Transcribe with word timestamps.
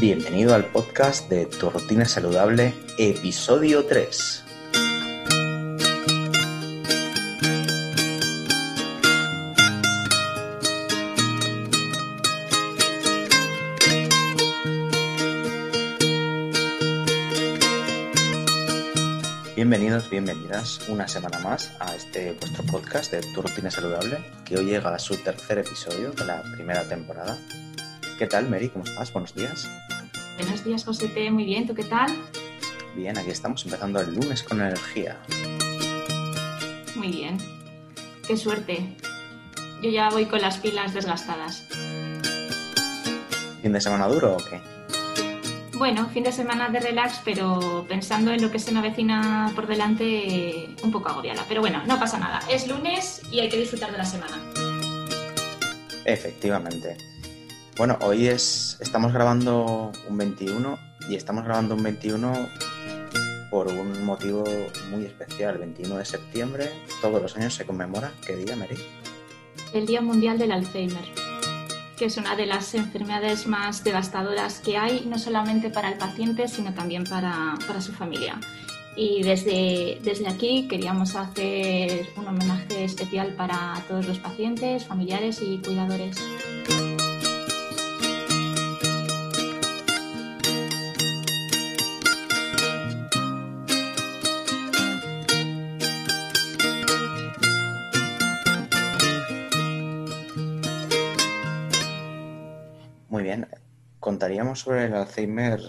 Bienvenido 0.00 0.54
al 0.54 0.64
podcast 0.64 1.28
de 1.28 1.44
Tu 1.44 1.68
Rutina 1.68 2.06
Saludable, 2.06 2.72
episodio 2.96 3.84
3. 3.84 4.44
Bienvenidos, 19.54 20.08
bienvenidas 20.08 20.80
una 20.88 21.06
semana 21.08 21.40
más 21.40 21.72
a 21.78 21.94
este 21.94 22.32
vuestro 22.32 22.64
podcast 22.64 23.12
de 23.12 23.20
Tu 23.20 23.42
Rutina 23.42 23.70
Saludable, 23.70 24.24
que 24.46 24.56
hoy 24.56 24.64
llega 24.64 24.94
a 24.94 24.98
su 24.98 25.18
tercer 25.18 25.58
episodio 25.58 26.12
de 26.12 26.24
la 26.24 26.42
primera 26.56 26.84
temporada. 26.84 27.36
¿Qué 28.20 28.26
tal, 28.26 28.50
Mary? 28.50 28.68
¿Cómo 28.68 28.84
estás? 28.84 29.10
Buenos 29.14 29.34
días. 29.34 29.66
Buenos 30.36 30.62
días, 30.62 30.84
José 30.84 31.30
Muy 31.30 31.46
bien, 31.46 31.66
¿tú 31.66 31.74
qué 31.74 31.84
tal? 31.84 32.10
Bien, 32.94 33.16
aquí 33.16 33.30
estamos 33.30 33.64
empezando 33.64 33.98
el 33.98 34.14
lunes 34.14 34.42
con 34.42 34.60
energía. 34.60 35.16
Muy 36.96 37.08
bien. 37.08 37.38
Qué 38.26 38.36
suerte. 38.36 38.94
Yo 39.82 39.88
ya 39.88 40.10
voy 40.10 40.26
con 40.26 40.42
las 40.42 40.58
pilas 40.58 40.92
desgastadas. 40.92 41.66
¿Fin 43.62 43.72
de 43.72 43.80
semana 43.80 44.06
duro 44.06 44.36
o 44.36 44.36
qué? 44.36 44.60
Bueno, 45.78 46.06
fin 46.10 46.24
de 46.24 46.32
semana 46.32 46.68
de 46.68 46.78
relax, 46.78 47.22
pero 47.24 47.86
pensando 47.88 48.32
en 48.32 48.42
lo 48.42 48.50
que 48.50 48.58
se 48.58 48.70
me 48.70 48.80
avecina 48.80 49.50
por 49.54 49.66
delante, 49.66 50.68
un 50.82 50.90
poco 50.92 51.08
agobiada. 51.08 51.46
Pero 51.48 51.62
bueno, 51.62 51.82
no 51.86 51.98
pasa 51.98 52.18
nada. 52.18 52.40
Es 52.50 52.68
lunes 52.68 53.22
y 53.32 53.40
hay 53.40 53.48
que 53.48 53.56
disfrutar 53.56 53.90
de 53.90 53.96
la 53.96 54.04
semana. 54.04 54.38
Efectivamente. 56.04 57.09
Bueno, 57.76 57.98
hoy 58.02 58.26
es 58.26 58.76
estamos 58.80 59.12
grabando 59.12 59.92
un 60.08 60.16
21 60.18 60.78
y 61.08 61.14
estamos 61.14 61.44
grabando 61.44 61.74
un 61.74 61.82
21 61.82 62.32
por 63.50 63.68
un 63.68 64.04
motivo 64.04 64.44
muy 64.90 65.04
especial. 65.06 65.58
21 65.58 65.96
de 65.96 66.04
septiembre, 66.04 66.70
todos 67.00 67.22
los 67.22 67.36
años 67.36 67.54
se 67.54 67.64
conmemora, 67.64 68.12
¿qué 68.26 68.36
día, 68.36 68.54
Mary? 68.56 68.76
El 69.72 69.86
Día 69.86 70.00
Mundial 70.00 70.38
del 70.38 70.52
Alzheimer, 70.52 71.04
que 71.96 72.06
es 72.06 72.16
una 72.16 72.36
de 72.36 72.46
las 72.46 72.74
enfermedades 72.74 73.46
más 73.46 73.82
devastadoras 73.82 74.60
que 74.60 74.76
hay, 74.76 75.06
no 75.06 75.18
solamente 75.18 75.70
para 75.70 75.90
el 75.90 75.98
paciente, 75.98 76.48
sino 76.48 76.74
también 76.74 77.04
para, 77.04 77.54
para 77.66 77.80
su 77.80 77.92
familia. 77.92 78.38
Y 78.96 79.22
desde, 79.22 79.98
desde 80.02 80.28
aquí 80.28 80.66
queríamos 80.68 81.14
hacer 81.14 82.08
un 82.16 82.26
homenaje 82.26 82.84
especial 82.84 83.34
para 83.34 83.82
todos 83.88 84.06
los 84.06 84.18
pacientes, 84.18 84.84
familiares 84.84 85.40
y 85.40 85.58
cuidadores. 85.58 86.16
Contaríamos 104.10 104.58
sobre 104.58 104.86
el 104.86 104.94
Alzheimer 104.94 105.60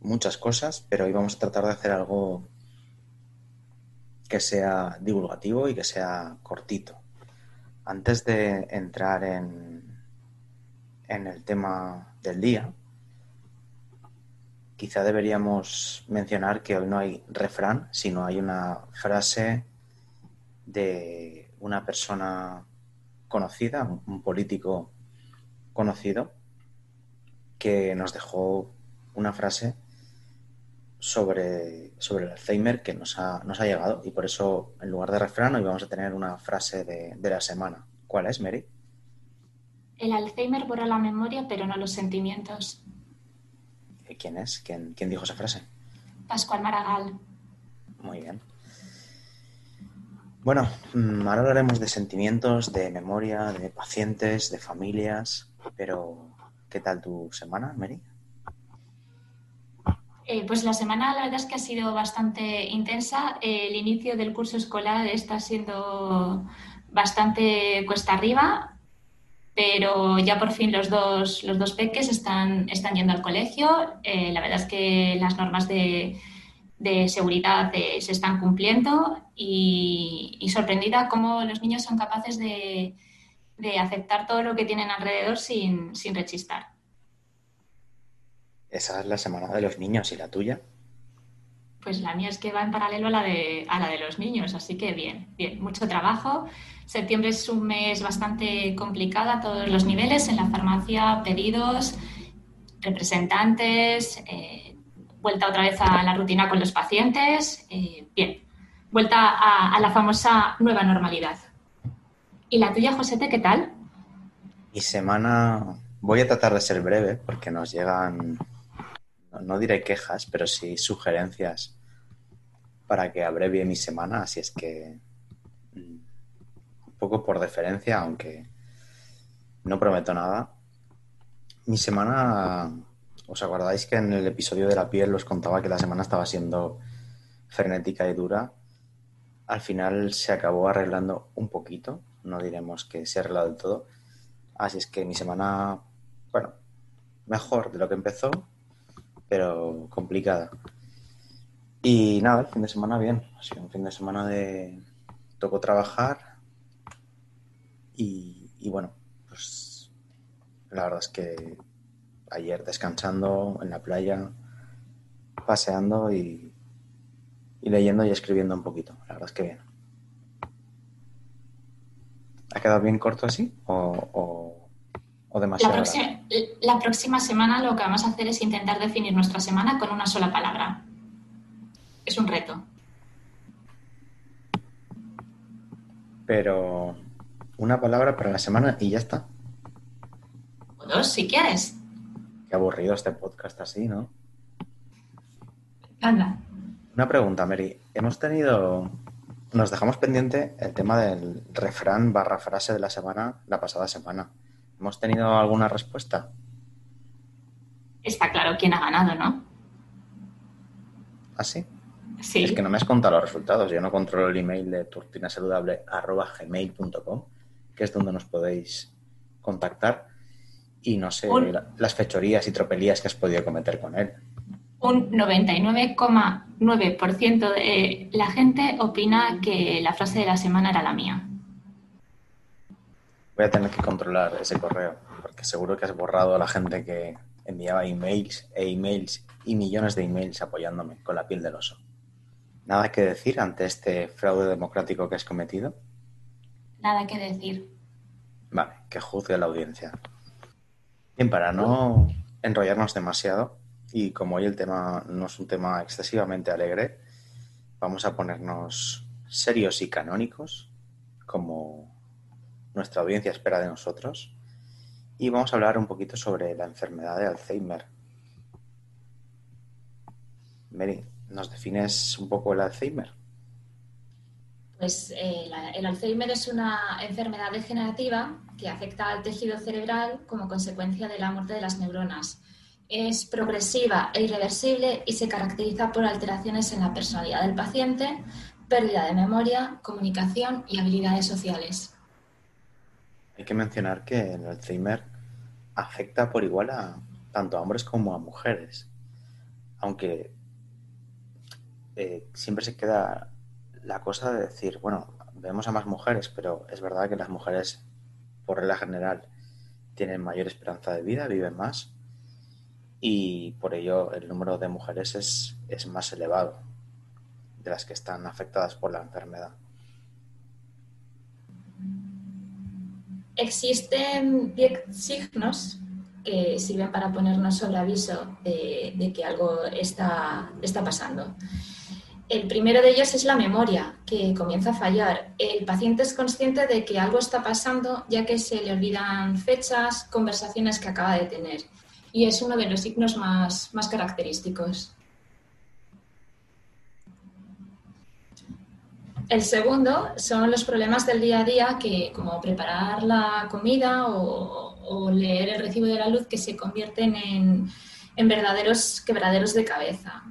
muchas 0.00 0.38
cosas, 0.38 0.86
pero 0.88 1.04
hoy 1.04 1.12
vamos 1.12 1.36
a 1.36 1.40
tratar 1.40 1.66
de 1.66 1.72
hacer 1.72 1.92
algo 1.92 2.48
que 4.30 4.40
sea 4.40 4.96
divulgativo 4.98 5.68
y 5.68 5.74
que 5.74 5.84
sea 5.84 6.38
cortito. 6.42 6.96
Antes 7.84 8.24
de 8.24 8.66
entrar 8.70 9.24
en, 9.24 10.00
en 11.06 11.26
el 11.26 11.44
tema 11.44 12.14
del 12.22 12.40
día, 12.40 12.72
quizá 14.76 15.04
deberíamos 15.04 16.06
mencionar 16.08 16.62
que 16.62 16.78
hoy 16.78 16.86
no 16.86 16.96
hay 16.96 17.22
refrán, 17.28 17.90
sino 17.90 18.24
hay 18.24 18.38
una 18.38 18.86
frase 18.92 19.66
de 20.64 21.50
una 21.60 21.84
persona 21.84 22.64
conocida, 23.28 23.82
un 24.06 24.22
político 24.22 24.90
conocido, 25.74 26.32
que 27.58 27.94
nos 27.94 28.12
dejó 28.12 28.70
una 29.14 29.32
frase 29.32 29.74
sobre, 30.98 31.92
sobre 31.98 32.24
el 32.24 32.32
Alzheimer 32.32 32.82
que 32.82 32.94
nos 32.94 33.18
ha, 33.18 33.42
nos 33.44 33.60
ha 33.60 33.64
llegado 33.64 34.02
y 34.04 34.10
por 34.10 34.24
eso 34.24 34.74
en 34.80 34.90
lugar 34.90 35.10
de 35.10 35.18
refrán 35.18 35.54
hoy 35.54 35.62
vamos 35.62 35.82
a 35.82 35.88
tener 35.88 36.14
una 36.14 36.36
frase 36.38 36.84
de, 36.84 37.30
la 37.30 37.40
semana. 37.40 37.86
¿Cuál 38.06 38.26
es, 38.26 38.40
Mary? 38.40 38.66
El 39.98 40.12
Alzheimer 40.12 40.64
borra 40.64 40.86
la 40.86 40.98
memoria 40.98 41.46
pero 41.48 41.66
no 41.66 41.76
los 41.76 41.92
sentimientos. 41.92 42.82
¿Quién 44.18 44.38
es? 44.38 44.60
¿Quién, 44.60 44.94
quién 44.94 45.10
dijo 45.10 45.24
esa 45.24 45.34
frase? 45.34 45.62
Pascual 46.26 46.62
Maragall. 46.62 47.18
Muy 48.00 48.20
bien. 48.20 48.40
Bueno, 50.42 50.68
mm, 50.94 51.26
ahora 51.26 51.40
hablaremos 51.40 51.80
de 51.80 51.88
sentimientos, 51.88 52.72
de 52.72 52.90
memoria, 52.90 53.52
de 53.52 53.68
pacientes, 53.68 54.50
de 54.50 54.58
familias, 54.58 55.50
pero 55.74 56.28
¿Qué 56.76 56.82
tal 56.82 57.00
tu 57.00 57.30
semana, 57.32 57.72
Mary? 57.74 57.98
Eh, 60.26 60.44
pues 60.46 60.62
la 60.62 60.74
semana 60.74 61.14
la 61.14 61.22
verdad 61.22 61.40
es 61.40 61.46
que 61.46 61.54
ha 61.54 61.58
sido 61.58 61.94
bastante 61.94 62.66
intensa. 62.66 63.38
el 63.40 63.74
inicio 63.74 64.14
del 64.14 64.34
curso 64.34 64.58
escolar 64.58 65.06
está 65.06 65.40
siendo 65.40 66.44
bastante 66.92 67.82
cuesta 67.86 68.12
arriba, 68.12 68.76
pero 69.54 70.18
ya 70.18 70.38
por 70.38 70.52
fin 70.52 70.70
los 70.70 70.90
dos, 70.90 71.44
los 71.44 71.58
dos 71.58 71.72
peques 71.72 72.10
están, 72.10 72.68
están 72.68 72.94
yendo 72.94 73.14
al 73.14 73.22
colegio. 73.22 73.94
Eh, 74.02 74.30
la 74.34 74.42
verdad 74.42 74.60
es 74.60 74.66
que 74.66 75.16
las 75.18 75.38
normas 75.38 75.68
de, 75.68 76.20
seguridad 77.08 77.70
eh, 77.72 78.02
se 78.02 78.12
están 78.12 78.38
cumpliendo 78.38 79.22
y, 79.34 80.46
sorprendida 80.52 81.08
cómo 81.08 81.42
los 81.44 81.62
niños 81.62 81.84
son 81.84 81.96
capaces 81.96 82.38
de, 82.38 82.96
de 83.58 83.78
aceptar 83.78 84.26
todo 84.26 84.42
lo 84.42 84.54
que 84.54 84.64
tienen 84.64 84.90
alrededor 84.90 85.38
sin, 85.38 85.94
sin 85.94 86.14
rechistar. 86.14 86.68
Esa 88.70 89.00
es 89.00 89.06
la 89.06 89.16
semana 89.16 89.48
de 89.48 89.62
los 89.62 89.78
niños 89.78 90.12
y 90.12 90.16
la 90.16 90.30
tuya. 90.30 90.60
Pues 91.80 92.00
la 92.00 92.14
mía 92.14 92.28
es 92.28 92.38
que 92.38 92.52
va 92.52 92.62
en 92.62 92.72
paralelo 92.72 93.06
a 93.06 93.10
la 93.10 93.22
de, 93.22 93.64
a 93.68 93.78
la 93.78 93.88
de 93.88 93.98
los 93.98 94.18
niños, 94.18 94.54
así 94.54 94.76
que 94.76 94.92
bien, 94.92 95.28
bien, 95.36 95.62
mucho 95.62 95.86
trabajo. 95.86 96.46
Septiembre 96.84 97.30
es 97.30 97.48
un 97.48 97.62
mes 97.62 98.02
bastante 98.02 98.74
complicado 98.74 99.30
a 99.30 99.40
todos 99.40 99.68
los 99.68 99.84
niveles, 99.84 100.28
en 100.28 100.36
la 100.36 100.46
farmacia, 100.46 101.22
pedidos, 101.24 101.96
representantes, 102.80 104.22
eh, 104.26 104.76
vuelta 105.20 105.48
otra 105.48 105.62
vez 105.62 105.80
a 105.80 106.02
la 106.02 106.14
rutina 106.14 106.48
con 106.48 106.58
los 106.58 106.72
pacientes, 106.72 107.66
eh, 107.70 108.08
bien, 108.14 108.44
vuelta 108.90 109.38
a 109.74 109.78
la 109.80 109.90
famosa 109.90 110.56
nueva 110.58 110.82
normalidad. 110.82 111.45
¿Y 112.48 112.58
la 112.58 112.72
tuya, 112.72 112.92
Josete, 112.92 113.28
qué 113.28 113.40
tal? 113.40 113.72
Mi 114.72 114.80
semana, 114.80 115.80
voy 116.00 116.20
a 116.20 116.28
tratar 116.28 116.54
de 116.54 116.60
ser 116.60 116.80
breve 116.80 117.16
porque 117.16 117.50
nos 117.50 117.72
llegan, 117.72 118.38
no, 119.40 119.58
diré 119.58 119.82
quejas, 119.82 120.26
pero 120.26 120.46
sí 120.46 120.76
sugerencias 120.76 121.76
para 122.86 123.12
que 123.12 123.24
abrevie 123.24 123.64
mi 123.64 123.74
semana, 123.74 124.22
así 124.22 124.38
es 124.38 124.52
que 124.52 125.00
mm, 125.72 125.98
un 126.86 126.92
poco 126.98 127.24
por 127.24 127.40
deferencia, 127.40 127.98
aunque 127.98 128.46
no 129.64 129.80
prometo 129.80 130.14
nada. 130.14 130.52
Mi 131.66 131.76
semana, 131.76 132.70
¿os 133.26 133.42
acordáis 133.42 133.86
que 133.86 133.96
en 133.96 134.12
el 134.12 134.24
episodio 134.24 134.68
de 134.68 134.76
la 134.76 134.88
piel 134.88 135.12
os 135.16 135.24
contaba 135.24 135.60
que 135.60 135.68
la 135.68 135.78
semana 135.78 136.02
estaba 136.02 136.24
siendo 136.24 136.78
frenética 137.48 138.08
y 138.08 138.14
dura? 138.14 138.52
Al 139.48 139.60
final 139.60 140.12
se 140.12 140.30
acabó 140.30 140.68
arreglando 140.68 141.30
un 141.34 141.48
poquito, 141.48 142.02
no 142.26 142.38
diremos 142.38 142.84
que 142.84 143.06
se 143.06 143.18
ha 143.18 143.22
arreglado 143.22 143.48
del 143.48 143.56
todo. 143.56 143.86
Así 144.56 144.78
es 144.78 144.86
que 144.86 145.04
mi 145.04 145.14
semana 145.14 145.80
bueno, 146.36 146.52
mejor 147.26 147.72
de 147.72 147.78
lo 147.78 147.88
que 147.88 147.94
empezó, 147.94 148.30
pero 149.26 149.86
complicada. 149.88 150.50
Y 151.82 152.20
nada, 152.20 152.42
el 152.42 152.46
fin 152.48 152.60
de 152.60 152.68
semana 152.68 152.98
bien. 152.98 153.22
Ha 153.38 153.42
sido 153.42 153.62
un 153.62 153.70
fin 153.70 153.84
de 153.84 153.90
semana 153.90 154.26
de... 154.26 154.82
Tocó 155.38 155.58
trabajar 155.60 156.36
y, 157.94 158.50
y 158.58 158.68
bueno, 158.68 158.90
pues 159.28 159.90
la 160.70 160.84
verdad 160.84 160.98
es 161.00 161.08
que 161.08 161.58
ayer 162.30 162.62
descansando 162.64 163.58
en 163.62 163.70
la 163.70 163.82
playa, 163.82 164.30
paseando 165.46 166.12
y, 166.12 166.52
y 167.62 167.70
leyendo 167.70 168.04
y 168.04 168.10
escribiendo 168.10 168.54
un 168.54 168.62
poquito. 168.62 168.94
La 169.08 169.14
verdad 169.14 169.28
es 169.30 169.32
que 169.32 169.42
bien. 169.42 169.75
¿Ha 172.56 172.60
quedado 172.60 172.80
bien 172.80 172.98
corto 172.98 173.26
así? 173.26 173.52
¿O, 173.66 174.56
o, 175.28 175.40
demasiado? 175.40 175.74
La 175.74 175.82
próxima, 175.82 176.20
la 176.62 176.78
próxima 176.78 177.20
semana 177.20 177.62
lo 177.62 177.76
que 177.76 177.82
vamos 177.82 178.02
a 178.02 178.08
hacer 178.08 178.28
es 178.28 178.40
intentar 178.40 178.78
definir 178.78 179.12
nuestra 179.12 179.40
semana 179.40 179.78
con 179.78 179.90
una 179.90 180.06
sola 180.06 180.32
palabra. 180.32 180.82
Es 182.06 182.16
un 182.16 182.26
reto. 182.26 182.62
Pero 186.24 186.96
una 187.58 187.78
palabra 187.78 188.16
para 188.16 188.30
la 188.30 188.38
semana 188.38 188.78
y 188.80 188.88
ya 188.88 188.98
está. 188.98 189.26
O 190.78 190.86
dos, 190.86 191.08
si 191.08 191.28
quieres. 191.28 191.76
Qué 192.48 192.56
aburrido 192.56 192.94
este 192.94 193.12
podcast 193.12 193.60
así, 193.60 193.86
¿no? 193.86 194.08
Anda. 196.00 196.38
Una 196.94 197.06
pregunta, 197.06 197.44
Mary. 197.44 197.78
Hemos 197.92 198.18
tenido. 198.18 198.90
Nos 199.52 199.70
dejamos 199.70 199.96
pendiente 199.98 200.54
el 200.58 200.74
tema 200.74 200.98
del 201.00 201.44
refrán 201.52 202.12
barra 202.12 202.38
frase 202.38 202.72
de 202.72 202.78
la 202.80 202.90
semana, 202.90 203.36
la 203.46 203.60
pasada 203.60 203.86
semana. 203.88 204.30
¿Hemos 204.78 205.00
tenido 205.00 205.34
alguna 205.38 205.68
respuesta? 205.68 206.30
Está 208.02 208.30
claro 208.32 208.56
quién 208.58 208.74
ha 208.74 208.80
ganado, 208.80 209.14
¿no? 209.14 209.44
¿Ah, 211.36 211.44
sí? 211.44 211.64
Sí. 212.20 212.44
Es 212.44 212.52
que 212.52 212.62
no 212.62 212.68
me 212.70 212.76
has 212.76 212.84
contado 212.84 213.14
los 213.14 213.22
resultados. 213.24 213.70
Yo 213.70 213.80
no 213.80 213.90
controlo 213.90 214.28
el 214.28 214.36
email 214.36 214.70
de 214.70 214.84
turtinasaludable.gmail.com, 214.84 217.24
que 217.74 217.84
es 217.84 217.92
donde 217.92 218.12
nos 218.12 218.24
podéis 218.24 218.92
contactar. 219.42 220.08
Y 220.82 220.98
no 220.98 221.10
sé 221.10 221.28
Un- 221.28 221.58
las 221.78 221.94
fechorías 221.94 222.46
y 222.46 222.52
tropelías 222.52 223.00
que 223.00 223.08
has 223.08 223.14
podido 223.14 223.44
cometer 223.44 223.80
con 223.80 223.98
él. 223.98 224.12
Un 224.86 225.10
99,9% 225.10 227.52
de 227.52 228.08
la 228.12 228.30
gente 228.30 228.76
opina 228.78 229.40
que 229.42 229.80
la 229.82 229.92
frase 229.94 230.20
de 230.20 230.26
la 230.26 230.36
semana 230.36 230.70
era 230.70 230.80
la 230.80 230.92
mía. 230.92 231.26
Voy 233.34 233.46
a 233.46 233.50
tener 233.50 233.68
que 233.68 233.82
controlar 233.82 234.34
ese 234.40 234.60
correo, 234.60 234.94
porque 235.22 235.42
seguro 235.42 235.76
que 235.76 235.86
has 235.86 235.96
borrado 235.96 236.36
a 236.36 236.38
la 236.38 236.46
gente 236.46 236.84
que 236.84 237.18
enviaba 237.46 237.84
emails 237.84 238.48
e 238.54 238.70
emails 238.70 239.26
y 239.44 239.56
millones 239.56 239.96
de 239.96 240.04
emails 240.04 240.40
apoyándome 240.40 241.02
con 241.02 241.16
la 241.16 241.26
piel 241.26 241.42
del 241.42 241.56
oso. 241.56 241.76
Nada 242.64 242.92
que 242.92 243.00
decir 243.00 243.40
ante 243.40 243.64
este 243.64 244.06
fraude 244.06 244.46
democrático 244.46 245.08
que 245.08 245.16
has 245.16 245.24
cometido. 245.24 245.74
Nada 246.78 247.08
que 247.08 247.18
decir. 247.18 247.68
Vale, 248.52 248.74
que 248.88 249.00
juzgue 249.00 249.36
la 249.36 249.46
audiencia. 249.46 249.90
Bien, 251.16 251.28
para 251.28 251.50
no 251.50 252.06
enrollarnos 252.42 252.94
demasiado, 252.94 253.65
y 253.92 254.10
como 254.10 254.36
hoy 254.36 254.44
el 254.44 254.56
tema 254.56 255.04
no 255.08 255.26
es 255.26 255.38
un 255.38 255.46
tema 255.46 255.82
excesivamente 255.82 256.50
alegre, 256.50 256.98
vamos 257.78 258.04
a 258.04 258.16
ponernos 258.16 259.06
serios 259.28 259.82
y 259.82 259.88
canónicos, 259.88 260.70
como 261.24 261.94
nuestra 262.74 263.02
audiencia 263.02 263.32
espera 263.32 263.60
de 263.60 263.68
nosotros, 263.68 264.34
y 265.18 265.30
vamos 265.30 265.52
a 265.52 265.56
hablar 265.56 265.78
un 265.78 265.86
poquito 265.86 266.16
sobre 266.16 266.54
la 266.54 266.64
enfermedad 266.64 267.18
de 267.18 267.26
Alzheimer. 267.26 267.86
Mary, 270.70 271.04
¿nos 271.28 271.50
defines 271.50 272.18
un 272.18 272.28
poco 272.28 272.52
el 272.52 272.60
Alzheimer? 272.60 273.12
Pues 274.78 275.10
eh, 275.12 275.50
el 275.74 275.86
Alzheimer 275.86 276.30
es 276.30 276.48
una 276.48 276.98
enfermedad 277.00 277.50
degenerativa 277.50 278.38
que 278.58 278.68
afecta 278.68 279.08
al 279.08 279.22
tejido 279.22 279.58
cerebral 279.58 280.20
como 280.26 280.48
consecuencia 280.48 281.08
de 281.08 281.18
la 281.18 281.30
muerte 281.30 281.54
de 281.54 281.62
las 281.62 281.78
neuronas. 281.78 282.42
Es 282.88 283.24
progresiva 283.24 284.10
e 284.14 284.22
irreversible 284.22 285.02
y 285.06 285.12
se 285.12 285.28
caracteriza 285.28 285.90
por 285.90 286.04
alteraciones 286.04 286.72
en 286.72 286.80
la 286.80 286.94
personalidad 286.94 287.42
del 287.42 287.54
paciente, 287.54 288.22
pérdida 288.68 289.06
de 289.06 289.14
memoria, 289.14 289.78
comunicación 289.82 290.64
y 290.68 290.78
habilidades 290.78 291.26
sociales. 291.26 291.94
Hay 293.36 293.44
que 293.44 293.54
mencionar 293.54 294.04
que 294.04 294.34
el 294.34 294.46
Alzheimer 294.46 295.04
afecta 295.74 296.30
por 296.30 296.44
igual 296.44 296.70
a 296.70 296.96
tanto 297.32 297.58
a 297.58 297.60
hombres 297.60 297.84
como 297.84 298.14
a 298.14 298.18
mujeres. 298.18 298.88
Aunque 299.78 300.32
eh, 301.96 302.28
siempre 302.34 302.64
se 302.64 302.76
queda 302.76 303.30
la 303.82 304.00
cosa 304.00 304.32
de 304.32 304.46
decir, 304.46 304.78
bueno, 304.78 305.06
vemos 305.34 305.68
a 305.68 305.72
más 305.72 305.86
mujeres, 305.86 306.28
pero 306.28 306.66
es 306.70 306.80
verdad 306.80 307.08
que 307.08 307.16
las 307.16 307.28
mujeres, 307.28 307.84
por 308.46 308.58
regla 308.58 308.76
general, 308.76 309.22
tienen 309.94 310.22
mayor 310.22 310.46
esperanza 310.46 310.92
de 310.94 311.02
vida, 311.02 311.28
viven 311.28 311.56
más, 311.56 311.92
y 313.08 313.52
por 313.52 313.72
ello 313.72 314.12
el 314.14 314.26
número 314.26 314.58
de 314.58 314.66
mujeres 314.66 315.14
es, 315.14 315.86
más 315.86 316.12
elevado 316.12 316.58
de 317.62 317.70
las 317.70 317.84
que 317.84 317.92
están 317.92 318.26
afectadas 318.26 318.74
por 318.74 318.90
la 318.90 319.00
enfermedad. 319.00 319.50
Existen 323.36 324.56
10 324.56 324.84
signos 324.90 325.78
que 326.24 326.58
sirven 326.58 326.90
para 326.90 327.12
ponernos 327.12 327.56
sobre 327.56 327.76
aviso 327.76 328.38
de, 328.42 328.92
de 328.96 329.12
que 329.12 329.24
algo 329.24 329.62
está, 329.66 330.50
está 330.60 330.82
pasando. 330.82 331.36
El 332.28 332.48
primero 332.48 332.82
de 332.82 332.90
ellos 332.90 333.14
es 333.14 333.22
la 333.22 333.36
memoria, 333.36 334.00
que 334.04 334.34
comienza 334.34 334.70
a 334.70 334.74
fallar. 334.74 335.32
El 335.38 335.64
paciente 335.64 336.02
es 336.02 336.12
consciente 336.12 336.66
de 336.66 336.84
que 336.84 336.98
algo 336.98 337.20
está 337.20 337.40
pasando 337.44 338.04
ya 338.08 338.26
que 338.26 338.36
se 338.40 338.64
le 338.64 338.72
olvidan 338.72 339.38
fechas, 339.38 340.08
conversaciones 340.10 340.80
que 340.80 340.88
acaba 340.88 341.14
de 341.14 341.26
tener. 341.26 341.60
Y 342.16 342.24
es 342.24 342.40
uno 342.40 342.56
de 342.56 342.64
los 342.64 342.80
signos 342.80 343.18
más, 343.18 343.74
más 343.74 343.88
característicos. 343.88 344.90
El 349.28 349.42
segundo 349.42 350.14
son 350.16 350.50
los 350.50 350.64
problemas 350.64 351.04
del 351.04 351.20
día 351.20 351.40
a 351.40 351.44
día, 351.44 351.76
que 351.78 352.12
como 352.14 352.40
preparar 352.40 353.02
la 353.02 353.48
comida 353.50 354.06
o, 354.08 355.10
leer 355.10 355.50
el 355.50 355.60
recibo 355.60 355.84
de 355.84 355.96
la 355.96 356.08
luz, 356.08 356.26
que 356.26 356.38
se 356.38 356.56
convierten 356.56 357.16
en, 357.16 357.70
en 358.16 358.28
verdaderos 358.28 359.02
quebraderos 359.02 359.52
de 359.52 359.66
cabeza. 359.66 360.22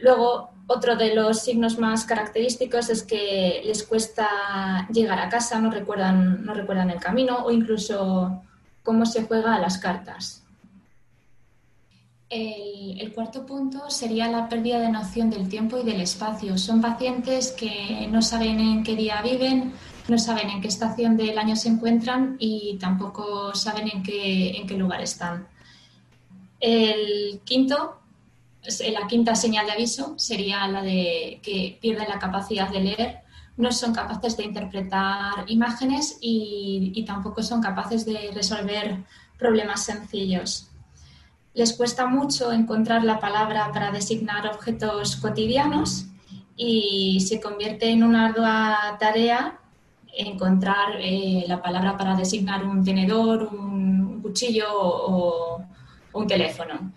Luego, 0.00 0.48
otro 0.66 0.96
de 0.96 1.14
los 1.14 1.40
signos 1.40 1.78
más 1.78 2.06
característicos 2.06 2.88
es 2.88 3.02
que 3.02 3.60
les 3.66 3.82
cuesta 3.82 4.88
llegar 4.90 5.18
a 5.18 5.28
casa, 5.28 5.60
no 5.60 5.70
recuerdan, 5.70 6.42
no 6.42 6.54
recuerdan 6.54 6.88
el 6.88 7.00
camino 7.00 7.44
o 7.44 7.50
incluso 7.50 8.42
cómo 8.82 9.04
se 9.04 9.24
juega 9.24 9.56
a 9.56 9.58
las 9.58 9.76
cartas. 9.76 10.39
El, 12.30 13.12
cuarto 13.12 13.44
punto 13.44 13.90
sería 13.90 14.28
la 14.28 14.48
pérdida 14.48 14.78
de 14.78 14.88
noción 14.88 15.30
del 15.30 15.48
tiempo 15.48 15.78
y 15.78 15.82
del 15.84 16.00
espacio. 16.00 16.56
Son 16.56 16.80
pacientes 16.80 17.52
que 17.52 18.06
no 18.10 18.22
saben 18.22 18.60
en 18.60 18.84
qué 18.84 18.94
día 18.94 19.20
viven, 19.20 19.72
no 20.08 20.16
saben 20.18 20.48
en 20.48 20.60
qué 20.60 20.68
estación 20.68 21.16
del 21.16 21.38
año 21.38 21.56
se 21.56 21.68
encuentran 21.68 22.36
y 22.38 22.78
tampoco 22.78 23.54
saben 23.54 23.90
en 23.92 24.02
qué, 24.02 24.56
en 24.56 24.66
qué 24.66 24.76
lugar 24.76 25.02
están. 25.02 25.48
El 26.60 27.40
quinto 27.44 28.00
la 28.92 29.06
quinta 29.06 29.34
señal 29.34 29.66
de 29.66 29.72
aviso 29.72 30.14
sería 30.18 30.66
la 30.68 30.82
de 30.82 31.40
que 31.42 31.78
pierden 31.80 32.08
la 32.08 32.18
capacidad 32.18 32.68
de 32.70 32.80
leer, 32.80 33.20
no 33.56 33.72
son 33.72 33.92
capaces 33.92 34.36
de 34.36 34.44
interpretar 34.44 35.44
imágenes 35.48 36.18
y, 36.20 37.04
tampoco 37.06 37.42
son 37.42 37.60
capaces 37.60 38.04
de 38.06 38.30
resolver 38.34 38.98
problemas 39.38 39.84
sencillos. 39.84 40.69
Les 41.52 41.72
cuesta 41.72 42.06
mucho 42.06 42.52
encontrar 42.52 43.02
la 43.04 43.18
palabra 43.18 43.70
para 43.72 43.90
designar 43.90 44.46
objetos 44.46 45.16
cotidianos 45.16 46.06
y 46.56 47.20
se 47.20 47.40
convierte 47.40 47.90
en 47.90 48.04
una 48.04 48.26
ardua 48.26 48.96
tarea 49.00 49.58
encontrar 50.12 50.96
eh, 50.98 51.44
la 51.48 51.60
palabra 51.60 51.96
para 51.96 52.16
designar 52.16 52.64
un 52.64 52.84
tenedor, 52.84 53.42
un 53.52 54.20
cuchillo 54.22 54.66
o, 54.72 55.62
o 56.12 56.18
un 56.20 56.26
teléfono. 56.26 56.92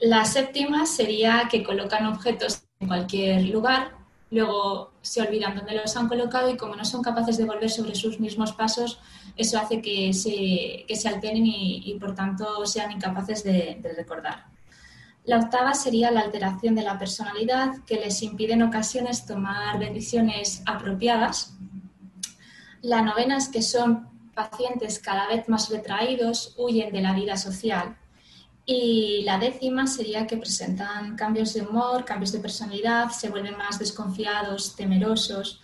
La 0.00 0.24
séptima 0.24 0.86
sería 0.86 1.48
que 1.50 1.62
colocan 1.62 2.06
objetos 2.06 2.62
en 2.80 2.88
cualquier 2.88 3.48
lugar, 3.48 3.97
luego 4.30 4.92
se 5.00 5.22
olvidan 5.22 5.56
dónde 5.56 5.74
los 5.74 5.96
han 5.96 6.08
colocado 6.08 6.50
y 6.50 6.56
como 6.56 6.76
no 6.76 6.84
son 6.84 7.02
capaces 7.02 7.38
de 7.38 7.44
volver 7.44 7.70
sobre 7.70 7.94
sus 7.94 8.20
mismos 8.20 8.52
pasos, 8.52 9.00
eso 9.36 9.58
hace 9.58 9.80
que 9.80 10.12
se, 10.12 11.08
alteren 11.08 11.46
y, 11.46 11.82
y, 11.84 11.98
por 11.98 12.14
tanto 12.14 12.66
sean 12.66 12.90
incapaces 12.92 13.42
de, 13.44 13.78
de, 13.80 13.92
recordar. 13.94 14.46
La 15.24 15.38
octava 15.38 15.74
sería 15.74 16.10
la 16.10 16.20
alteración 16.20 16.74
de 16.74 16.82
la 16.82 16.98
personalidad 16.98 17.84
que 17.86 17.96
les 17.96 18.22
impide 18.22 18.54
en 18.54 18.62
ocasiones 18.62 19.26
tomar 19.26 19.78
decisiones 19.78 20.62
apropiadas. 20.66 21.54
La 22.82 23.02
novena 23.02 23.36
es 23.36 23.48
que 23.48 23.62
son 23.62 24.08
pacientes 24.34 24.98
cada 25.00 25.26
vez 25.26 25.48
más 25.48 25.68
retraídos 25.68 26.54
huyen 26.56 26.92
de 26.92 27.02
la 27.02 27.12
vida 27.12 27.36
social. 27.36 27.96
Y 28.70 29.22
la 29.24 29.38
décima 29.38 29.86
sería 29.86 30.26
que 30.26 30.36
presentan 30.36 31.16
cambios 31.16 31.54
de 31.54 31.62
humor, 31.62 32.04
cambios 32.04 32.32
de 32.32 32.38
personalidad, 32.38 33.08
se 33.08 33.30
vuelven 33.30 33.56
más 33.56 33.78
desconfiados, 33.78 34.76
temerosos, 34.76 35.62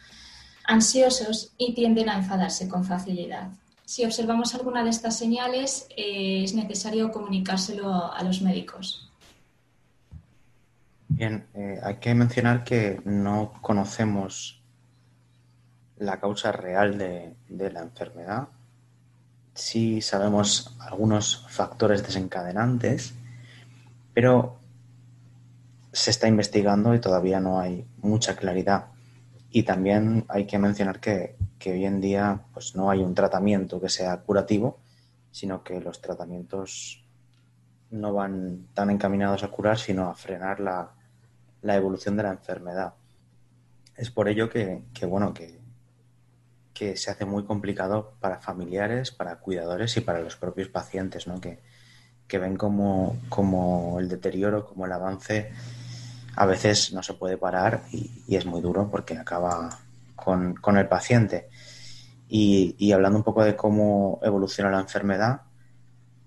ansiosos 0.66 1.52
y 1.58 1.74
tienden 1.74 2.08
a 2.08 2.16
enfadarse 2.16 2.66
con 2.66 2.82
facilidad. 2.82 3.50
Si 3.84 4.06
observamos 4.06 4.54
alguna 4.54 4.82
de 4.82 4.88
estas 4.88 5.18
señales, 5.18 5.86
eh, 5.94 6.44
es 6.44 6.54
necesario 6.54 7.12
comunicárselo 7.12 8.10
a 8.10 8.22
los 8.22 8.40
médicos. 8.40 9.12
Bien, 11.08 11.46
eh, 11.52 11.78
hay 11.82 11.96
que 11.96 12.14
mencionar 12.14 12.64
que 12.64 13.02
no 13.04 13.52
conocemos 13.60 14.62
la 15.98 16.18
causa 16.18 16.52
real 16.52 16.96
de, 16.96 17.34
la 17.70 17.82
enfermedad. 17.82 18.48
Sí 19.54 20.00
sabemos 20.00 20.76
algunos 20.80 21.46
factores 21.48 22.04
desencadenantes, 22.04 23.14
pero 24.12 24.56
se 25.92 26.10
está 26.10 26.26
investigando 26.26 26.94
y 26.94 27.00
todavía 27.00 27.40
no 27.40 27.60
hay 27.60 27.86
mucha 27.98 28.36
claridad. 28.36 28.86
Y 29.50 29.62
también 29.62 30.24
hay 30.28 30.46
que 30.46 30.58
mencionar 30.58 30.98
que, 30.98 31.36
hoy 31.66 31.84
en 31.86 32.00
día 32.00 32.40
pues, 32.52 32.74
no 32.74 32.90
hay 32.90 33.00
un 33.00 33.14
tratamiento 33.14 33.80
que 33.80 33.88
sea 33.88 34.18
curativo, 34.18 34.78
sino 35.30 35.62
que 35.62 35.80
los 35.80 36.00
tratamientos 36.00 37.02
no 37.90 38.12
van 38.12 38.66
tan 38.74 38.90
encaminados 38.90 39.44
a 39.44 39.48
curar, 39.48 39.78
sino 39.78 40.10
a 40.10 40.14
frenar 40.14 40.60
la, 40.60 40.90
la 41.62 41.76
evolución 41.76 42.16
de 42.16 42.22
la 42.24 42.30
enfermedad. 42.30 42.94
Es 43.96 44.10
por 44.10 44.28
ello 44.28 44.48
que, 44.48 44.82
bueno, 45.06 45.32
que, 45.32 45.58
que, 46.74 46.96
se 46.96 47.10
hace 47.10 47.24
muy 47.24 47.44
complicado 47.44 48.14
para 48.20 48.40
familiares, 48.40 49.10
para 49.10 49.38
cuidadores 49.38 49.96
y 49.96 50.00
para 50.00 50.20
los 50.20 50.36
propios 50.36 50.68
pacientes, 50.68 51.26
¿no? 51.26 51.40
que, 51.40 51.58
ven 52.38 52.56
como, 52.56 53.16
como, 53.28 54.00
el 54.00 54.08
deterioro, 54.08 54.66
como 54.66 54.86
el 54.86 54.92
avance 54.92 55.52
a 56.36 56.46
veces 56.46 56.92
no 56.92 57.00
se 57.02 57.14
puede 57.14 57.38
parar 57.38 57.84
y, 57.92 58.10
es 58.34 58.44
muy 58.44 58.60
duro 58.60 58.90
porque 58.90 59.16
acaba 59.16 59.78
con, 60.16 60.76
el 60.76 60.88
paciente. 60.88 61.48
Y, 62.28 62.90
hablando 62.92 63.18
un 63.18 63.24
poco 63.24 63.44
de 63.44 63.54
cómo 63.54 64.18
evoluciona 64.22 64.70
la 64.70 64.80
enfermedad, 64.80 65.42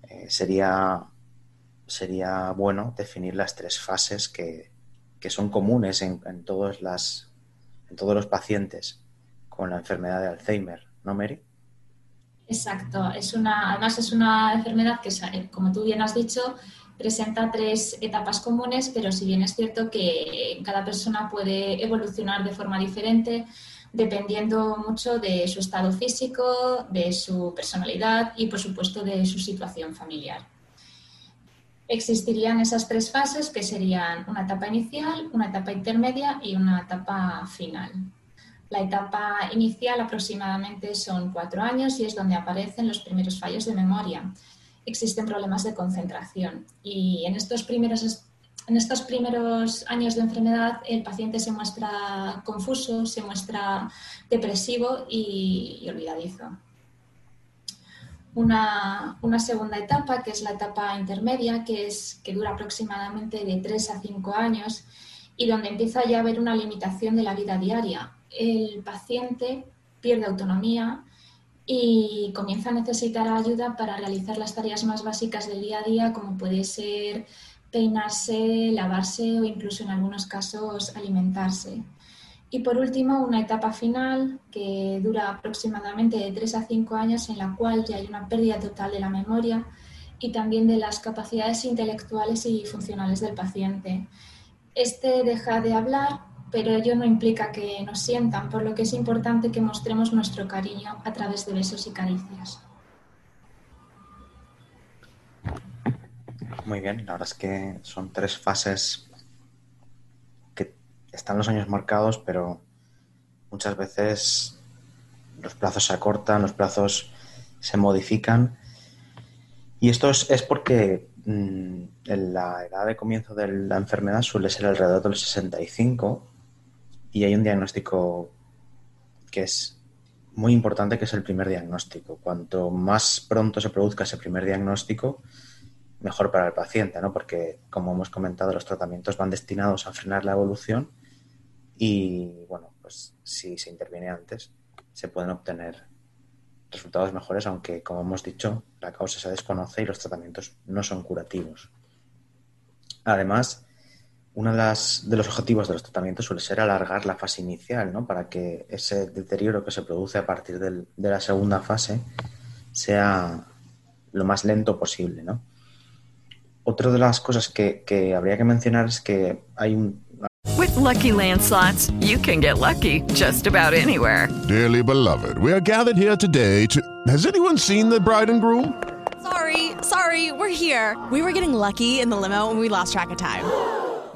eh, 0.02 0.30
sería, 0.30 1.04
sería 1.86 2.52
bueno 2.52 2.94
definir 2.96 3.34
las 3.34 3.54
tres 3.54 3.78
fases 3.78 4.30
que, 4.30 4.70
que 5.20 5.28
son 5.28 5.50
comunes 5.50 6.00
en, 6.00 6.22
en, 6.24 6.44
todos 6.44 6.80
las, 6.80 7.30
en 7.90 7.96
todos 7.96 8.14
los 8.14 8.26
pacientes 8.26 9.02
con 9.58 9.70
la 9.70 9.78
enfermedad 9.78 10.20
de 10.20 10.28
Alzheimer, 10.28 10.86
¿no, 11.02 11.16
Mary? 11.16 11.40
Exacto. 12.46 13.10
Es 13.10 13.34
una, 13.34 13.72
además 13.72 13.98
es 13.98 14.12
una 14.12 14.52
enfermedad 14.54 15.00
que, 15.00 15.50
como 15.50 15.72
tú 15.72 15.82
bien 15.82 16.00
has 16.00 16.14
dicho, 16.14 16.54
presenta 16.96 17.50
tres 17.50 17.98
etapas 18.00 18.38
comunes, 18.38 18.88
pero 18.94 19.10
si 19.10 19.26
bien 19.26 19.42
es 19.42 19.56
cierto 19.56 19.90
que 19.90 20.62
cada 20.64 20.84
persona 20.84 21.28
puede 21.28 21.82
evolucionar 21.82 22.44
de 22.44 22.52
forma 22.52 22.78
diferente, 22.78 23.46
dependiendo 23.92 24.76
mucho 24.76 25.18
de 25.18 25.48
su 25.48 25.58
estado 25.58 25.90
físico, 25.90 26.86
de 26.88 27.12
su 27.12 27.52
personalidad 27.52 28.34
y, 28.36 28.46
por 28.46 28.60
supuesto, 28.60 29.02
de 29.02 29.26
su 29.26 29.40
situación 29.40 29.92
familiar. 29.92 30.42
Existirían 31.88 32.60
esas 32.60 32.86
tres 32.86 33.10
fases 33.10 33.50
que 33.50 33.64
serían 33.64 34.24
una 34.28 34.42
etapa 34.42 34.68
inicial, 34.68 35.28
una 35.32 35.46
etapa 35.46 35.72
intermedia 35.72 36.38
y 36.44 36.54
una 36.54 36.82
etapa 36.82 37.44
final. 37.48 37.90
La 38.70 38.80
etapa 38.80 39.50
inicial 39.52 40.00
aproximadamente 40.00 40.94
son 40.94 41.32
cuatro 41.32 41.62
años 41.62 41.98
y 41.98 42.04
es 42.04 42.14
donde 42.14 42.34
aparecen 42.34 42.88
los 42.88 43.00
primeros 43.00 43.38
fallos 43.38 43.64
de 43.64 43.74
memoria. 43.74 44.32
Existen 44.84 45.26
problemas 45.26 45.64
de 45.64 45.74
concentración 45.74 46.66
y 46.82 47.24
en 47.26 47.34
estos 47.34 47.62
primeros, 47.62 48.24
años 49.88 50.14
de 50.14 50.20
enfermedad 50.20 50.80
el 50.86 51.02
paciente 51.02 51.40
se 51.40 51.52
muestra 51.52 52.42
confuso, 52.44 53.06
se 53.06 53.22
muestra 53.22 53.90
depresivo 54.28 55.06
y 55.08 55.86
olvidadizo 55.88 56.58
una, 58.38 59.38
segunda 59.38 59.78
etapa, 59.78 60.22
que 60.22 60.30
es 60.30 60.42
la 60.42 60.52
etapa 60.52 60.96
intermedia, 60.98 61.64
que 61.64 61.88
dura 62.32 62.50
aproximadamente 62.50 63.44
de 63.44 63.56
3 63.56 63.90
a 63.90 64.00
5 64.00 64.34
años 64.34 64.84
y 65.36 65.48
donde 65.48 65.68
empieza 65.68 66.04
ya 66.04 66.18
a 66.18 66.20
haber 66.20 66.38
una 66.38 66.54
limitación 66.54 67.16
de 67.16 67.22
la 67.22 67.34
vida 67.34 67.58
diaria. 67.58 68.12
El 68.30 68.82
paciente 68.82 69.64
pierde 70.00 70.26
autonomía 70.26 71.04
y 71.66 72.32
comienza 72.34 72.70
a 72.70 72.72
necesitar 72.72 73.28
ayuda 73.28 73.76
para 73.76 73.96
realizar 73.96 74.38
las 74.38 74.54
tareas 74.54 74.84
más 74.84 75.04
básicas 75.04 75.46
del 75.46 75.60
día 75.60 75.80
a 75.80 75.82
día, 75.82 76.12
como 76.12 76.38
puede 76.38 76.64
ser 76.64 77.26
peinarse, 77.70 78.70
lavarse 78.72 79.38
o 79.38 79.44
incluso 79.44 79.84
en 79.84 79.90
algunos 79.90 80.26
casos 80.26 80.96
alimentarse. 80.96 81.82
Y 82.50 82.60
por 82.60 82.78
último, 82.78 83.22
una 83.22 83.40
etapa 83.40 83.72
final 83.72 84.40
que 84.50 85.00
dura 85.02 85.28
aproximadamente 85.28 86.16
de 86.16 86.32
3 86.32 86.54
a 86.54 86.62
5 86.62 86.96
años 86.96 87.28
en 87.28 87.36
la 87.36 87.54
cual 87.54 87.84
ya 87.84 87.96
hay 87.96 88.06
una 88.06 88.26
pérdida 88.26 88.58
total 88.58 88.92
de 88.92 89.00
la 89.00 89.10
memoria 89.10 89.66
y 90.18 90.32
también 90.32 90.66
de 90.66 90.78
las 90.78 90.98
capacidades 91.00 91.64
intelectuales 91.66 92.46
y 92.46 92.64
funcionales 92.64 93.20
del 93.20 93.34
paciente. 93.34 94.08
Este 94.74 95.22
deja 95.24 95.60
de 95.60 95.74
hablar, 95.74 96.20
pero 96.50 96.70
ello 96.70 96.94
no 96.94 97.04
implica 97.04 97.52
que 97.52 97.82
nos 97.84 98.00
sientan, 98.00 98.48
por 98.48 98.62
lo 98.62 98.74
que 98.74 98.82
es 98.82 98.92
importante 98.92 99.50
que 99.50 99.60
mostremos 99.60 100.12
nuestro 100.12 100.46
cariño 100.48 101.00
a 101.04 101.12
través 101.12 101.46
de 101.46 101.52
besos 101.52 101.86
y 101.86 101.90
caricias. 101.90 102.60
Muy 106.64 106.80
bien, 106.80 107.06
la 107.06 107.12
verdad 107.12 107.28
es 107.28 107.34
que 107.34 107.78
son 107.82 108.12
tres 108.12 108.36
fases 108.36 109.08
están 111.18 111.38
los 111.38 111.48
años 111.48 111.68
marcados, 111.68 112.18
pero 112.18 112.60
muchas 113.50 113.76
veces 113.76 114.60
los 115.42 115.54
plazos 115.54 115.86
se 115.86 115.92
acortan, 115.92 116.42
los 116.42 116.52
plazos 116.52 117.10
se 117.60 117.76
modifican. 117.76 118.58
Y 119.80 119.90
esto 119.90 120.10
es, 120.10 120.42
porque 120.42 121.08
mm, 121.24 121.82
la 122.04 122.64
edad 122.66 122.86
de 122.86 122.96
comienzo 122.96 123.34
de 123.34 123.48
la 123.48 123.76
enfermedad 123.76 124.22
suele 124.22 124.50
ser 124.50 124.66
alrededor 124.66 125.02
de 125.02 125.08
los 125.10 125.20
65 125.20 126.27
y 127.12 127.24
hay 127.24 127.34
un 127.34 127.42
diagnóstico 127.42 128.30
que 129.30 129.42
es 129.42 129.80
muy 130.34 130.52
importante, 130.52 130.98
que 130.98 131.04
es 131.04 131.12
el 131.14 131.22
primer 131.22 131.48
diagnóstico. 131.48 132.16
Cuanto 132.16 132.70
más 132.70 133.20
pronto 133.20 133.60
se 133.60 133.70
produzca 133.70 134.04
ese 134.04 134.16
primer 134.16 134.44
diagnóstico, 134.44 135.22
mejor 136.00 136.30
para 136.30 136.46
el 136.46 136.52
paciente, 136.52 137.00
¿no? 137.00 137.12
Porque, 137.12 137.60
como 137.70 137.92
hemos 137.92 138.10
comentado, 138.10 138.52
los 138.52 138.64
tratamientos 138.64 139.16
van 139.16 139.30
destinados 139.30 139.86
a 139.86 139.92
frenar 139.92 140.24
la 140.24 140.32
evolución 140.32 140.90
y, 141.76 142.44
bueno, 142.48 142.72
pues 142.80 143.14
si 143.22 143.58
se 143.58 143.70
interviene 143.70 144.08
antes, 144.08 144.52
se 144.92 145.08
pueden 145.08 145.30
obtener 145.30 145.86
resultados 146.70 147.12
mejores, 147.12 147.46
aunque, 147.46 147.82
como 147.82 148.02
hemos 148.02 148.22
dicho, 148.22 148.62
la 148.80 148.92
causa 148.92 149.18
se 149.18 149.30
desconoce 149.30 149.82
y 149.82 149.86
los 149.86 149.98
tratamientos 149.98 150.56
no 150.66 150.82
son 150.82 151.02
curativos. 151.02 151.70
Además, 153.04 153.66
uno 154.38 154.52
de, 154.52 154.56
las, 154.56 155.02
de 155.10 155.16
los 155.16 155.26
objetivos 155.26 155.66
de 155.66 155.74
los 155.74 155.82
tratamientos 155.82 156.24
suele 156.24 156.40
ser 156.40 156.60
alargar 156.60 157.04
la 157.06 157.16
fase 157.16 157.42
inicial, 157.42 157.92
¿no? 157.92 158.06
Para 158.06 158.28
que 158.28 158.66
ese 158.68 159.10
deterioro 159.10 159.64
que 159.64 159.72
se 159.72 159.82
produce 159.82 160.16
a 160.16 160.24
partir 160.24 160.60
de 160.60 160.86
la 160.96 161.18
segunda 161.18 161.58
fase 161.58 161.98
sea 162.70 163.44
lo 164.12 164.24
más 164.24 164.44
lento 164.44 164.78
posible, 164.78 165.24
¿no? 165.24 165.42
Otra 166.62 166.92
de 166.92 167.00
las 167.00 167.20
cosas 167.20 167.48
que, 167.48 167.82
que 167.84 168.14
habría 168.14 168.36
que 168.36 168.44
mencionar 168.44 168.86
es 168.86 169.00
que 169.00 169.42
hay 169.56 169.74
un, 169.74 170.04
With 170.56 170.76
lucky 170.76 171.10
landslots, 171.10 171.92
you 172.00 172.18
can 172.18 172.40
get 172.40 172.58
lucky 172.58 173.02
just 173.14 173.48
about 173.48 173.74
anywhere. 173.74 174.28
Dearly 174.46 174.84
beloved, 174.84 175.38
we 175.38 175.52
are 175.52 175.60
gathered 175.60 175.96
here 175.96 176.16
today 176.16 176.64
to. 176.66 176.80
Has 177.08 177.26
anyone 177.26 177.58
seen 177.58 177.88
the 177.88 177.98
bride 177.98 178.30
and 178.30 178.40
groom? 178.40 178.80
Sorry, 179.20 179.72
sorry, 179.82 180.30
we're 180.30 180.48
here. 180.48 180.96
We 181.10 181.22
were 181.22 181.32
getting 181.32 181.52
lucky 181.52 181.98
in 182.00 182.08
the 182.08 182.16
limo 182.16 182.50
and 182.50 182.60
we 182.60 182.68
lost 182.68 182.92
track 182.92 183.10
of 183.10 183.16
time. 183.16 183.44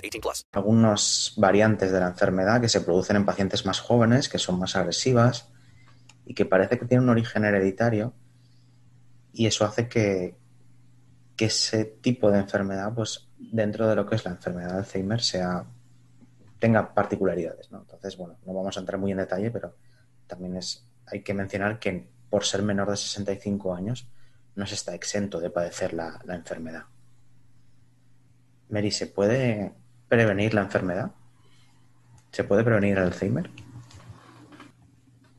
18 0.00 0.20
plus. 0.20 0.46
Algunas 0.52 1.34
variantes 1.36 1.92
de 1.92 2.00
la 2.00 2.08
enfermedad 2.08 2.60
que 2.60 2.68
se 2.68 2.80
producen 2.80 3.16
en 3.16 3.26
pacientes 3.26 3.66
más 3.66 3.80
jóvenes, 3.80 4.28
que 4.28 4.38
son 4.38 4.58
más 4.58 4.76
agresivas 4.76 5.50
y 6.24 6.34
que 6.34 6.44
parece 6.44 6.78
que 6.78 6.86
tienen 6.86 7.04
un 7.04 7.10
origen 7.10 7.44
hereditario 7.44 8.14
y 9.32 9.46
eso 9.46 9.64
hace 9.64 9.88
que, 9.88 10.36
que 11.36 11.46
ese 11.46 11.84
tipo 11.84 12.30
de 12.30 12.40
enfermedad, 12.40 12.92
pues 12.94 13.28
dentro 13.38 13.88
de 13.88 13.96
lo 13.96 14.06
que 14.06 14.16
es 14.16 14.24
la 14.24 14.32
enfermedad 14.32 14.72
de 14.72 14.78
Alzheimer, 14.78 15.20
sea 15.20 15.64
tenga 16.58 16.92
particularidades. 16.92 17.70
¿no? 17.70 17.80
Entonces, 17.80 18.16
bueno, 18.16 18.36
no 18.44 18.52
vamos 18.52 18.76
a 18.76 18.80
entrar 18.80 18.98
muy 18.98 19.12
en 19.12 19.18
detalle, 19.18 19.50
pero 19.50 19.76
también 20.26 20.56
es 20.56 20.84
hay 21.06 21.22
que 21.22 21.34
mencionar 21.34 21.78
que 21.78 22.08
por 22.28 22.44
ser 22.44 22.62
menor 22.62 22.90
de 22.90 22.96
65 22.96 23.74
años 23.74 24.08
no 24.54 24.66
se 24.66 24.74
está 24.74 24.94
exento 24.94 25.40
de 25.40 25.50
padecer 25.50 25.94
la, 25.94 26.20
la 26.24 26.34
enfermedad. 26.34 26.84
Mary, 28.68 28.90
¿se 28.90 29.06
puede 29.06 29.72
prevenir 30.08 30.54
la 30.54 30.62
enfermedad? 30.62 31.10
¿Se 32.32 32.44
puede 32.44 32.64
prevenir 32.64 32.98
el 32.98 33.04
Alzheimer? 33.04 33.50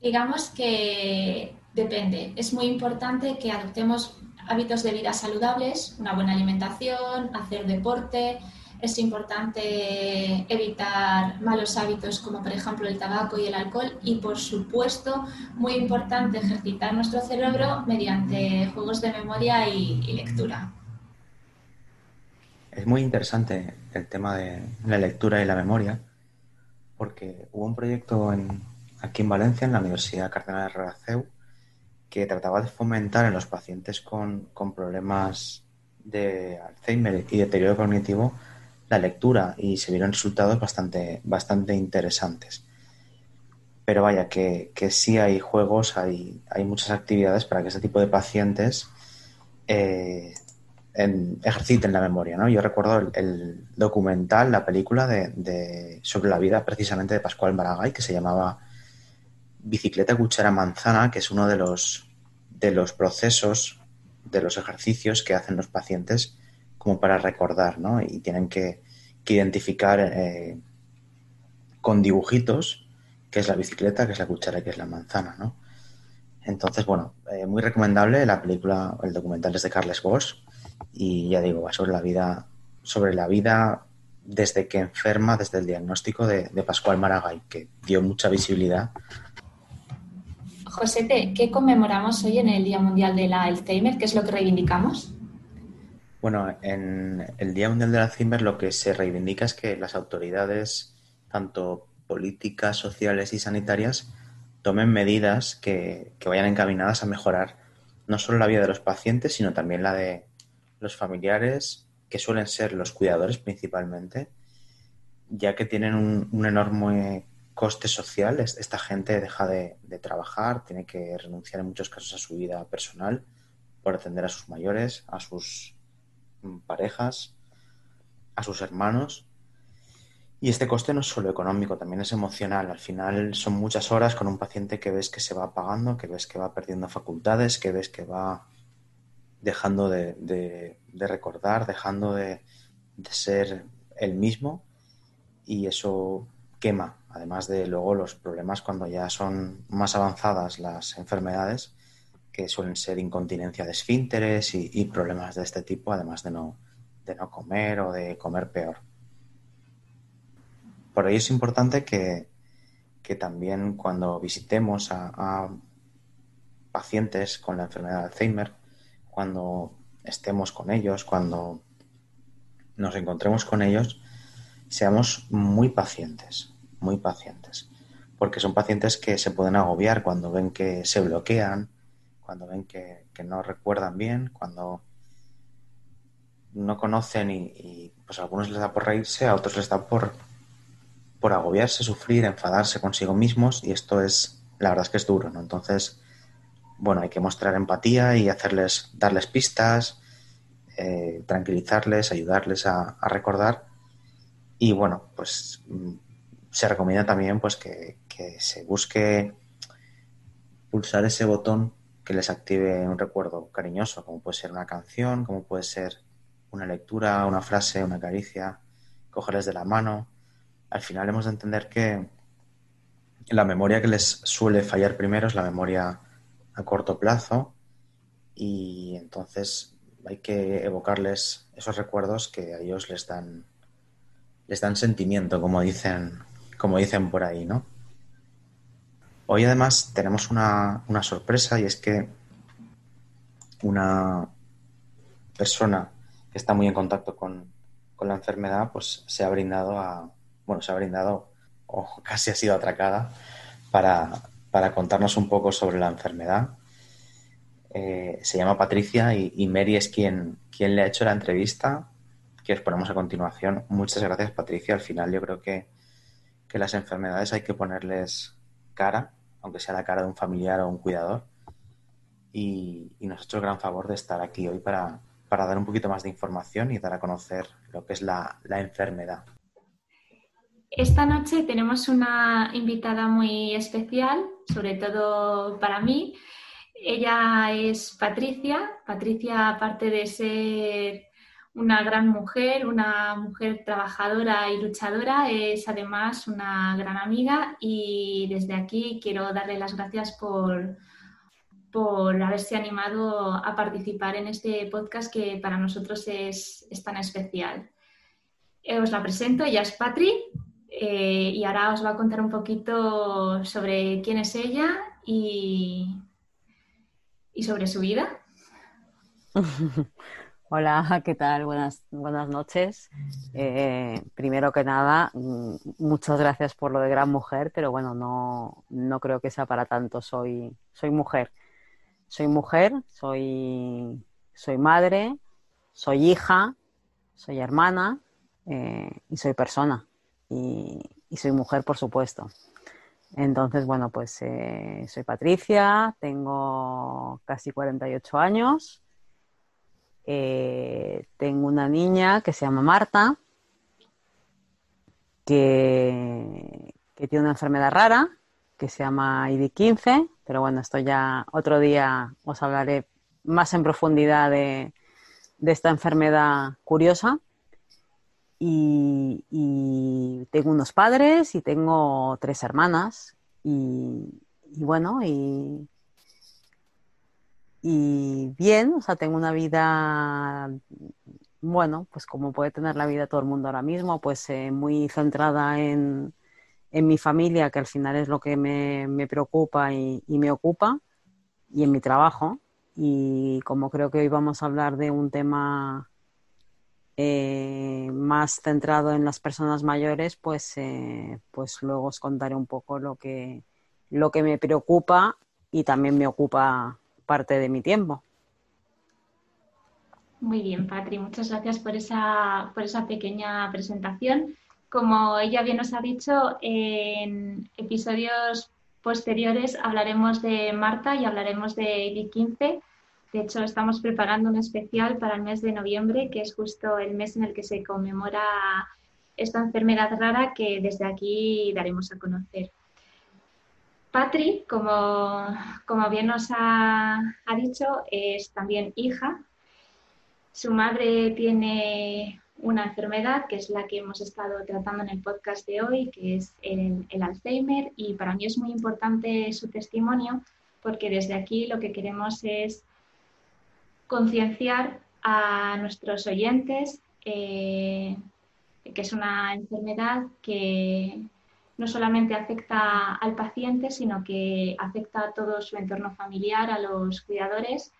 Digamos 0.01 0.49
que 0.49 1.53
depende. 1.73 2.33
Es 2.35 2.53
muy 2.53 2.65
importante 2.65 3.37
que 3.37 3.51
adoptemos 3.51 4.17
hábitos 4.47 4.83
de 4.83 4.91
vida 4.91 5.13
saludables, 5.13 5.95
una 5.99 6.13
buena 6.13 6.33
alimentación, 6.33 7.29
hacer 7.35 7.65
deporte. 7.67 8.39
Es 8.81 8.97
importante 8.97 10.45
evitar 10.47 11.41
malos 11.41 11.75
hábitos 11.77 12.19
como 12.19 12.41
por 12.41 12.51
ejemplo 12.51 12.87
el 12.87 12.97
tabaco 12.97 13.37
y 13.37 13.47
el 13.47 13.53
alcohol 13.53 13.99
y 14.03 14.15
por 14.15 14.37
supuesto 14.37 15.25
muy 15.55 15.73
importante 15.73 16.37
ejercitar 16.37 16.93
nuestro 16.93 17.19
cerebro 17.19 17.83
mediante 17.85 18.71
juegos 18.73 19.01
de 19.01 19.11
memoria 19.11 19.67
y, 19.67 20.01
lectura. 20.13 20.71
Es 22.71 22.85
muy 22.85 23.01
interesante 23.01 23.73
el 23.93 24.07
tema 24.07 24.37
de 24.37 24.61
la 24.85 24.97
lectura 24.97 25.41
y 25.41 25.45
la 25.45 25.55
memoria 25.55 25.99
porque 26.99 27.47
hubo 27.53 27.65
un 27.65 27.75
proyecto 27.75 28.33
en, 28.33 28.61
aquí 28.99 29.21
en 29.21 29.29
Valencia, 29.29 29.65
en 29.65 29.71
la 29.71 29.79
Universidad 29.79 30.29
Cardenal 30.29 30.67
de 30.67 30.73
Raraceu, 30.73 31.25
que 32.09 32.25
trataba 32.25 32.61
de 32.61 32.67
fomentar 32.67 33.25
en 33.25 33.33
los 33.33 33.45
pacientes 33.45 34.01
con, 34.01 34.49
con, 34.53 34.73
problemas 34.73 35.63
de 36.03 36.59
Alzheimer 36.59 37.25
y 37.29 37.37
deterioro 37.37 37.77
cognitivo 37.77 38.33
la 38.89 38.99
lectura 38.99 39.55
y 39.57 39.77
se 39.77 39.91
vieron 39.91 40.11
resultados 40.11 40.59
bastante, 40.59 41.21
bastante 41.23 41.73
interesantes. 41.73 42.65
Pero 43.85 44.03
vaya, 44.03 44.27
que, 44.27 44.71
que 44.75 44.91
sí 44.91 45.17
hay 45.17 45.39
juegos, 45.39 45.97
hay, 45.97 46.41
hay 46.49 46.65
muchas 46.65 46.89
actividades 46.89 47.45
para 47.45 47.61
que 47.61 47.69
ese 47.69 47.79
tipo 47.79 48.01
de 48.01 48.07
pacientes 48.07 48.89
eh, 49.67 50.33
en, 50.93 51.39
ejerciten 51.43 51.93
la 51.93 52.01
memoria. 52.01 52.37
¿no? 52.37 52.49
Yo 52.49 52.61
recuerdo 52.61 53.11
el, 53.13 53.67
documental, 53.75 54.51
la 54.51 54.65
película 54.65 55.07
de, 55.07 55.99
sobre 56.03 56.29
la 56.29 56.39
vida 56.39 56.65
precisamente 56.65 57.13
de 57.13 57.19
Pascual 57.19 57.53
Maragall, 57.53 57.93
que 57.93 58.01
se 58.01 58.13
llamaba 58.13 58.59
bicicleta 59.59 60.15
cuchara 60.15 60.51
manzana, 60.51 61.11
que 61.11 61.19
es 61.19 61.31
uno 61.31 61.47
de 61.47 61.57
los, 61.57 62.09
de 62.49 62.71
los 62.71 62.93
procesos, 62.93 63.79
de 64.25 64.41
los 64.41 64.57
ejercicios 64.57 65.23
que 65.23 65.33
hacen 65.33 65.55
los 65.55 65.67
pacientes 65.67 66.37
como 66.77 66.99
para 66.99 67.17
recordar, 67.17 67.77
¿no? 67.79 68.01
Y 68.01 68.19
tienen 68.19 68.47
que, 68.47 68.81
que 69.25 69.33
identificar 69.33 69.99
eh, 69.99 70.57
con 71.81 72.01
dibujitos 72.01 72.87
qué 73.29 73.41
es 73.41 73.47
la 73.47 73.55
bicicleta, 73.55 74.05
qué 74.05 74.13
es 74.13 74.19
la 74.19 74.27
cuchara 74.27 74.59
y 74.59 74.63
qué 74.63 74.69
es 74.69 74.77
la 74.77 74.85
manzana, 74.85 75.35
¿no? 75.37 75.55
Entonces, 76.41 76.85
bueno, 76.85 77.15
eh, 77.31 77.45
muy 77.45 77.61
recomendable 77.61 78.25
la 78.25 78.41
película, 78.41 78.97
el 79.03 79.13
documental 79.13 79.53
es 79.55 79.61
de 79.61 79.69
Carles 79.69 80.01
Bosch 80.01 80.35
y 80.93 81.29
ya 81.29 81.41
digo, 81.41 81.61
va 81.61 81.73
sobre 81.73 81.91
la 81.91 82.01
vida, 82.01 82.47
sobre 82.83 83.13
la 83.13 83.27
vida 83.27 83.85
desde 84.25 84.67
que 84.67 84.79
enferma, 84.79 85.37
desde 85.37 85.59
el 85.59 85.65
diagnóstico 85.65 86.27
de, 86.27 86.49
de 86.49 86.63
Pascual 86.63 86.97
Maragall, 86.97 87.41
que 87.49 87.67
dio 87.85 88.01
mucha 88.01 88.29
visibilidad 88.29 88.91
Josete, 90.69 91.33
¿qué 91.33 91.49
conmemoramos 91.49 92.23
hoy 92.23 92.37
en 92.37 92.47
el 92.47 92.63
Día 92.63 92.79
Mundial 92.79 93.15
del 93.15 93.33
Alzheimer? 93.33 93.97
¿Qué 93.97 94.05
es 94.05 94.13
lo 94.13 94.23
que 94.23 94.31
reivindicamos? 94.31 95.13
Bueno, 96.21 96.55
en 96.61 97.25
el 97.37 97.53
Día 97.53 97.69
Mundial 97.69 97.91
del 97.91 98.01
Alzheimer 98.01 98.41
lo 98.41 98.57
que 98.57 98.71
se 98.71 98.93
reivindica 98.93 99.45
es 99.45 99.53
que 99.53 99.75
las 99.75 99.95
autoridades, 99.95 100.95
tanto 101.31 101.87
políticas, 102.07 102.77
sociales 102.77 103.33
y 103.33 103.39
sanitarias, 103.39 104.13
tomen 104.61 104.89
medidas 104.89 105.55
que, 105.55 106.13
que 106.19 106.29
vayan 106.29 106.45
encaminadas 106.45 107.03
a 107.03 107.07
mejorar 107.07 107.57
no 108.07 108.19
solo 108.19 108.37
la 108.37 108.47
vida 108.47 108.61
de 108.61 108.67
los 108.67 108.79
pacientes, 108.79 109.33
sino 109.33 109.53
también 109.53 109.81
la 109.83 109.93
de 109.93 110.25
los 110.79 110.95
familiares, 110.95 111.89
que 112.09 112.19
suelen 112.19 112.47
ser 112.47 112.73
los 112.73 112.91
cuidadores 112.91 113.37
principalmente, 113.37 114.29
ya 115.29 115.55
que 115.55 115.65
tienen 115.65 115.93
un, 115.95 116.45
enorme 116.45 117.27
coste 117.53 117.87
social. 117.87 118.39
Esta 118.39 118.79
gente 118.79 119.19
deja 119.21 119.47
de, 119.47 119.77
trabajar, 120.01 120.65
tiene 120.65 120.85
que 120.85 121.17
renunciar 121.17 121.59
en 121.61 121.67
muchos 121.67 121.89
casos 121.89 122.13
a 122.13 122.17
su 122.17 122.37
vida 122.37 122.65
personal 122.65 123.23
por 123.83 123.95
atender 123.95 124.25
a 124.25 124.29
sus 124.29 124.49
mayores, 124.49 125.03
a 125.07 125.19
sus 125.19 125.75
parejas, 126.65 127.35
a 128.35 128.43
sus 128.43 128.61
hermanos. 128.61 129.25
Y 130.41 130.49
este 130.49 130.67
coste 130.67 130.93
no 130.93 131.01
es 131.01 131.07
solo 131.07 131.29
económico, 131.29 131.77
también 131.77 132.01
es 132.01 132.13
emocional. 132.13 132.71
Al 132.71 132.79
final 132.79 133.35
son 133.35 133.53
muchas 133.53 133.91
horas 133.91 134.15
con 134.15 134.27
un 134.27 134.37
paciente 134.37 134.79
que 134.79 134.89
ves 134.89 135.09
que 135.09 135.19
se 135.19 135.33
va 135.33 135.45
apagando, 135.45 135.97
que 135.97 136.07
ves 136.07 136.27
que 136.27 136.39
va 136.39 136.53
perdiendo 136.53 136.87
facultades, 136.87 137.59
que 137.59 137.73
ves 137.73 137.89
que 137.89 138.05
va 138.05 138.47
dejando 139.41 139.89
de, 139.89 140.15
de, 140.19 141.07
recordar, 141.07 141.65
dejando 141.65 142.13
de, 142.13 142.41
de 142.97 143.11
ser 143.11 143.65
el 143.97 144.15
mismo. 144.15 144.63
Y 145.45 145.67
eso 145.67 146.27
quema, 146.59 146.97
además 147.09 147.47
de 147.47 147.65
luego 147.67 147.95
los 147.95 148.15
problemas 148.15 148.61
cuando 148.61 148.87
ya 148.87 149.09
son 149.09 149.65
más 149.69 149.95
avanzadas 149.95 150.59
las 150.59 150.97
enfermedades, 150.97 151.73
que 152.31 152.47
suelen 152.47 152.75
ser 152.75 152.99
incontinencia 152.99 153.65
de 153.65 153.71
esfínteres 153.71 154.53
y, 154.53 154.69
y 154.73 154.85
problemas 154.85 155.35
de 155.35 155.43
este 155.43 155.63
tipo, 155.63 155.91
además 155.91 156.23
de 156.23 156.31
no, 156.31 156.57
de 157.05 157.15
no 157.15 157.29
comer 157.29 157.79
o 157.79 157.91
de 157.91 158.17
comer 158.17 158.51
peor. 158.51 158.77
Por 160.93 161.07
ello 161.07 161.17
es 161.17 161.29
importante 161.29 161.83
que, 161.83 162.29
que 163.01 163.15
también 163.15 163.75
cuando 163.75 164.19
visitemos 164.19 164.91
a, 164.91 165.11
a, 165.15 165.49
pacientes 166.71 167.39
con 167.39 167.57
la 167.57 167.63
enfermedad 167.63 167.99
de 167.99 168.05
Alzheimer, 168.05 168.53
cuando 169.09 169.73
estemos 170.03 170.51
con 170.51 170.71
ellos, 170.71 171.05
cuando 171.05 171.61
nos 172.77 172.95
encontremos 172.95 173.45
con 173.45 173.61
ellos, 173.61 174.01
seamos 174.69 175.27
muy 175.29 175.69
pacientes, 175.69 176.53
muy 176.79 176.97
pacientes, 176.97 177.69
porque 178.17 178.39
son 178.39 178.53
pacientes 178.53 178.97
que 178.97 179.17
se 179.17 179.31
pueden 179.31 179.55
agobiar 179.55 180.03
cuando 180.03 180.31
ven 180.31 180.51
que 180.51 180.85
se 180.85 181.01
bloquean, 181.01 181.69
cuando 182.21 182.47
ven 182.47 182.63
que, 182.63 183.07
que 183.13 183.23
no 183.23 183.41
recuerdan 183.41 183.97
bien, 183.97 184.29
cuando 184.31 184.81
no 186.53 186.77
conocen 186.77 187.31
y, 187.31 187.93
pues 188.05 188.19
a 188.19 188.23
algunos 188.23 188.49
les 188.49 188.59
da 188.59 188.73
por 188.73 188.85
reírse, 188.85 189.27
a 189.27 189.35
otros 189.35 189.57
les 189.57 189.69
da 189.69 189.87
por, 189.87 190.13
por 191.19 191.33
agobiarse, 191.33 191.83
sufrir, 191.83 192.25
enfadarse 192.25 192.81
consigo 192.81 193.13
mismos 193.13 193.63
y 193.63 193.71
esto 193.71 194.01
es, 194.01 194.43
la 194.57 194.69
verdad 194.69 194.85
es 194.85 194.89
que 194.89 194.97
es 194.97 195.07
duro, 195.07 195.29
¿no? 195.29 195.39
Entonces, 195.39 196.01
bueno, 196.79 197.01
hay 197.01 197.09
que 197.09 197.19
mostrar 197.19 197.55
empatía 197.55 198.15
y 198.15 198.29
hacerles, 198.29 198.91
darles 198.93 199.27
pistas, 199.27 200.01
eh, 200.77 201.23
tranquilizarles, 201.27 202.11
ayudarles 202.11 202.65
a, 202.65 202.97
recordar 203.01 203.65
y 204.57 204.71
bueno, 204.71 205.09
pues 205.15 205.61
se 206.51 206.67
recomienda 206.67 207.05
también 207.05 207.39
pues 207.39 207.57
que, 207.57 207.97
se 208.39 208.63
busque 208.65 209.33
pulsar 210.69 211.05
ese 211.05 211.23
botón 211.23 211.73
que 212.03 212.13
les 212.13 212.29
active 212.29 212.87
un 212.87 212.99
recuerdo 212.99 213.49
cariñoso, 213.49 214.03
como 214.03 214.19
puede 214.19 214.37
ser 214.37 214.51
una 214.51 214.65
canción, 214.65 215.23
como 215.23 215.43
puede 215.43 215.63
ser 215.63 215.99
una 216.51 216.65
lectura, 216.65 217.25
una 217.25 217.41
frase, 217.41 217.81
una 217.81 217.99
caricia, 217.99 218.59
cogerles 219.09 219.45
de 219.45 219.53
la 219.53 219.63
mano. 219.63 220.07
Al 220.69 220.81
final 220.81 221.07
hemos 221.07 221.25
de 221.25 221.31
entender 221.31 221.69
que 221.69 222.09
la 223.29 223.45
memoria 223.45 223.81
que 223.81 223.87
les 223.87 224.03
suele 224.03 224.63
fallar 224.63 224.97
primero 224.97 225.27
es 225.27 225.35
la 225.35 225.43
memoria 225.43 226.01
a 226.59 226.65
corto 226.65 226.99
plazo 226.99 227.53
y 228.35 228.95
entonces 228.97 229.75
hay 230.05 230.17
que 230.17 230.63
evocarles 230.63 231.47
esos 231.55 231.77
recuerdos 231.77 232.27
que 232.27 232.53
a 232.53 232.59
ellos 232.59 232.89
les 232.89 233.07
dan 233.07 233.45
les 234.47 234.61
dan 234.61 234.75
sentimiento, 234.75 235.39
como 235.39 235.61
dicen, 235.61 236.19
como 236.57 236.77
dicen 236.77 237.11
por 237.11 237.23
ahí, 237.23 237.45
¿no? 237.45 237.63
Hoy 239.27 239.45
además 239.45 239.91
tenemos 239.93 240.31
una, 240.31 240.83
una 240.87 241.03
sorpresa 241.03 241.59
y 241.59 241.65
es 241.65 241.75
que 241.75 242.09
una 243.61 244.27
persona 245.37 245.91
que 246.31 246.39
está 246.39 246.55
muy 246.55 246.65
en 246.67 246.73
contacto 246.73 247.15
con, 247.15 247.45
con 247.95 248.07
la 248.07 248.15
enfermedad, 248.15 248.71
pues 248.71 249.03
se 249.05 249.23
ha 249.23 249.29
brindado 249.29 249.77
a, 249.77 250.09
bueno, 250.47 250.63
se 250.63 250.71
ha 250.71 250.75
brindado 250.75 251.29
o 251.67 252.01
casi 252.03 252.31
ha 252.31 252.35
sido 252.35 252.55
atracada 252.55 253.11
para, 253.69 254.23
para 254.51 254.73
contarnos 254.73 255.17
un 255.17 255.29
poco 255.29 255.51
sobre 255.51 255.79
la 255.79 255.87
enfermedad. 255.87 256.57
Eh, 257.71 258.19
se 258.23 258.37
llama 258.37 258.57
Patricia 258.57 259.13
y, 259.13 259.47
Mary 259.47 259.75
es 259.75 259.89
quien, 259.89 260.37
quien 260.49 260.75
le 260.75 260.81
ha 260.81 260.87
hecho 260.87 261.05
la 261.05 261.11
entrevista 261.11 261.89
que 262.43 262.53
os 262.53 262.61
ponemos 262.61 262.89
a 262.89 262.95
continuación. 262.95 263.63
Muchas 263.69 264.01
gracias, 264.01 264.31
Patricia. 264.31 264.73
Al 264.73 264.81
final 264.81 265.11
yo 265.11 265.21
creo 265.21 265.41
que, 265.41 265.67
que 266.47 266.57
las 266.57 266.73
enfermedades 266.73 267.31
hay 267.31 267.41
que 267.41 267.53
ponerles 267.53 268.35
cara, 268.73 269.11
aunque 269.41 269.59
sea 269.59 269.75
la 269.75 269.83
cara 269.83 270.01
de 270.01 270.07
un 270.07 270.15
familiar 270.15 270.59
o 270.61 270.67
un 270.67 270.79
cuidador. 270.79 271.25
Y, 272.33 272.91
y 272.99 273.07
nos 273.07 273.21
ha 273.21 273.23
hecho 273.23 273.37
el 273.37 273.43
gran 273.43 273.59
favor 273.59 273.87
de 273.87 273.95
estar 273.95 274.21
aquí 274.21 274.47
hoy 274.47 274.59
para, 274.59 274.99
para 275.27 275.45
dar 275.45 275.57
un 275.57 275.65
poquito 275.65 275.89
más 275.89 276.03
de 276.03 276.09
información 276.09 276.71
y 276.71 276.79
dar 276.79 276.93
a 276.93 276.99
conocer 276.99 277.47
lo 277.71 277.85
que 277.85 277.93
es 277.93 278.01
la, 278.01 278.39
la 278.43 278.59
enfermedad. 278.59 279.25
Esta 280.71 281.05
noche 281.05 281.43
tenemos 281.43 281.87
una 281.87 282.51
invitada 282.53 283.07
muy 283.07 283.55
especial, 283.55 284.23
sobre 284.53 284.75
todo 284.75 285.59
para 285.59 285.79
mí. 285.79 286.15
Ella 286.73 287.51
es 287.51 287.95
Patricia. 287.99 288.71
Patricia, 288.85 289.49
aparte 289.49 289.89
de 289.89 290.05
ser 290.05 291.09
una 291.55 291.83
gran 291.83 292.07
mujer, 292.07 292.67
una 292.67 293.15
mujer 293.15 293.63
trabajadora 293.65 294.49
y 294.51 294.61
luchadora, 294.61 295.29
es 295.29 295.67
además 295.67 296.27
una 296.27 296.75
gran 296.77 296.97
amiga 296.97 297.57
y 297.59 298.27
desde 298.29 298.53
aquí 298.53 298.99
quiero 299.01 299.33
darle 299.33 299.59
las 299.59 299.75
gracias 299.75 300.13
por, 300.13 300.77
por 301.71 302.21
haberse 302.21 302.55
animado 302.55 303.33
a 303.33 303.55
participar 303.55 304.15
en 304.15 304.27
este 304.27 304.67
podcast 304.67 305.11
que 305.11 305.39
para 305.41 305.57
nosotros 305.57 306.07
es, 306.07 306.65
es 306.69 306.83
tan 306.83 306.97
especial. 306.97 307.69
Eh, 308.63 308.79
os 308.79 308.91
la 308.91 309.01
presento, 309.01 309.43
ella 309.43 309.61
es 309.61 309.71
Patri 309.71 310.13
eh, 310.71 311.31
y 311.33 311.43
ahora 311.43 311.73
os 311.73 311.83
va 311.83 311.91
a 311.91 311.97
contar 311.97 312.21
un 312.21 312.29
poquito 312.29 313.43
sobre 313.43 314.01
quién 314.01 314.17
es 314.17 314.35
ella 314.35 314.69
y, 315.05 315.95
sobre 317.41 317.67
su 317.67 317.79
vida. 317.79 318.07
Hola, 320.51 321.01
¿qué 321.05 321.15
tal? 321.15 321.45
Buenas, 321.45 321.85
buenas 321.91 322.27
noches. 322.27 322.89
Eh, 323.33 324.01
primero 324.15 324.51
que 324.51 324.63
nada, 324.63 325.11
mm, 325.13 325.55
muchas 325.77 326.19
gracias 326.19 326.55
por 326.55 326.71
lo 326.71 326.79
de 326.79 326.89
gran 326.89 327.09
mujer, 327.09 327.51
pero 327.53 327.71
bueno, 327.71 327.93
no, 327.93 328.63
no 328.69 328.99
creo 328.99 329.19
que 329.19 329.31
sea 329.31 329.45
para 329.45 329.65
tanto. 329.65 330.01
Soy, 330.01 330.55
soy 330.73 330.89
mujer. 330.89 331.31
Soy 332.07 332.27
mujer, 332.27 332.73
soy, 332.87 334.03
soy 334.33 334.57
madre, 334.57 335.15
soy 335.73 336.11
hija, 336.11 336.55
soy 337.15 337.39
hermana 337.39 337.99
eh, 338.47 338.89
y 339.09 339.17
soy 339.17 339.33
persona. 339.33 339.87
Y, 340.29 340.81
soy 341.15 341.31
mujer, 341.31 341.63
por 341.63 341.77
supuesto. 341.77 342.29
Entonces, 343.15 343.65
bueno, 343.65 343.89
pues 343.89 344.21
eh, 344.21 344.85
soy 344.87 345.03
Patricia, 345.03 345.95
tengo 345.99 347.21
casi 347.25 347.51
48 347.51 348.17
años. 348.17 348.83
Eh, 350.05 351.07
tengo 351.17 351.47
una 351.47 351.67
niña 351.67 352.21
que 352.21 352.33
se 352.33 352.45
llama 352.45 352.61
Marta, 352.61 353.17
que, 355.25 356.73
que, 356.95 357.07
tiene 357.07 357.23
una 357.23 357.31
enfermedad 357.31 357.71
rara, 357.71 358.09
que 358.57 358.69
se 358.69 358.83
llama 358.83 359.29
ID15, 359.29 360.09
pero 360.25 360.41
bueno, 360.41 360.61
esto 360.61 360.79
ya 360.79 361.25
otro 361.31 361.59
día 361.59 362.15
os 362.23 362.41
hablaré 362.41 362.87
más 363.23 363.53
en 363.53 363.63
profundidad 363.63 364.31
de, 364.31 364.73
de 365.39 365.51
esta 365.51 365.69
enfermedad 365.69 366.53
curiosa. 366.63 367.19
Y, 368.39 369.25
tengo 370.31 370.51
unos 370.51 370.73
padres 370.73 371.35
y 371.35 371.41
tengo 371.41 372.17
tres 372.21 372.43
hermanas. 372.43 373.17
Y, 373.43 374.21
y 374.53 374.63
bueno, 374.63 374.99
y, 375.03 375.67
y 377.61 378.33
bien, 378.37 378.73
o 378.73 378.81
sea, 378.81 378.95
tengo 378.95 379.17
una 379.17 379.31
vida, 379.31 380.49
bueno, 381.41 381.87
pues 381.91 382.05
como 382.05 382.31
puede 382.31 382.51
tener 382.51 382.75
la 382.75 382.85
vida 382.85 383.07
todo 383.07 383.19
el 383.21 383.27
mundo 383.27 383.47
ahora 383.49 383.61
mismo, 383.61 383.99
pues 383.99 384.29
eh, 384.29 384.51
muy 384.51 384.87
centrada 384.89 385.59
en, 385.59 386.13
en, 386.71 386.87
mi 386.87 386.97
familia, 386.97 387.49
que 387.49 387.59
al 387.59 387.67
final 387.67 387.95
es 387.97 388.07
lo 388.07 388.19
que 388.19 388.37
me, 388.37 388.87
me 388.87 389.07
preocupa 389.07 389.73
y, 389.73 390.03
me 390.07 390.31
ocupa, 390.31 390.79
y 391.49 391.63
en 391.63 391.71
mi 391.71 391.81
trabajo. 391.81 392.39
Y 392.75 393.41
como 393.45 393.69
creo 393.69 393.91
que 393.91 393.99
hoy 393.99 394.07
vamos 394.07 394.41
a 394.41 394.45
hablar 394.45 394.77
de 394.77 394.91
un 394.91 395.11
tema 395.11 395.89
eh, 397.01 397.89
más 397.93 398.41
centrado 398.41 398.91
en 398.91 399.05
las 399.05 399.21
personas 399.21 399.63
mayores, 399.63 400.17
pues, 400.17 400.57
eh, 400.57 401.17
pues 401.31 401.59
luego 401.61 401.85
os 401.85 401.99
contaré 402.01 402.35
un 402.35 402.45
poco 402.45 402.77
lo 402.77 402.97
que, 402.97 403.41
lo 403.89 404.11
que 404.11 404.21
me 404.21 404.37
preocupa 404.37 405.15
y 405.49 405.63
también 405.63 405.97
me 405.97 406.07
ocupa 406.07 406.77
parte 407.05 407.39
de 407.39 407.47
mi 407.47 407.61
tiempo. 407.61 408.03
Muy 410.19 410.41
bien, 410.41 410.67
Patri, 410.67 410.99
muchas 410.99 411.29
gracias 411.29 411.59
por 411.59 411.73
esa, 411.73 412.51
por 412.53 412.63
esa 412.63 412.85
pequeña 412.85 413.49
presentación. 413.49 414.35
Como 414.67 415.17
ella 415.19 415.41
bien 415.41 415.55
nos 415.55 415.73
ha 415.73 415.79
dicho, 415.79 416.37
en 416.41 417.49
episodios 417.55 418.51
posteriores 418.81 419.57
hablaremos 419.63 420.21
de 420.21 420.51
Marta 420.51 420.97
y 420.97 421.05
hablaremos 421.05 421.55
de 421.55 421.93
ID15. 421.93 422.61
De 423.11 423.21
hecho, 423.21 423.43
estamos 423.43 423.81
preparando 423.81 424.29
un 424.29 424.37
especial 424.37 424.97
para 424.97 425.15
el 425.15 425.23
mes 425.23 425.41
de 425.41 425.51
noviembre, 425.51 426.09
que 426.11 426.21
es 426.21 426.35
justo 426.35 426.77
el 426.77 426.93
mes 426.93 427.15
en 427.15 427.23
el 427.23 427.33
que 427.33 427.43
se 427.43 427.63
conmemora 427.63 428.21
esta 429.17 429.39
enfermedad 429.39 429.89
rara 429.99 430.33
que 430.35 430.61
desde 430.61 430.85
aquí 430.85 431.51
daremos 431.55 431.91
a 431.91 431.97
conocer. 431.97 432.51
Patri, 433.91 434.45
como, 434.47 435.25
como 435.65 435.89
bien 435.89 436.05
nos 436.05 436.29
ha, 436.29 436.99
ha, 437.25 437.35
dicho, 437.35 437.65
es 437.89 438.29
también 438.29 438.71
hija. 438.75 439.19
Su 440.31 440.51
madre 440.53 441.09
tiene 441.11 442.21
una 442.37 442.65
enfermedad 442.65 443.25
que 443.27 443.37
es 443.37 443.49
la 443.49 443.65
que 443.65 443.79
hemos 443.79 443.99
estado 444.01 444.45
tratando 444.45 444.83
en 444.83 444.89
el 444.89 445.01
podcast 445.01 445.47
de 445.47 445.63
hoy, 445.63 445.89
que 445.89 446.17
es 446.17 446.35
el, 446.43 446.85
el 446.89 447.01
Alzheimer, 447.01 447.71
y 447.75 447.95
para 447.95 448.13
mí 448.13 448.25
es 448.25 448.37
muy 448.37 448.51
importante 448.51 449.33
su 449.33 449.49
testimonio 449.49 450.21
porque 450.61 450.89
desde 450.89 451.13
aquí 451.13 451.47
lo 451.47 451.59
que 451.59 451.71
queremos 451.71 452.19
es 452.23 452.63
concienciar 453.89 454.79
a 455.01 455.57
nuestros 455.57 456.05
oyentes 456.05 456.79
eh, 457.03 457.97
que 458.63 458.81
es 458.81 458.93
una 458.93 459.33
enfermedad 459.33 460.03
que 460.21 461.01
no 461.57 461.67
solamente 461.67 462.13
afecta 462.13 462.95
al 462.95 463.15
paciente, 463.15 463.71
sino 463.71 464.03
que 464.03 464.55
afecta 464.59 464.99
a 465.01 465.11
todo 465.11 465.41
su 465.41 465.57
entorno 465.57 465.91
familiar, 465.95 466.51
a 466.51 466.59
los 466.59 467.01
cuidadores. 467.01 467.73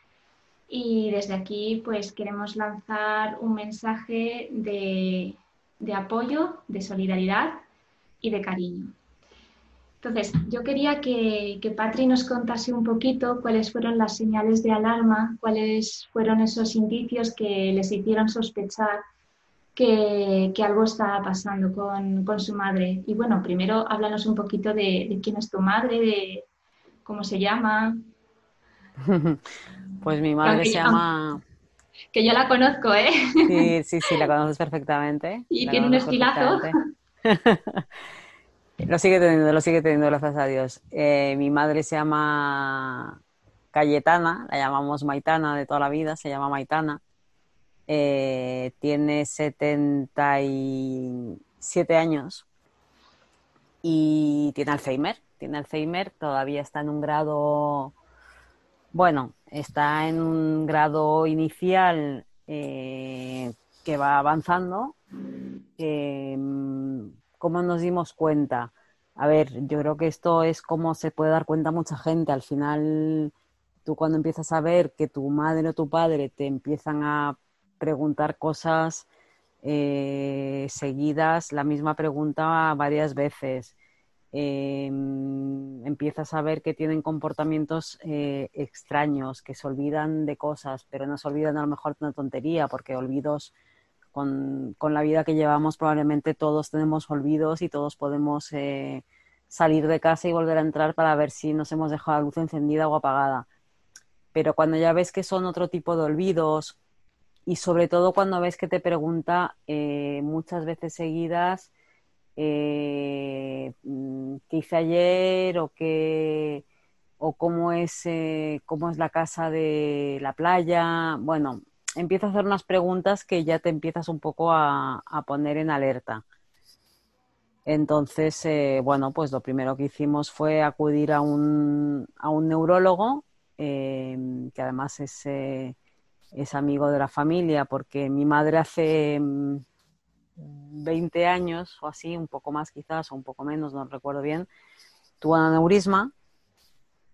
Y 0.68 1.12
desde 1.12 1.36
aquí, 1.36 1.82
pues 1.86 2.12
queremos 2.12 2.56
lanzar 2.56 3.38
un 3.40 3.54
mensaje 3.54 4.50
de, 4.52 5.36
de 5.78 5.94
apoyo, 5.94 6.58
de 6.68 6.82
solidaridad 6.82 7.54
y 8.20 8.32
de 8.32 8.42
cariño. 8.42 8.94
Entonces, 10.02 10.32
yo 10.48 10.64
quería 10.64 11.02
que, 11.02 11.60
que, 11.62 11.72
Patri 11.72 12.08
nos 12.08 12.24
contase 12.24 12.72
un 12.72 12.86
poquito 12.86 13.42
cuáles 13.42 13.70
fueron 13.72 13.98
las 13.98 14.16
señales 14.16 14.64
de 14.64 14.72
alarma, 14.72 15.36
cuáles 15.42 16.08
fueron 16.14 16.40
esos 16.40 16.76
indicios 16.76 17.36
que 17.36 17.74
les 17.74 17.92
hicieron 17.92 18.30
sospechar 18.30 19.02
que, 19.76 20.54
que 20.56 20.64
algo 20.64 20.86
está 20.86 21.22
pasando 21.22 21.74
con, 21.74 22.24
con, 22.24 22.40
su 22.40 22.56
madre. 22.56 23.04
Y 23.08 23.14
bueno, 23.14 23.44
primero 23.44 23.86
háblanos 23.92 24.26
un 24.26 24.36
poquito 24.36 24.74
de, 24.74 25.08
de, 25.10 25.20
quién 25.22 25.36
es 25.36 25.50
tu 25.50 25.60
madre, 25.60 26.00
de 26.00 26.44
cómo 27.04 27.24
se 27.24 27.40
llama. 27.40 27.98
Pues 30.02 30.22
mi 30.22 30.34
madre 30.34 30.64
se 30.64 30.76
llama... 30.76 31.42
Que 32.14 32.26
yo 32.26 32.32
la 32.32 32.48
conozco, 32.48 32.94
¿eh? 32.94 33.10
Sí, 33.34 33.84
sí, 33.84 34.00
sí, 34.00 34.16
la 34.16 34.28
conoces 34.28 34.58
perfectamente. 34.58 35.44
Y 35.50 35.68
tiene 35.68 35.88
un 35.88 35.94
estilazo. 35.94 36.62
lo 38.88 39.00
sigue 39.00 39.20
teniendo, 39.20 39.52
lo 39.52 39.62
sigue 39.62 39.82
teniendo, 39.82 40.08
gracias 40.08 40.36
a 40.36 40.46
Dios. 40.46 40.82
Eh, 40.92 41.36
mi 41.38 41.50
madre 41.50 41.84
se 41.84 41.96
llama 41.96 43.22
Cayetana, 43.72 44.48
la 44.52 44.58
llamamos 44.58 45.04
Maitana 45.04 45.56
de 45.56 45.66
toda 45.66 45.80
la 45.80 45.90
vida, 45.90 46.16
se 46.16 46.30
llama 46.30 46.50
Maitana 46.50 47.02
eh, 47.92 48.72
tiene 48.78 49.26
77 49.26 51.98
años 51.98 52.46
y 53.82 54.52
tiene 54.54 54.74
Alzheimer. 54.74 55.18
Tiene 55.40 55.58
Alzheimer, 55.58 56.12
todavía 56.12 56.62
está 56.62 56.82
en 56.82 56.90
un 56.90 57.02
grado, 57.02 57.94
bueno, 58.94 59.34
está 59.48 60.08
en 60.08 60.22
un 60.22 60.68
grado 60.68 61.26
inicial 61.26 62.28
eh, 62.46 63.54
que 63.84 63.98
va 63.98 64.20
avanzando. 64.20 64.96
Eh, 65.80 66.38
¿Cómo 67.40 67.64
nos 67.64 67.82
dimos 67.82 68.14
cuenta? 68.14 68.74
A 69.16 69.28
ver, 69.28 69.66
yo 69.68 69.80
creo 69.80 69.98
que 69.98 70.08
esto 70.08 70.44
es 70.44 70.62
como 70.62 70.94
se 70.96 71.12
puede 71.12 71.32
dar 71.32 71.46
cuenta 71.46 71.72
mucha 71.72 71.98
gente. 71.98 72.32
Al 72.32 72.44
final 72.44 73.34
tú 73.84 73.96
cuando 73.96 74.18
empiezas 74.18 74.52
a 74.52 74.62
ver 74.62 74.94
que 74.96 75.08
tu 75.08 75.30
madre 75.30 75.70
o 75.70 75.74
tu 75.74 75.90
padre 75.90 76.30
te 76.30 76.46
empiezan 76.46 77.04
a 77.04 77.38
preguntar 77.80 78.38
cosas 78.38 79.08
eh, 79.64 80.68
seguidas, 80.70 81.52
la 81.54 81.64
misma 81.64 81.96
pregunta 81.96 82.74
varias 82.76 83.14
veces, 83.16 83.76
em, 84.32 85.86
empiezas 85.86 86.34
a 86.34 86.42
ver 86.42 86.62
que 86.62 86.74
tienen 86.74 87.02
comportamientos 87.02 88.00
eh, 88.04 88.50
extraños, 88.54 89.42
que 89.42 89.56
se 89.56 89.68
olvidan 89.68 90.26
de 90.26 90.38
cosas, 90.38 90.86
pero 90.90 91.08
no 91.08 91.18
se 91.18 91.28
olvidan 91.28 91.58
a 91.58 91.62
lo 91.62 91.68
mejor 91.68 91.94
de 91.94 92.06
una 92.06 92.14
tontería, 92.14 92.68
porque 92.68 92.96
olvidos 92.96 93.54
con, 94.12 94.76
con 94.78 94.94
la 94.94 95.02
vida 95.02 95.24
que 95.24 95.36
llevamos 95.36 95.78
probablemente 95.78 96.34
todos 96.34 96.70
tenemos 96.70 97.10
olvidos 97.10 97.62
y 97.62 97.70
todos 97.70 97.96
podemos 97.96 98.52
eh, 98.54 99.04
salir 99.48 99.88
de 99.88 100.00
casa 100.00 100.28
y 100.28 100.34
volver 100.34 100.58
a 100.58 100.62
entrar 100.62 100.94
para 100.94 101.16
ver 101.16 101.32
si 101.32 101.54
nos 101.54 101.72
hemos 101.72 101.92
dejado 101.92 102.20
la 102.20 102.24
luz 102.24 102.38
encendida 102.38 102.88
o 102.88 102.96
apagada. 102.96 103.48
Pero 104.32 104.54
cuando 104.54 104.78
ya 104.78 104.94
ves 104.94 105.12
que 105.12 105.24
son 105.24 105.46
otro 105.46 105.68
tipo 105.70 105.98
de 105.98 106.04
olvidos 106.04 106.78
y 107.46 107.56
sobre 107.56 107.88
todo 107.88 108.14
cuando 108.14 108.40
ves 108.40 108.58
que 108.58 108.68
te 108.68 108.80
pregunta 108.80 109.58
eh, 109.68 110.22
muchas 110.24 110.66
veces 110.66 110.94
seguidas 110.94 111.72
eh, 112.36 113.74
mm, 113.84 114.36
qué 114.48 114.58
hice 114.58 114.76
ayer 114.76 115.58
o 115.60 115.70
qué 115.70 116.64
o 117.18 117.34
cómo 117.34 117.72
es 117.72 118.06
eh, 118.06 118.62
cómo 118.66 118.90
es 118.92 118.98
la 118.98 119.10
casa 119.10 119.50
de 119.50 120.20
la 120.22 120.34
playa 120.34 121.18
bueno 121.20 121.62
empieza 122.00 122.28
a 122.28 122.30
hacer 122.30 122.46
unas 122.46 122.64
preguntas 122.64 123.26
que 123.26 123.44
ya 123.44 123.60
te 123.60 123.70
empiezas 123.70 124.10
un 124.10 124.20
poco 124.20 124.52
a, 124.52 125.04
poner 125.28 125.58
en 125.58 125.70
alerta. 125.70 126.26
Entonces 127.66 128.48
bueno 128.84 129.12
pues 129.12 129.32
lo 129.32 129.42
primero 129.42 129.76
que 129.76 129.86
hicimos 129.86 130.32
fue 130.32 130.64
acudir 130.64 131.12
a 131.12 131.22
un, 131.22 132.08
a 132.18 132.30
un 132.30 132.48
neurólogo 132.48 133.26
que 133.58 134.52
además 134.58 135.00
es 135.02 135.28
es 136.32 136.54
amigo 136.54 136.90
de 136.92 137.00
la 137.00 137.08
familia, 137.08 137.66
porque 137.66 138.10
mi 138.10 138.26
madre 138.26 138.58
hace 138.58 139.20
20 140.36 141.20
mm, 141.20 141.28
años 141.28 141.78
o 141.82 141.88
así, 141.88 142.16
un 142.16 142.28
poco 142.28 142.52
más 142.52 142.72
quizás, 142.72 143.12
o 143.12 143.16
un 143.16 143.24
poco 143.24 143.44
menos, 143.44 143.74
no 143.74 143.86
recuerdo 143.86 144.22
bien, 144.22 144.48
tuvo 145.20 145.36
un 145.36 145.42
aneurisma 145.42 146.12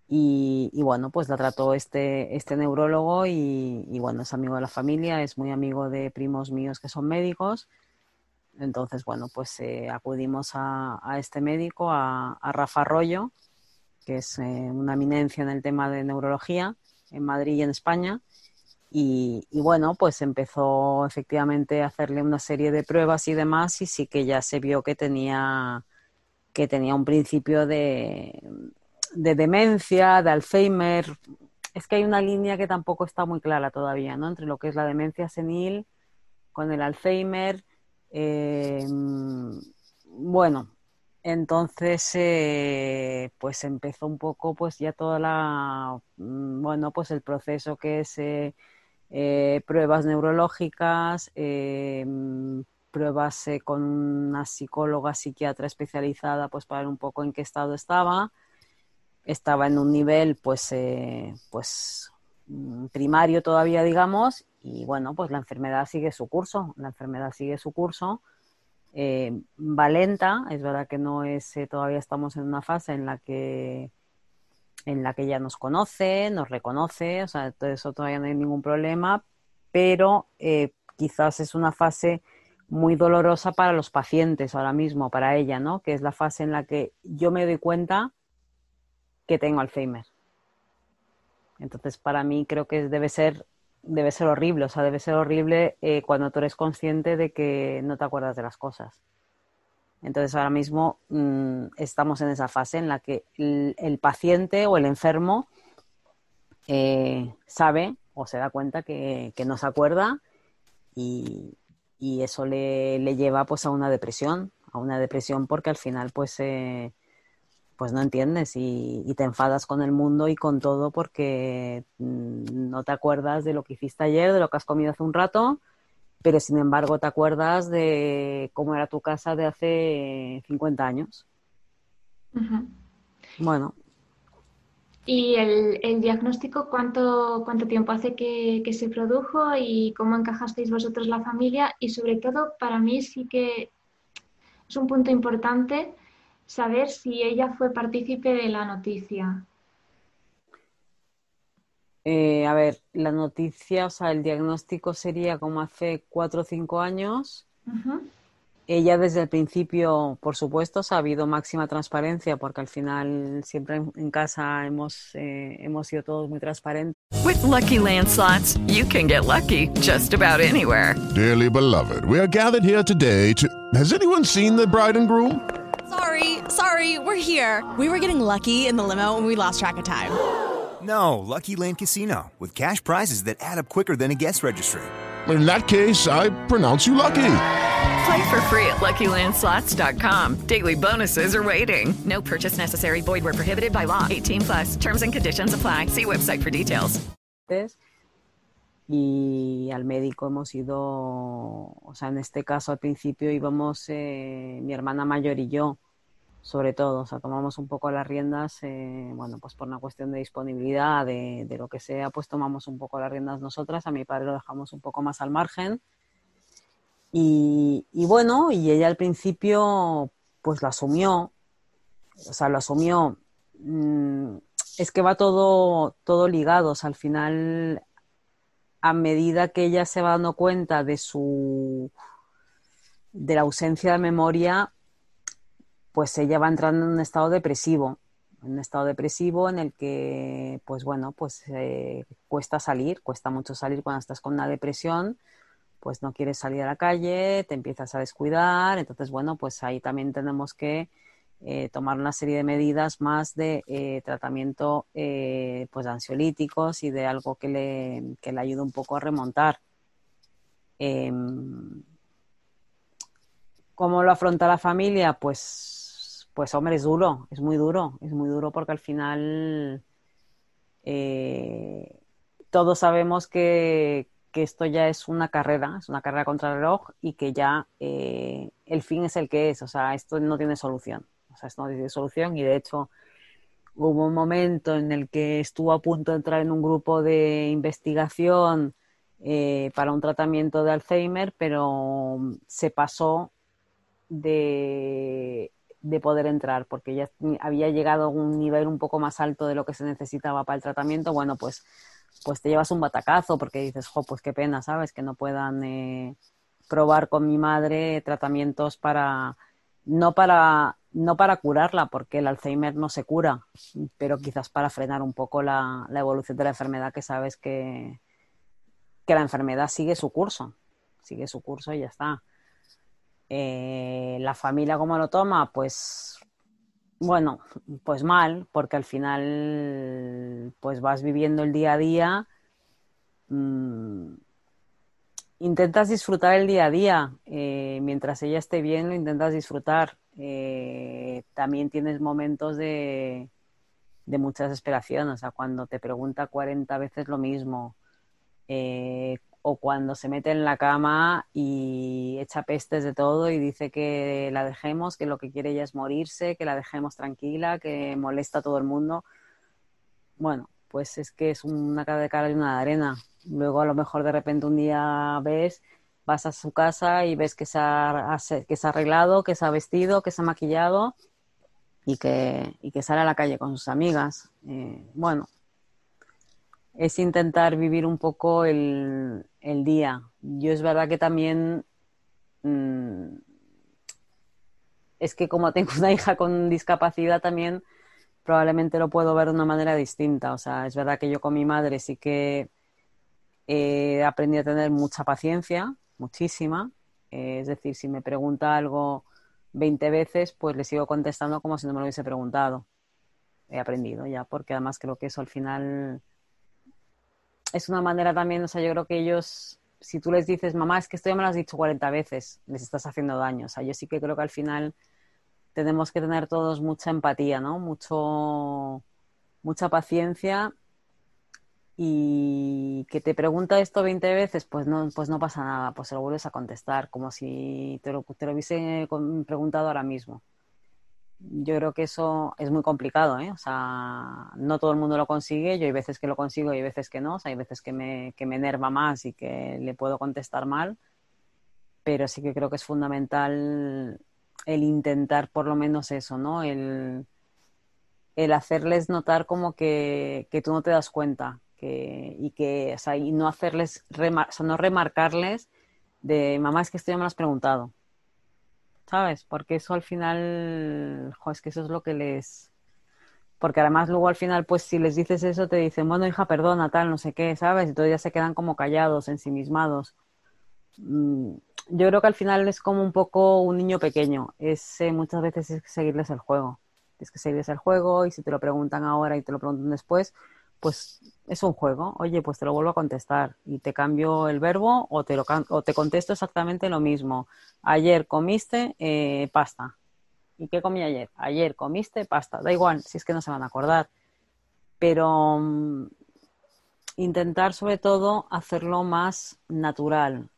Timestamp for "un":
26.94-27.04, 44.06-44.18, 56.88-56.96, 59.78-59.92, 125.02-125.12, 144.76-144.88, 207.58-207.66, 212.68-212.78, 214.72-214.80, 236.92-237.00, 238.52-238.58, 258.60-258.70, 284.06-284.12, 286.50-286.60, 289.90-290.02, 298.08-298.38, 298.66-298.78, 302.70-302.80, 315.02-315.12, 364.46-364.56, 377.86-377.98, 472.82-472.92, 473.42-473.58, 481.42-481.52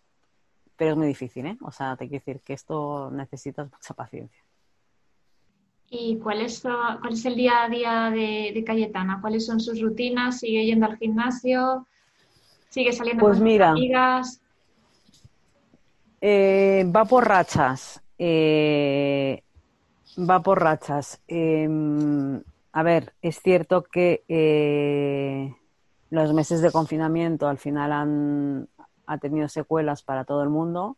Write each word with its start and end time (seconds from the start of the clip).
Pero 0.76 0.92
es 0.92 0.96
muy 0.96 1.08
difícil, 1.08 1.46
¿eh? 1.46 1.58
O 1.62 1.72
sea, 1.72 1.96
te 1.96 2.08
quiero 2.08 2.24
decir 2.24 2.40
que 2.40 2.52
esto 2.52 3.10
necesitas 3.10 3.70
mucha 3.70 3.94
paciencia. 3.94 4.47
¿Y 5.91 6.18
cuál 6.18 6.43
es, 6.43 6.61
cuál 6.61 7.12
es 7.12 7.24
el 7.24 7.34
día 7.36 7.64
a 7.64 7.68
día 7.68 8.11
de, 8.11 8.62
Cayetana? 8.66 9.20
¿Cuáles 9.20 9.47
son 9.47 9.61
sus 9.61 9.80
rutinas? 9.80 10.41
¿Sigue 10.41 10.66
yendo 10.66 10.86
al 10.86 10.99
gimnasio? 10.99 11.86
¿Sigue 12.68 12.93
saliendo 12.93 13.22
pues 13.22 13.39
con 13.39 13.45
mira, 13.45 13.70
sus 13.70 13.78
amigas? 13.78 14.41
Eh, 16.20 16.84
va 16.95 17.05
por 17.07 17.26
rachas. 17.26 18.03
Eh, 18.18 19.43
va 20.18 20.41
por 20.43 20.61
rachas. 20.62 21.20
Em, 21.26 22.43
a 22.72 22.82
ver, 22.82 23.14
es 23.22 23.41
cierto 23.41 23.84
que 23.84 24.24
eh, 24.28 25.55
los 26.11 26.34
meses 26.34 26.61
de 26.61 26.70
confinamiento 26.70 27.49
al 27.49 27.59
final 27.59 27.93
han 27.93 28.68
ha 29.09 29.18
tenido 29.18 29.49
secuelas 29.49 30.03
para 30.03 30.24
todo 30.24 30.43
el 30.43 30.51
mundo, 30.51 30.97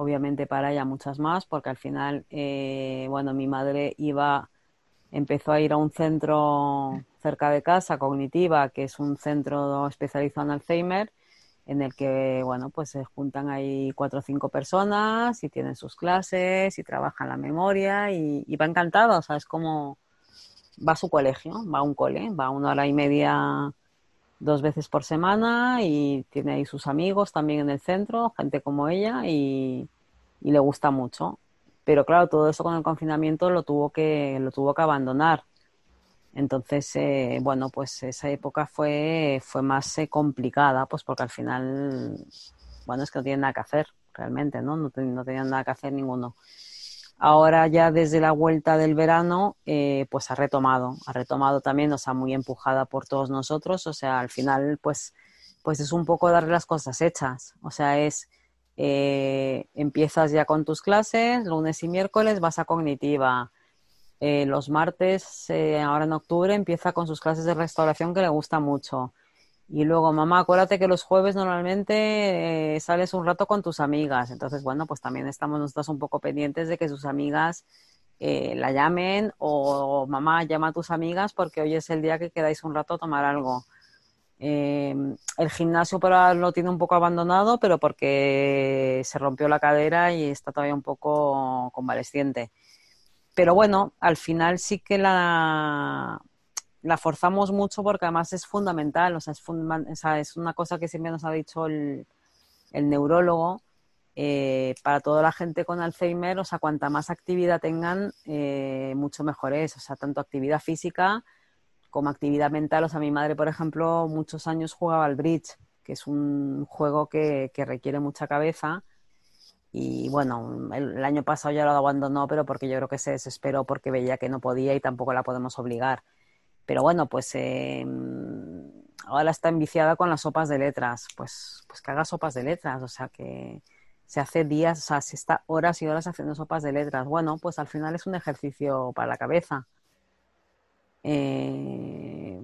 obviamente 0.00 0.46
para 0.46 0.72
ella 0.72 0.86
muchas 0.86 1.18
más, 1.18 1.44
porque 1.44 1.68
al 1.68 1.76
final, 1.76 2.24
eh, 2.30 3.06
bueno, 3.10 3.34
mi 3.34 3.46
madre 3.46 3.94
iba, 3.98 4.48
empezó 5.12 5.52
a 5.52 5.60
ir 5.60 5.74
a 5.74 5.76
un 5.76 5.90
centro 5.90 7.04
cerca 7.22 7.50
de 7.50 7.62
casa, 7.62 7.98
Cognitiva, 7.98 8.70
que 8.70 8.84
es 8.84 8.98
un 8.98 9.18
centro 9.18 9.86
especializado 9.88 10.46
en 10.46 10.52
Alzheimer, 10.52 11.12
en 11.66 11.82
el 11.82 11.94
que, 11.94 12.40
bueno, 12.42 12.70
pues 12.70 12.90
se 12.90 13.04
juntan 13.04 13.50
ahí 13.50 13.92
cuatro 13.94 14.20
o 14.20 14.22
cinco 14.22 14.48
personas 14.48 15.44
y 15.44 15.50
tienen 15.50 15.76
sus 15.76 15.96
clases 15.96 16.78
y 16.78 16.82
trabajan 16.82 17.28
la 17.28 17.36
memoria 17.36 18.10
y, 18.10 18.42
y 18.46 18.56
va 18.56 18.64
encantado, 18.64 19.18
o 19.18 19.22
sea, 19.22 19.36
es 19.36 19.44
como 19.44 19.98
va 20.86 20.92
a 20.94 20.96
su 20.96 21.10
colegio, 21.10 21.52
va 21.70 21.80
a 21.80 21.82
un 21.82 21.94
cole, 21.94 22.30
va 22.30 22.48
una 22.48 22.70
hora 22.70 22.86
y 22.86 22.94
media 22.94 23.70
dos 24.40 24.62
veces 24.62 24.88
por 24.88 25.04
semana 25.04 25.82
y 25.82 26.24
tiene 26.30 26.54
ahí 26.54 26.64
sus 26.64 26.86
amigos 26.86 27.32
también 27.32 27.60
en 27.60 27.70
el 27.70 27.80
centro, 27.80 28.34
gente 28.36 28.62
como 28.62 28.88
ella 28.88 29.22
y, 29.26 29.88
y 30.40 30.50
le 30.50 30.58
gusta 30.58 30.90
mucho. 30.90 31.38
Pero 31.84 32.04
claro, 32.04 32.28
todo 32.28 32.48
eso 32.48 32.64
con 32.64 32.74
el 32.74 32.82
confinamiento 32.82 33.50
lo 33.50 33.62
tuvo 33.62 33.90
que, 33.90 34.38
lo 34.40 34.50
tuvo 34.50 34.74
que 34.74 34.82
abandonar. 34.82 35.44
Entonces, 36.34 36.94
eh, 36.96 37.38
bueno, 37.42 37.70
pues 37.70 38.02
esa 38.02 38.30
época 38.30 38.66
fue, 38.66 39.40
fue 39.42 39.62
más 39.62 39.98
eh, 39.98 40.08
complicada, 40.08 40.86
pues 40.86 41.02
porque 41.02 41.24
al 41.24 41.30
final, 41.30 42.24
bueno, 42.86 43.02
es 43.02 43.10
que 43.10 43.18
no 43.18 43.22
tienen 43.24 43.40
nada 43.40 43.52
que 43.52 43.60
hacer, 43.60 43.88
realmente, 44.14 44.62
¿no? 44.62 44.76
No, 44.76 44.90
no 44.94 45.24
tenían 45.24 45.50
nada 45.50 45.64
que 45.64 45.72
hacer 45.72 45.92
ninguno. 45.92 46.36
Ahora 47.22 47.66
ya 47.66 47.92
desde 47.92 48.18
la 48.18 48.32
vuelta 48.32 48.78
del 48.78 48.94
verano, 48.94 49.58
eh, 49.66 50.06
pues 50.10 50.30
ha 50.30 50.34
retomado, 50.34 50.96
ha 51.04 51.12
retomado 51.12 51.60
también, 51.60 51.92
o 51.92 51.98
sea, 51.98 52.14
muy 52.14 52.32
empujada 52.32 52.86
por 52.86 53.06
todos 53.06 53.28
nosotros, 53.28 53.86
o 53.86 53.92
sea, 53.92 54.20
al 54.20 54.30
final, 54.30 54.78
pues, 54.80 55.12
pues 55.62 55.80
es 55.80 55.92
un 55.92 56.06
poco 56.06 56.30
darle 56.30 56.52
las 56.52 56.64
cosas 56.64 57.02
hechas, 57.02 57.52
o 57.60 57.70
sea, 57.70 57.98
es, 57.98 58.26
eh, 58.78 59.66
empiezas 59.74 60.32
ya 60.32 60.46
con 60.46 60.64
tus 60.64 60.80
clases, 60.80 61.44
lunes 61.44 61.82
y 61.82 61.88
miércoles 61.88 62.40
vas 62.40 62.58
a 62.58 62.64
cognitiva, 62.64 63.52
eh, 64.20 64.46
los 64.46 64.70
martes, 64.70 65.50
ahora 65.84 66.04
en 66.04 66.14
octubre, 66.14 66.54
empieza 66.54 66.92
con 66.92 67.06
sus 67.06 67.20
clases 67.20 67.44
de 67.44 67.52
restauración 67.52 68.14
que 68.14 68.22
le 68.22 68.28
gusta 68.30 68.60
mucho. 68.60 69.12
Y 69.72 69.84
luego, 69.84 70.12
mamá, 70.12 70.40
acuérdate 70.40 70.80
que 70.80 70.88
los 70.88 71.04
jueves 71.04 71.36
normalmente 71.36 72.74
eh, 72.74 72.80
sales 72.80 73.14
un 73.14 73.24
rato 73.24 73.46
con 73.46 73.62
tus 73.62 73.78
amigas. 73.78 74.30
Entonces, 74.32 74.64
bueno, 74.64 74.84
pues 74.86 75.00
también 75.00 75.28
estamos 75.28 75.60
nosotros 75.60 75.88
un 75.88 75.98
poco 75.98 76.18
pendientes 76.18 76.68
de 76.68 76.76
que 76.76 76.88
sus 76.88 77.04
amigas 77.04 77.64
eh, 78.18 78.54
la 78.56 78.72
llamen 78.72 79.32
o 79.38 80.06
mamá 80.08 80.42
llama 80.44 80.68
a 80.68 80.72
tus 80.72 80.90
amigas 80.90 81.32
porque 81.32 81.62
hoy 81.62 81.74
es 81.74 81.88
el 81.90 82.02
día 82.02 82.18
que 82.18 82.30
quedáis 82.30 82.64
un 82.64 82.74
rato 82.74 82.94
a 82.94 82.98
tomar 82.98 83.24
algo. 83.24 83.64
Eh, 84.40 84.94
el 85.38 85.50
gimnasio 85.50 86.00
por 86.00 86.12
ahora 86.14 86.34
lo 86.34 86.52
tiene 86.52 86.70
un 86.70 86.78
poco 86.78 86.96
abandonado, 86.96 87.60
pero 87.60 87.78
porque 87.78 89.02
se 89.04 89.18
rompió 89.20 89.48
la 89.48 89.60
cadera 89.60 90.12
y 90.12 90.24
está 90.24 90.50
todavía 90.52 90.74
un 90.74 90.82
poco 90.82 91.70
convalesciente. 91.72 92.50
Pero 93.34 93.54
bueno, 93.54 93.92
al 94.00 94.16
final 94.16 94.58
sí 94.58 94.80
que 94.80 94.98
la, 94.98 96.20
la 96.82 96.96
forzamos 96.96 97.52
mucho 97.52 97.82
porque 97.82 98.06
además 98.06 98.32
es 98.32 98.46
fundamental, 98.46 99.16
o 99.16 99.20
sea, 99.20 99.32
es, 99.32 99.42
es 100.18 100.36
una 100.36 100.54
cosa 100.54 100.78
que 100.78 100.88
siempre 100.88 101.12
nos 101.12 101.24
ha 101.24 101.30
dicho 101.30 101.66
el, 101.66 102.06
neurólogo, 102.72 103.62
eh, 104.16 104.74
para 104.82 105.00
toda 105.00 105.22
la 105.22 105.32
gente 105.32 105.64
con 105.64 105.80
Alzheimer, 105.80 106.38
o 106.38 106.44
sea, 106.44 106.58
cuanta 106.58 106.90
más 106.90 107.10
actividad 107.10 107.60
tengan, 107.60 108.12
eh, 108.24 108.94
mucho 108.96 109.24
mejor 109.24 109.52
es, 109.54 109.76
o 109.76 109.80
sea, 109.80 109.96
tanto 109.96 110.20
actividad 110.20 110.60
física 110.60 111.24
como 111.90 112.08
actividad 112.08 112.50
mental, 112.50 112.84
o 112.84 112.88
sea, 112.88 113.00
mi 113.00 113.10
madre, 113.10 113.36
por 113.36 113.48
ejemplo, 113.48 114.08
muchos 114.08 114.46
años 114.46 114.72
jugaba 114.72 115.04
al 115.04 115.16
bridge, 115.16 115.56
que 115.82 115.92
es 115.92 116.06
un 116.06 116.64
juego 116.66 117.08
que, 117.08 117.50
requiere 117.56 118.00
mucha 118.00 118.26
cabeza, 118.26 118.84
y 119.72 120.08
bueno, 120.08 120.72
el, 120.72 121.04
año 121.04 121.22
pasado 121.22 121.54
ya 121.54 121.64
lo 121.64 121.72
abandonó, 121.72 122.26
pero 122.26 122.44
porque 122.44 122.68
yo 122.68 122.76
creo 122.76 122.88
que 122.88 122.98
se 122.98 123.12
desesperó 123.12 123.64
porque 123.64 123.90
veía 123.90 124.16
que 124.18 124.28
no 124.28 124.40
podía 124.40 124.74
y 124.74 124.80
tampoco 124.80 125.12
la 125.12 125.22
podemos 125.22 125.58
obligar. 125.58 126.02
Pero 126.70 126.82
bueno, 126.82 127.08
pues 127.08 127.34
eh, 127.34 127.84
ahora 129.06 129.32
está 129.32 129.48
enviciada 129.48 129.96
con 129.96 130.08
las 130.08 130.20
sopas 130.20 130.48
de 130.48 130.56
letras. 130.56 131.08
Pues, 131.16 131.64
pues 131.66 131.82
que 131.82 131.90
haga 131.90 132.04
sopas 132.04 132.34
de 132.34 132.44
letras. 132.44 132.80
O 132.84 132.86
sea, 132.86 133.08
que 133.08 133.60
se 134.06 134.20
hace 134.20 134.44
días, 134.44 134.78
o 134.78 134.82
sea, 134.82 135.00
se 135.00 135.16
está 135.16 135.42
horas 135.48 135.82
y 135.82 135.88
horas 135.88 136.06
haciendo 136.06 136.32
sopas 136.36 136.62
de 136.62 136.70
letras. 136.70 137.08
Bueno, 137.08 137.38
pues 137.38 137.58
al 137.58 137.66
final 137.66 137.96
es 137.96 138.06
un 138.06 138.14
ejercicio 138.14 138.92
para 138.94 139.08
la 139.08 139.16
cabeza. 139.16 139.66
Eh, 141.02 142.40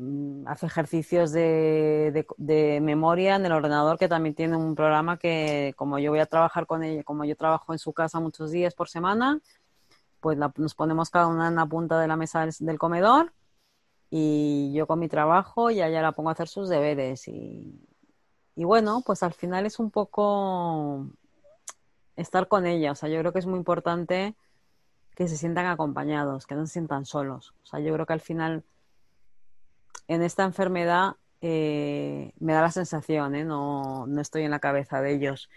hace 0.46 0.66
ejercicios 0.66 1.30
de, 1.30 2.26
de, 2.36 2.80
memoria 2.80 3.36
en 3.36 3.46
el 3.46 3.52
ordenador 3.52 3.96
que 3.96 4.08
también 4.08 4.34
tiene 4.34 4.56
un 4.56 4.74
programa 4.74 5.18
que 5.18 5.72
como 5.76 6.00
yo 6.00 6.10
voy 6.10 6.18
a 6.18 6.26
trabajar 6.26 6.66
con 6.66 6.82
ella, 6.82 7.04
como 7.04 7.24
yo 7.24 7.36
trabajo 7.36 7.72
en 7.72 7.78
su 7.78 7.92
casa 7.92 8.18
muchos 8.18 8.50
días 8.50 8.74
por 8.74 8.88
semana, 8.88 9.38
pues 10.18 10.36
nos 10.36 10.74
ponemos 10.74 11.10
cada 11.10 11.28
una 11.28 11.46
en 11.46 11.54
la 11.54 11.66
punta 11.66 12.00
de 12.00 12.08
la 12.08 12.16
mesa 12.16 12.44
del 12.58 12.78
comedor 12.78 13.32
y 14.10 14.72
yo 14.72 14.86
con 14.86 14.98
mi 14.98 15.08
trabajo 15.08 15.70
ya 15.70 15.88
ya 15.88 16.02
la 16.02 16.12
pongo 16.12 16.28
a 16.28 16.32
hacer 16.32 16.48
sus 16.48 16.68
deberes 16.68 17.26
y, 17.28 17.80
y 18.54 18.64
bueno, 18.64 19.02
pues 19.04 19.22
al 19.22 19.34
final 19.34 19.66
es 19.66 19.78
un 19.78 19.90
poco 19.90 21.06
estar 22.16 22.48
con 22.48 22.66
ella, 22.66 22.92
o 22.92 22.94
sea, 22.94 23.08
yo 23.08 23.18
creo 23.20 23.32
que 23.32 23.40
es 23.40 23.46
muy 23.46 23.58
importante 23.58 24.34
que 25.14 25.28
se 25.28 25.36
sientan 25.36 25.66
acompañados, 25.66 26.46
que 26.46 26.54
no 26.54 26.66
se 26.66 26.74
sientan 26.74 27.04
solos, 27.04 27.54
o 27.62 27.66
sea, 27.66 27.80
yo 27.80 27.92
creo 27.92 28.06
que 28.06 28.12
al 28.12 28.20
final 28.20 28.64
en 30.08 30.22
esta 30.22 30.44
enfermedad 30.44 31.16
eh, 31.40 32.32
me 32.38 32.52
da 32.52 32.62
la 32.62 32.70
sensación, 32.70 33.34
¿eh? 33.34 33.44
no, 33.44 34.06
no 34.06 34.20
estoy 34.20 34.44
en 34.44 34.50
la 34.50 34.60
cabeza 34.60 35.02
de 35.02 35.14
ellos, 35.14 35.50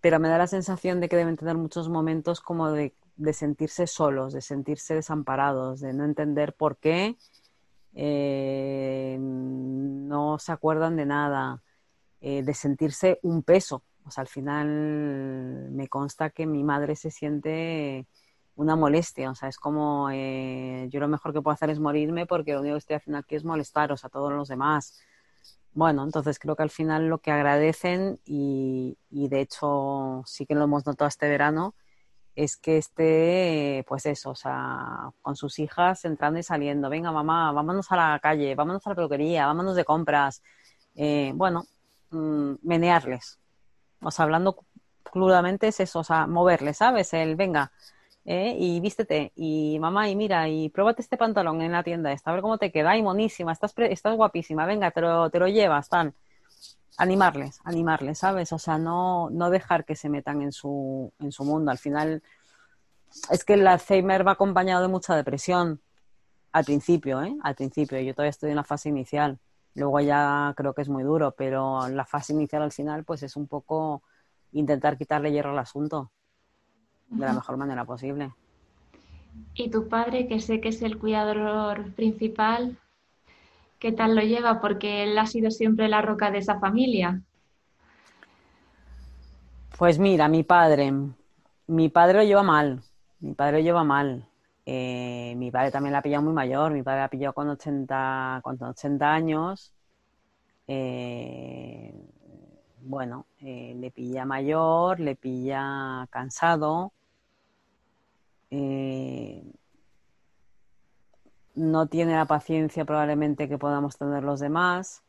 pero 0.00 0.20
me 0.20 0.28
da 0.28 0.38
la 0.38 0.46
sensación 0.46 1.00
de 1.00 1.08
que 1.08 1.16
deben 1.16 1.36
tener 1.36 1.56
muchos 1.56 1.88
momentos 1.88 2.40
como 2.40 2.70
de, 2.70 2.94
de 3.18 3.32
sentirse 3.32 3.86
solos, 3.86 4.32
de 4.32 4.40
sentirse 4.40 4.94
desamparados, 4.94 5.80
de 5.80 5.92
no 5.92 6.04
entender 6.04 6.54
por 6.54 6.78
qué 6.78 7.16
eh, 7.94 9.16
no 9.20 10.38
se 10.38 10.52
acuerdan 10.52 10.96
de 10.96 11.04
nada, 11.04 11.62
eh, 12.20 12.42
de 12.42 12.54
sentirse 12.54 13.18
un 13.22 13.42
peso. 13.42 13.82
O 14.06 14.10
sea, 14.10 14.22
al 14.22 14.28
final 14.28 15.68
me 15.70 15.88
consta 15.88 16.30
que 16.30 16.46
mi 16.46 16.62
madre 16.62 16.96
se 16.96 17.10
siente 17.10 18.06
una 18.54 18.76
molestia, 18.76 19.30
o 19.30 19.34
sea, 19.34 19.48
es 19.48 19.58
como 19.58 20.10
eh, 20.10 20.88
yo 20.90 21.00
lo 21.00 21.08
mejor 21.08 21.32
que 21.32 21.42
puedo 21.42 21.54
hacer 21.54 21.70
es 21.70 21.78
morirme 21.78 22.26
porque 22.26 22.52
lo 22.54 22.60
único 22.60 22.74
que 22.74 22.78
estoy 22.78 22.96
haciendo 22.96 23.18
aquí 23.18 23.36
es 23.36 23.44
molestaros 23.44 24.04
a 24.04 24.08
todos 24.08 24.32
los 24.32 24.48
demás. 24.48 24.98
Bueno, 25.74 26.04
entonces 26.04 26.38
creo 26.38 26.56
que 26.56 26.62
al 26.62 26.70
final 26.70 27.08
lo 27.08 27.18
que 27.18 27.30
agradecen 27.30 28.20
y, 28.24 28.96
y 29.10 29.28
de 29.28 29.40
hecho 29.40 30.22
sí 30.26 30.46
que 30.46 30.54
lo 30.54 30.64
hemos 30.64 30.86
notado 30.86 31.08
este 31.08 31.28
verano, 31.28 31.74
es 32.38 32.56
que 32.56 32.78
esté, 32.78 33.84
pues 33.88 34.06
eso, 34.06 34.30
o 34.30 34.34
sea, 34.36 35.10
con 35.22 35.34
sus 35.34 35.58
hijas 35.58 36.04
entrando 36.04 36.38
y 36.38 36.44
saliendo. 36.44 36.88
Venga, 36.88 37.10
mamá, 37.10 37.50
vámonos 37.52 37.90
a 37.90 37.96
la 37.96 38.20
calle, 38.20 38.54
vámonos 38.54 38.86
a 38.86 38.90
la 38.90 38.96
peluquería, 38.96 39.46
vámonos 39.46 39.74
de 39.74 39.84
compras. 39.84 40.42
Eh, 40.94 41.32
bueno, 41.34 41.64
mm, 42.10 42.54
menearles. 42.62 43.40
O 44.00 44.10
sea, 44.12 44.24
hablando 44.24 44.56
crudamente 45.02 45.68
es 45.68 45.80
eso, 45.80 46.00
o 46.00 46.04
sea, 46.04 46.26
moverles, 46.28 46.76
¿sabes? 46.78 47.12
El, 47.14 47.34
venga, 47.36 47.72
eh, 48.24 48.54
y 48.58 48.80
vístete, 48.80 49.32
y 49.36 49.78
mamá, 49.80 50.08
y 50.08 50.16
mira, 50.16 50.48
y 50.48 50.68
pruébate 50.68 51.02
este 51.02 51.16
pantalón 51.16 51.62
en 51.62 51.72
la 51.72 51.82
tienda 51.82 52.12
esta, 52.12 52.30
a 52.30 52.34
ver 52.34 52.42
cómo 52.42 52.58
te 52.58 52.70
queda, 52.70 52.90
ay, 52.90 53.02
monísima, 53.02 53.52
estás, 53.52 53.74
estás 53.78 54.16
guapísima, 54.16 54.66
venga, 54.66 54.90
te 54.92 55.00
lo, 55.00 55.30
te 55.30 55.38
lo 55.40 55.48
llevas, 55.48 55.88
tal 55.88 56.14
animarles, 56.98 57.60
animarles, 57.64 58.18
¿sabes? 58.18 58.52
O 58.52 58.58
sea, 58.58 58.76
no, 58.76 59.30
no 59.30 59.50
dejar 59.50 59.84
que 59.84 59.94
se 59.96 60.08
metan 60.08 60.42
en 60.42 60.52
su, 60.52 61.12
en 61.20 61.32
su 61.32 61.44
mundo. 61.44 61.70
Al 61.70 61.78
final, 61.78 62.22
es 63.30 63.44
que 63.44 63.54
el 63.54 63.66
Alzheimer 63.66 64.26
va 64.26 64.32
acompañado 64.32 64.82
de 64.82 64.88
mucha 64.88 65.16
depresión. 65.16 65.80
Al 66.50 66.64
principio, 66.64 67.22
¿eh? 67.22 67.36
Al 67.42 67.54
principio. 67.54 68.00
Yo 68.00 68.14
todavía 68.14 68.30
estoy 68.30 68.50
en 68.50 68.56
la 68.56 68.64
fase 68.64 68.88
inicial. 68.88 69.38
Luego 69.74 70.00
ya 70.00 70.52
creo 70.56 70.74
que 70.74 70.82
es 70.82 70.88
muy 70.88 71.04
duro, 71.04 71.34
pero 71.36 71.88
la 71.88 72.04
fase 72.04 72.32
inicial 72.32 72.62
al 72.62 72.72
final, 72.72 73.04
pues 73.04 73.22
es 73.22 73.36
un 73.36 73.46
poco 73.46 74.02
intentar 74.52 74.98
quitarle 74.98 75.30
hierro 75.30 75.50
al 75.50 75.58
asunto 75.58 76.10
de 77.10 77.24
la 77.24 77.32
mejor 77.32 77.56
manera 77.56 77.84
posible. 77.84 78.32
¿Y 79.54 79.70
tu 79.70 79.88
padre, 79.88 80.26
que 80.26 80.40
sé 80.40 80.60
que 80.60 80.70
es 80.70 80.82
el 80.82 80.98
cuidador 80.98 81.92
principal, 81.92 82.76
¿Qué 83.78 83.92
tal 83.92 84.16
lo 84.16 84.22
lleva? 84.22 84.60
Porque 84.60 85.04
él 85.04 85.16
ha 85.18 85.26
sido 85.26 85.50
siempre 85.50 85.88
la 85.88 86.02
roca 86.02 86.30
de 86.30 86.38
esa 86.38 86.58
familia. 86.58 87.22
Pues 89.78 90.00
mira, 90.00 90.26
mi 90.26 90.42
padre, 90.42 90.92
mi 91.68 91.88
padre 91.88 92.18
lo 92.18 92.24
lleva 92.24 92.42
mal, 92.42 92.82
mi 93.20 93.34
padre 93.34 93.58
lo 93.58 93.64
lleva 93.64 93.84
mal. 93.84 94.26
Eh, 94.66 95.34
mi 95.36 95.50
padre 95.50 95.70
también 95.70 95.92
la 95.92 95.98
ha 95.98 96.02
pillado 96.02 96.24
muy 96.24 96.32
mayor, 96.32 96.72
mi 96.72 96.82
padre 96.82 96.98
la 96.98 97.04
ha 97.04 97.08
pillado 97.08 97.32
con 97.32 97.48
80, 97.48 98.40
con 98.42 98.60
80 98.60 99.14
años. 99.14 99.72
Eh, 100.66 101.94
bueno, 102.82 103.26
eh, 103.40 103.74
le 103.78 103.92
pilla 103.92 104.24
mayor, 104.24 104.98
le 104.98 105.14
pilla 105.14 106.06
cansado 106.10 106.92
no 111.58 111.88
tiene 111.88 112.14
la 112.14 112.26
paciencia 112.26 112.84
probablemente 112.84 113.48
que 113.48 113.58
podamos 113.58 113.98
tener 113.98 114.22
los 114.24 114.40
demás 114.40 115.02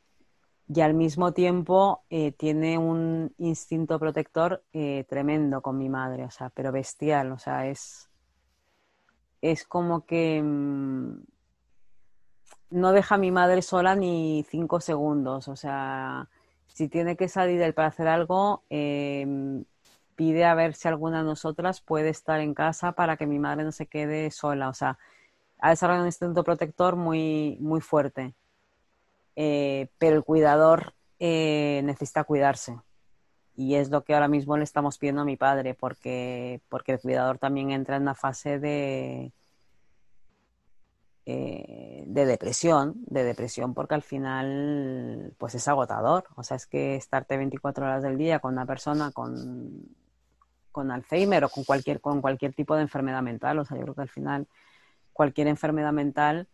y 0.68 0.82
al 0.82 0.93
mismo 0.93 1.34
tiempo 1.34 2.04
eh, 2.10 2.32
tiene 2.32 2.78
un 2.78 3.34
instinto 3.38 4.00
protector 4.00 4.64
eh, 4.74 5.06
tremendo 5.10 5.62
con 5.62 5.78
mi 5.78 5.89
madre, 5.89 6.26
o 6.26 6.32
sea, 6.32 6.50
pero 6.50 6.72
bestial, 6.72 7.32
o 7.32 7.39
sea, 7.39 7.68
es, 7.68 8.10
es 9.41 9.66
como 9.66 10.06
que 10.06 10.41
mm, 10.43 11.24
no 12.72 12.91
deja 12.91 13.16
a 13.16 13.18
mi 13.18 13.32
madre 13.32 13.62
sola 13.64 13.95
ni 13.95 14.45
cinco 14.47 14.80
segundos, 14.80 15.47
o 15.47 15.56
sea, 15.56 16.30
si 16.68 16.88
tiene 16.88 17.16
que 17.16 17.28
salir 17.28 17.74
para 17.74 17.88
hacer 17.88 18.08
algo, 18.08 18.64
em, 18.70 19.66
pide 20.16 20.45
a 20.45 20.54
ver 20.54 20.76
si 20.76 20.88
alguna 20.88 21.20
de 21.20 21.24
nosotras 21.24 21.82
puede 21.82 22.10
estar 22.10 22.39
en 22.41 22.54
casa 22.54 22.91
para 22.91 23.18
que 23.18 23.26
mi 23.26 23.39
madre 23.39 23.64
no 23.64 23.72
se 23.72 23.88
quede 23.88 24.30
sola, 24.32 24.70
o 24.70 24.74
sea, 24.74 25.00
ha 25.60 25.70
desarrollado 25.70 26.03
un 26.03 26.07
instinto 26.07 26.43
protector 26.43 26.95
muy, 26.95 27.57
muy 27.60 27.82
fuerte. 27.82 28.36
Eh, 29.36 29.89
pero 29.97 30.16
el 30.18 30.24
cuidador 30.24 30.93
eh, 31.20 31.82
necesita 31.84 32.24
cuidarse. 32.24 32.78
Y 33.55 33.76
es 33.76 33.89
lo 33.89 34.03
que 34.03 34.14
ahora 34.14 34.28
mismo 34.28 34.57
le 34.57 34.64
estamos 34.64 34.97
pidiendo 34.97 35.22
a 35.22 35.26
mi 35.26 35.36
padre, 35.36 35.74
porque, 35.74 36.62
porque 36.70 36.93
el 36.93 36.99
cuidador 36.99 37.39
también 37.39 37.72
entra 37.72 37.97
en 37.97 38.03
una 38.03 38.16
fase 38.16 38.57
de, 38.60 39.34
eh, 41.26 42.03
de 42.07 42.26
depresión, 42.26 42.95
de 43.05 43.24
depresión 43.24 43.74
porque 43.74 43.95
al 43.95 44.01
final 44.01 45.34
pues 45.38 45.55
es 45.55 45.68
agotador. 45.68 46.26
O 46.36 46.43
sea, 46.43 46.57
es 46.57 46.66
que 46.66 46.95
estarte 46.95 47.38
24 47.38 47.86
horas 47.86 48.01
del 48.03 48.18
día 48.18 48.39
con 48.39 48.53
una 48.53 48.66
persona 48.66 49.12
con, 49.12 49.89
con 50.72 50.91
Alzheimer 50.91 51.43
o 51.43 51.49
con 51.49 51.66
cualquier, 51.66 52.01
con 52.01 52.22
cualquier 52.22 52.53
tipo 52.53 52.76
de 52.76 52.84
enfermedad 52.84 53.22
mental, 53.22 53.60
o 53.60 53.66
sea, 53.66 53.78
yo 53.78 53.84
creo 53.84 53.95
que 53.95 54.01
al 54.01 54.10
final 54.10 54.47
cualquier 55.20 55.47
enfermedad 55.47 55.91
mental 55.91 56.47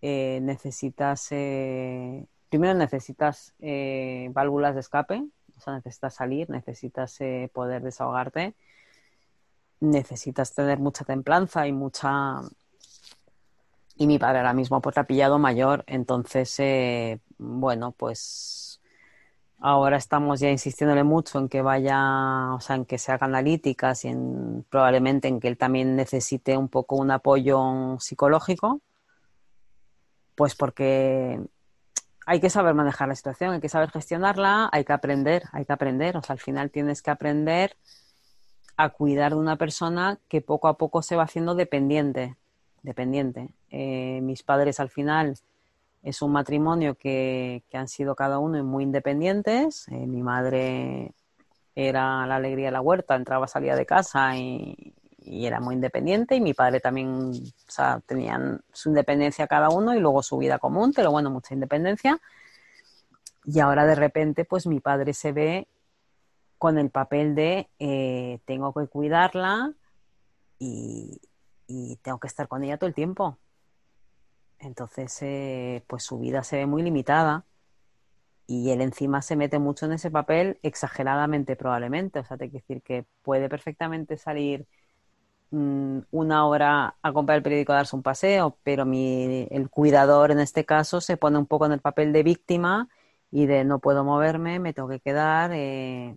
eh, 0.00 0.38
necesitas, 0.40 1.26
eh, 1.32 2.24
primero 2.48 2.72
necesitas 2.74 3.54
eh, 3.58 4.30
válvulas 4.32 4.74
de 4.74 4.82
escape, 4.82 5.24
o 5.56 5.60
sea, 5.60 5.74
necesitas 5.74 6.14
salir, 6.14 6.48
necesitas 6.48 7.18
poder 7.52 7.82
desahogarte, 7.82 8.54
necesitas 9.80 10.54
tener 10.54 10.78
mucha 10.78 11.04
templanza 11.04 11.66
y 11.66 11.72
mucha... 11.72 12.40
Y 13.96 14.06
mi 14.06 14.20
padre 14.20 14.38
ahora 14.38 14.52
mismo 14.52 14.80
pues 14.80 14.96
ha 14.96 15.08
pillado 15.08 15.40
mayor, 15.40 15.82
entonces, 15.88 16.56
bueno, 17.36 17.90
pues 17.98 18.80
ahora 19.60 19.96
estamos 19.96 20.40
ya 20.40 20.50
insistiéndole 20.50 21.04
mucho 21.04 21.38
en 21.38 21.48
que 21.48 21.62
vaya, 21.62 22.54
o 22.54 22.60
sea, 22.60 22.76
en 22.76 22.84
que 22.84 22.98
se 22.98 23.12
hagan 23.12 23.30
analíticas 23.30 24.04
y 24.04 24.08
en, 24.08 24.64
probablemente 24.68 25.28
en 25.28 25.40
que 25.40 25.48
él 25.48 25.56
también 25.56 25.96
necesite 25.96 26.56
un 26.56 26.68
poco 26.68 26.96
un 26.96 27.10
apoyo 27.10 27.98
psicológico 27.98 28.80
pues 30.34 30.54
porque 30.54 31.40
hay 32.26 32.40
que 32.40 32.50
saber 32.50 32.74
manejar 32.74 33.08
la 33.08 33.14
situación, 33.14 33.52
hay 33.52 33.60
que 33.60 33.68
saber 33.68 33.90
gestionarla, 33.90 34.68
hay 34.72 34.84
que 34.84 34.92
aprender, 34.92 35.44
hay 35.52 35.64
que 35.64 35.72
aprender. 35.72 36.16
O 36.16 36.22
sea, 36.22 36.34
al 36.34 36.40
final 36.40 36.70
tienes 36.70 37.02
que 37.02 37.10
aprender 37.10 37.76
a 38.76 38.88
cuidar 38.88 39.32
de 39.32 39.38
una 39.38 39.56
persona 39.56 40.18
que 40.28 40.40
poco 40.40 40.68
a 40.68 40.78
poco 40.78 41.02
se 41.02 41.16
va 41.16 41.24
haciendo 41.24 41.54
dependiente. 41.54 42.36
Dependiente. 42.82 43.50
Eh, 43.70 44.20
mis 44.22 44.42
padres 44.42 44.80
al 44.80 44.90
final 44.90 45.36
es 46.04 46.22
un 46.22 46.30
matrimonio 46.30 46.94
que, 46.94 47.64
han 47.72 47.88
sido 47.88 48.14
cada 48.14 48.38
uno 48.38 48.62
muy 48.62 48.84
independientes. 48.84 49.88
Eh, 49.88 50.06
mi 50.06 50.22
madre 50.22 51.12
era 51.74 52.24
la 52.26 52.36
alegría 52.36 52.66
de 52.66 52.72
la 52.72 52.80
huerta, 52.80 53.16
entraba, 53.16 53.48
salía 53.48 53.74
de 53.74 53.86
casa 53.86 54.36
y, 54.36 54.94
y 55.24 55.46
era 55.46 55.58
muy 55.58 55.74
independiente 55.74 56.36
y 56.36 56.40
mi 56.40 56.54
padre 56.54 56.80
también, 56.80 57.30
o 57.32 57.70
sea, 57.70 58.00
tenían 58.06 58.60
su 58.72 58.90
independencia 58.90 59.46
cada 59.46 59.70
uno 59.70 59.94
y 59.94 59.98
luego 59.98 60.22
su 60.22 60.38
vida 60.38 60.58
común, 60.58 60.92
pero 60.94 61.10
bueno, 61.10 61.30
mucha 61.30 61.54
independencia. 61.54 62.20
Y 63.44 63.58
ahora 63.60 63.86
de 63.86 63.94
repente, 63.94 64.44
pues 64.44 64.66
mi 64.66 64.80
padre 64.80 65.14
se 65.14 65.32
ve 65.32 65.68
con 66.58 66.78
el 66.78 66.90
papel 66.90 67.34
de 67.34 67.68
eh, 67.78 68.38
tengo 68.44 68.72
que 68.72 68.86
cuidarla 68.86 69.72
y, 70.58 71.20
tengo 72.02 72.18
que 72.20 72.26
estar 72.26 72.46
con 72.46 72.62
ella 72.62 72.76
todo 72.76 72.88
el 72.88 72.94
tiempo. 72.94 73.38
Entonces, 74.64 75.16
eh, 75.22 75.84
pues 75.86 76.02
su 76.04 76.18
vida 76.18 76.42
se 76.42 76.56
ve 76.58 76.66
muy 76.66 76.82
limitada 76.82 77.44
y 78.46 78.70
él 78.70 78.80
encima 78.82 79.22
se 79.22 79.36
mete 79.36 79.58
mucho 79.58 79.86
en 79.86 79.92
ese 79.92 80.10
papel 80.10 80.58
exageradamente 80.62 81.56
probablemente. 81.56 82.18
O 82.20 82.24
sea, 82.24 82.36
te 82.36 82.50
quiero 82.50 82.64
decir 82.66 82.82
que 82.82 83.06
puede 83.22 83.48
perfectamente 83.48 84.16
salir 84.16 84.66
Mm, 85.54 86.00
una 86.10 86.46
hora 86.46 86.96
a 87.00 87.12
comprar 87.12 87.36
el 87.36 87.42
periódico 87.44 87.72
a 87.72 87.76
darse 87.76 87.94
un 87.94 88.02
paseo, 88.02 88.58
pero 88.64 88.84
mi, 88.84 89.46
el 89.50 89.70
cuidador 89.70 90.32
en 90.32 90.40
este 90.40 90.64
caso 90.64 91.00
se 91.00 91.16
pone 91.16 91.38
un 91.38 91.46
poco 91.46 91.66
en 91.66 91.72
el 91.72 91.80
papel 91.80 92.12
de 92.12 92.24
víctima 92.24 92.88
y 93.30 93.46
de 93.46 93.64
no 93.64 93.78
puedo 93.78 94.02
moverme, 94.04 94.58
me 94.58 94.72
tengo 94.72 94.88
que 94.88 94.98
quedar. 95.00 95.52
Eh, 95.54 96.16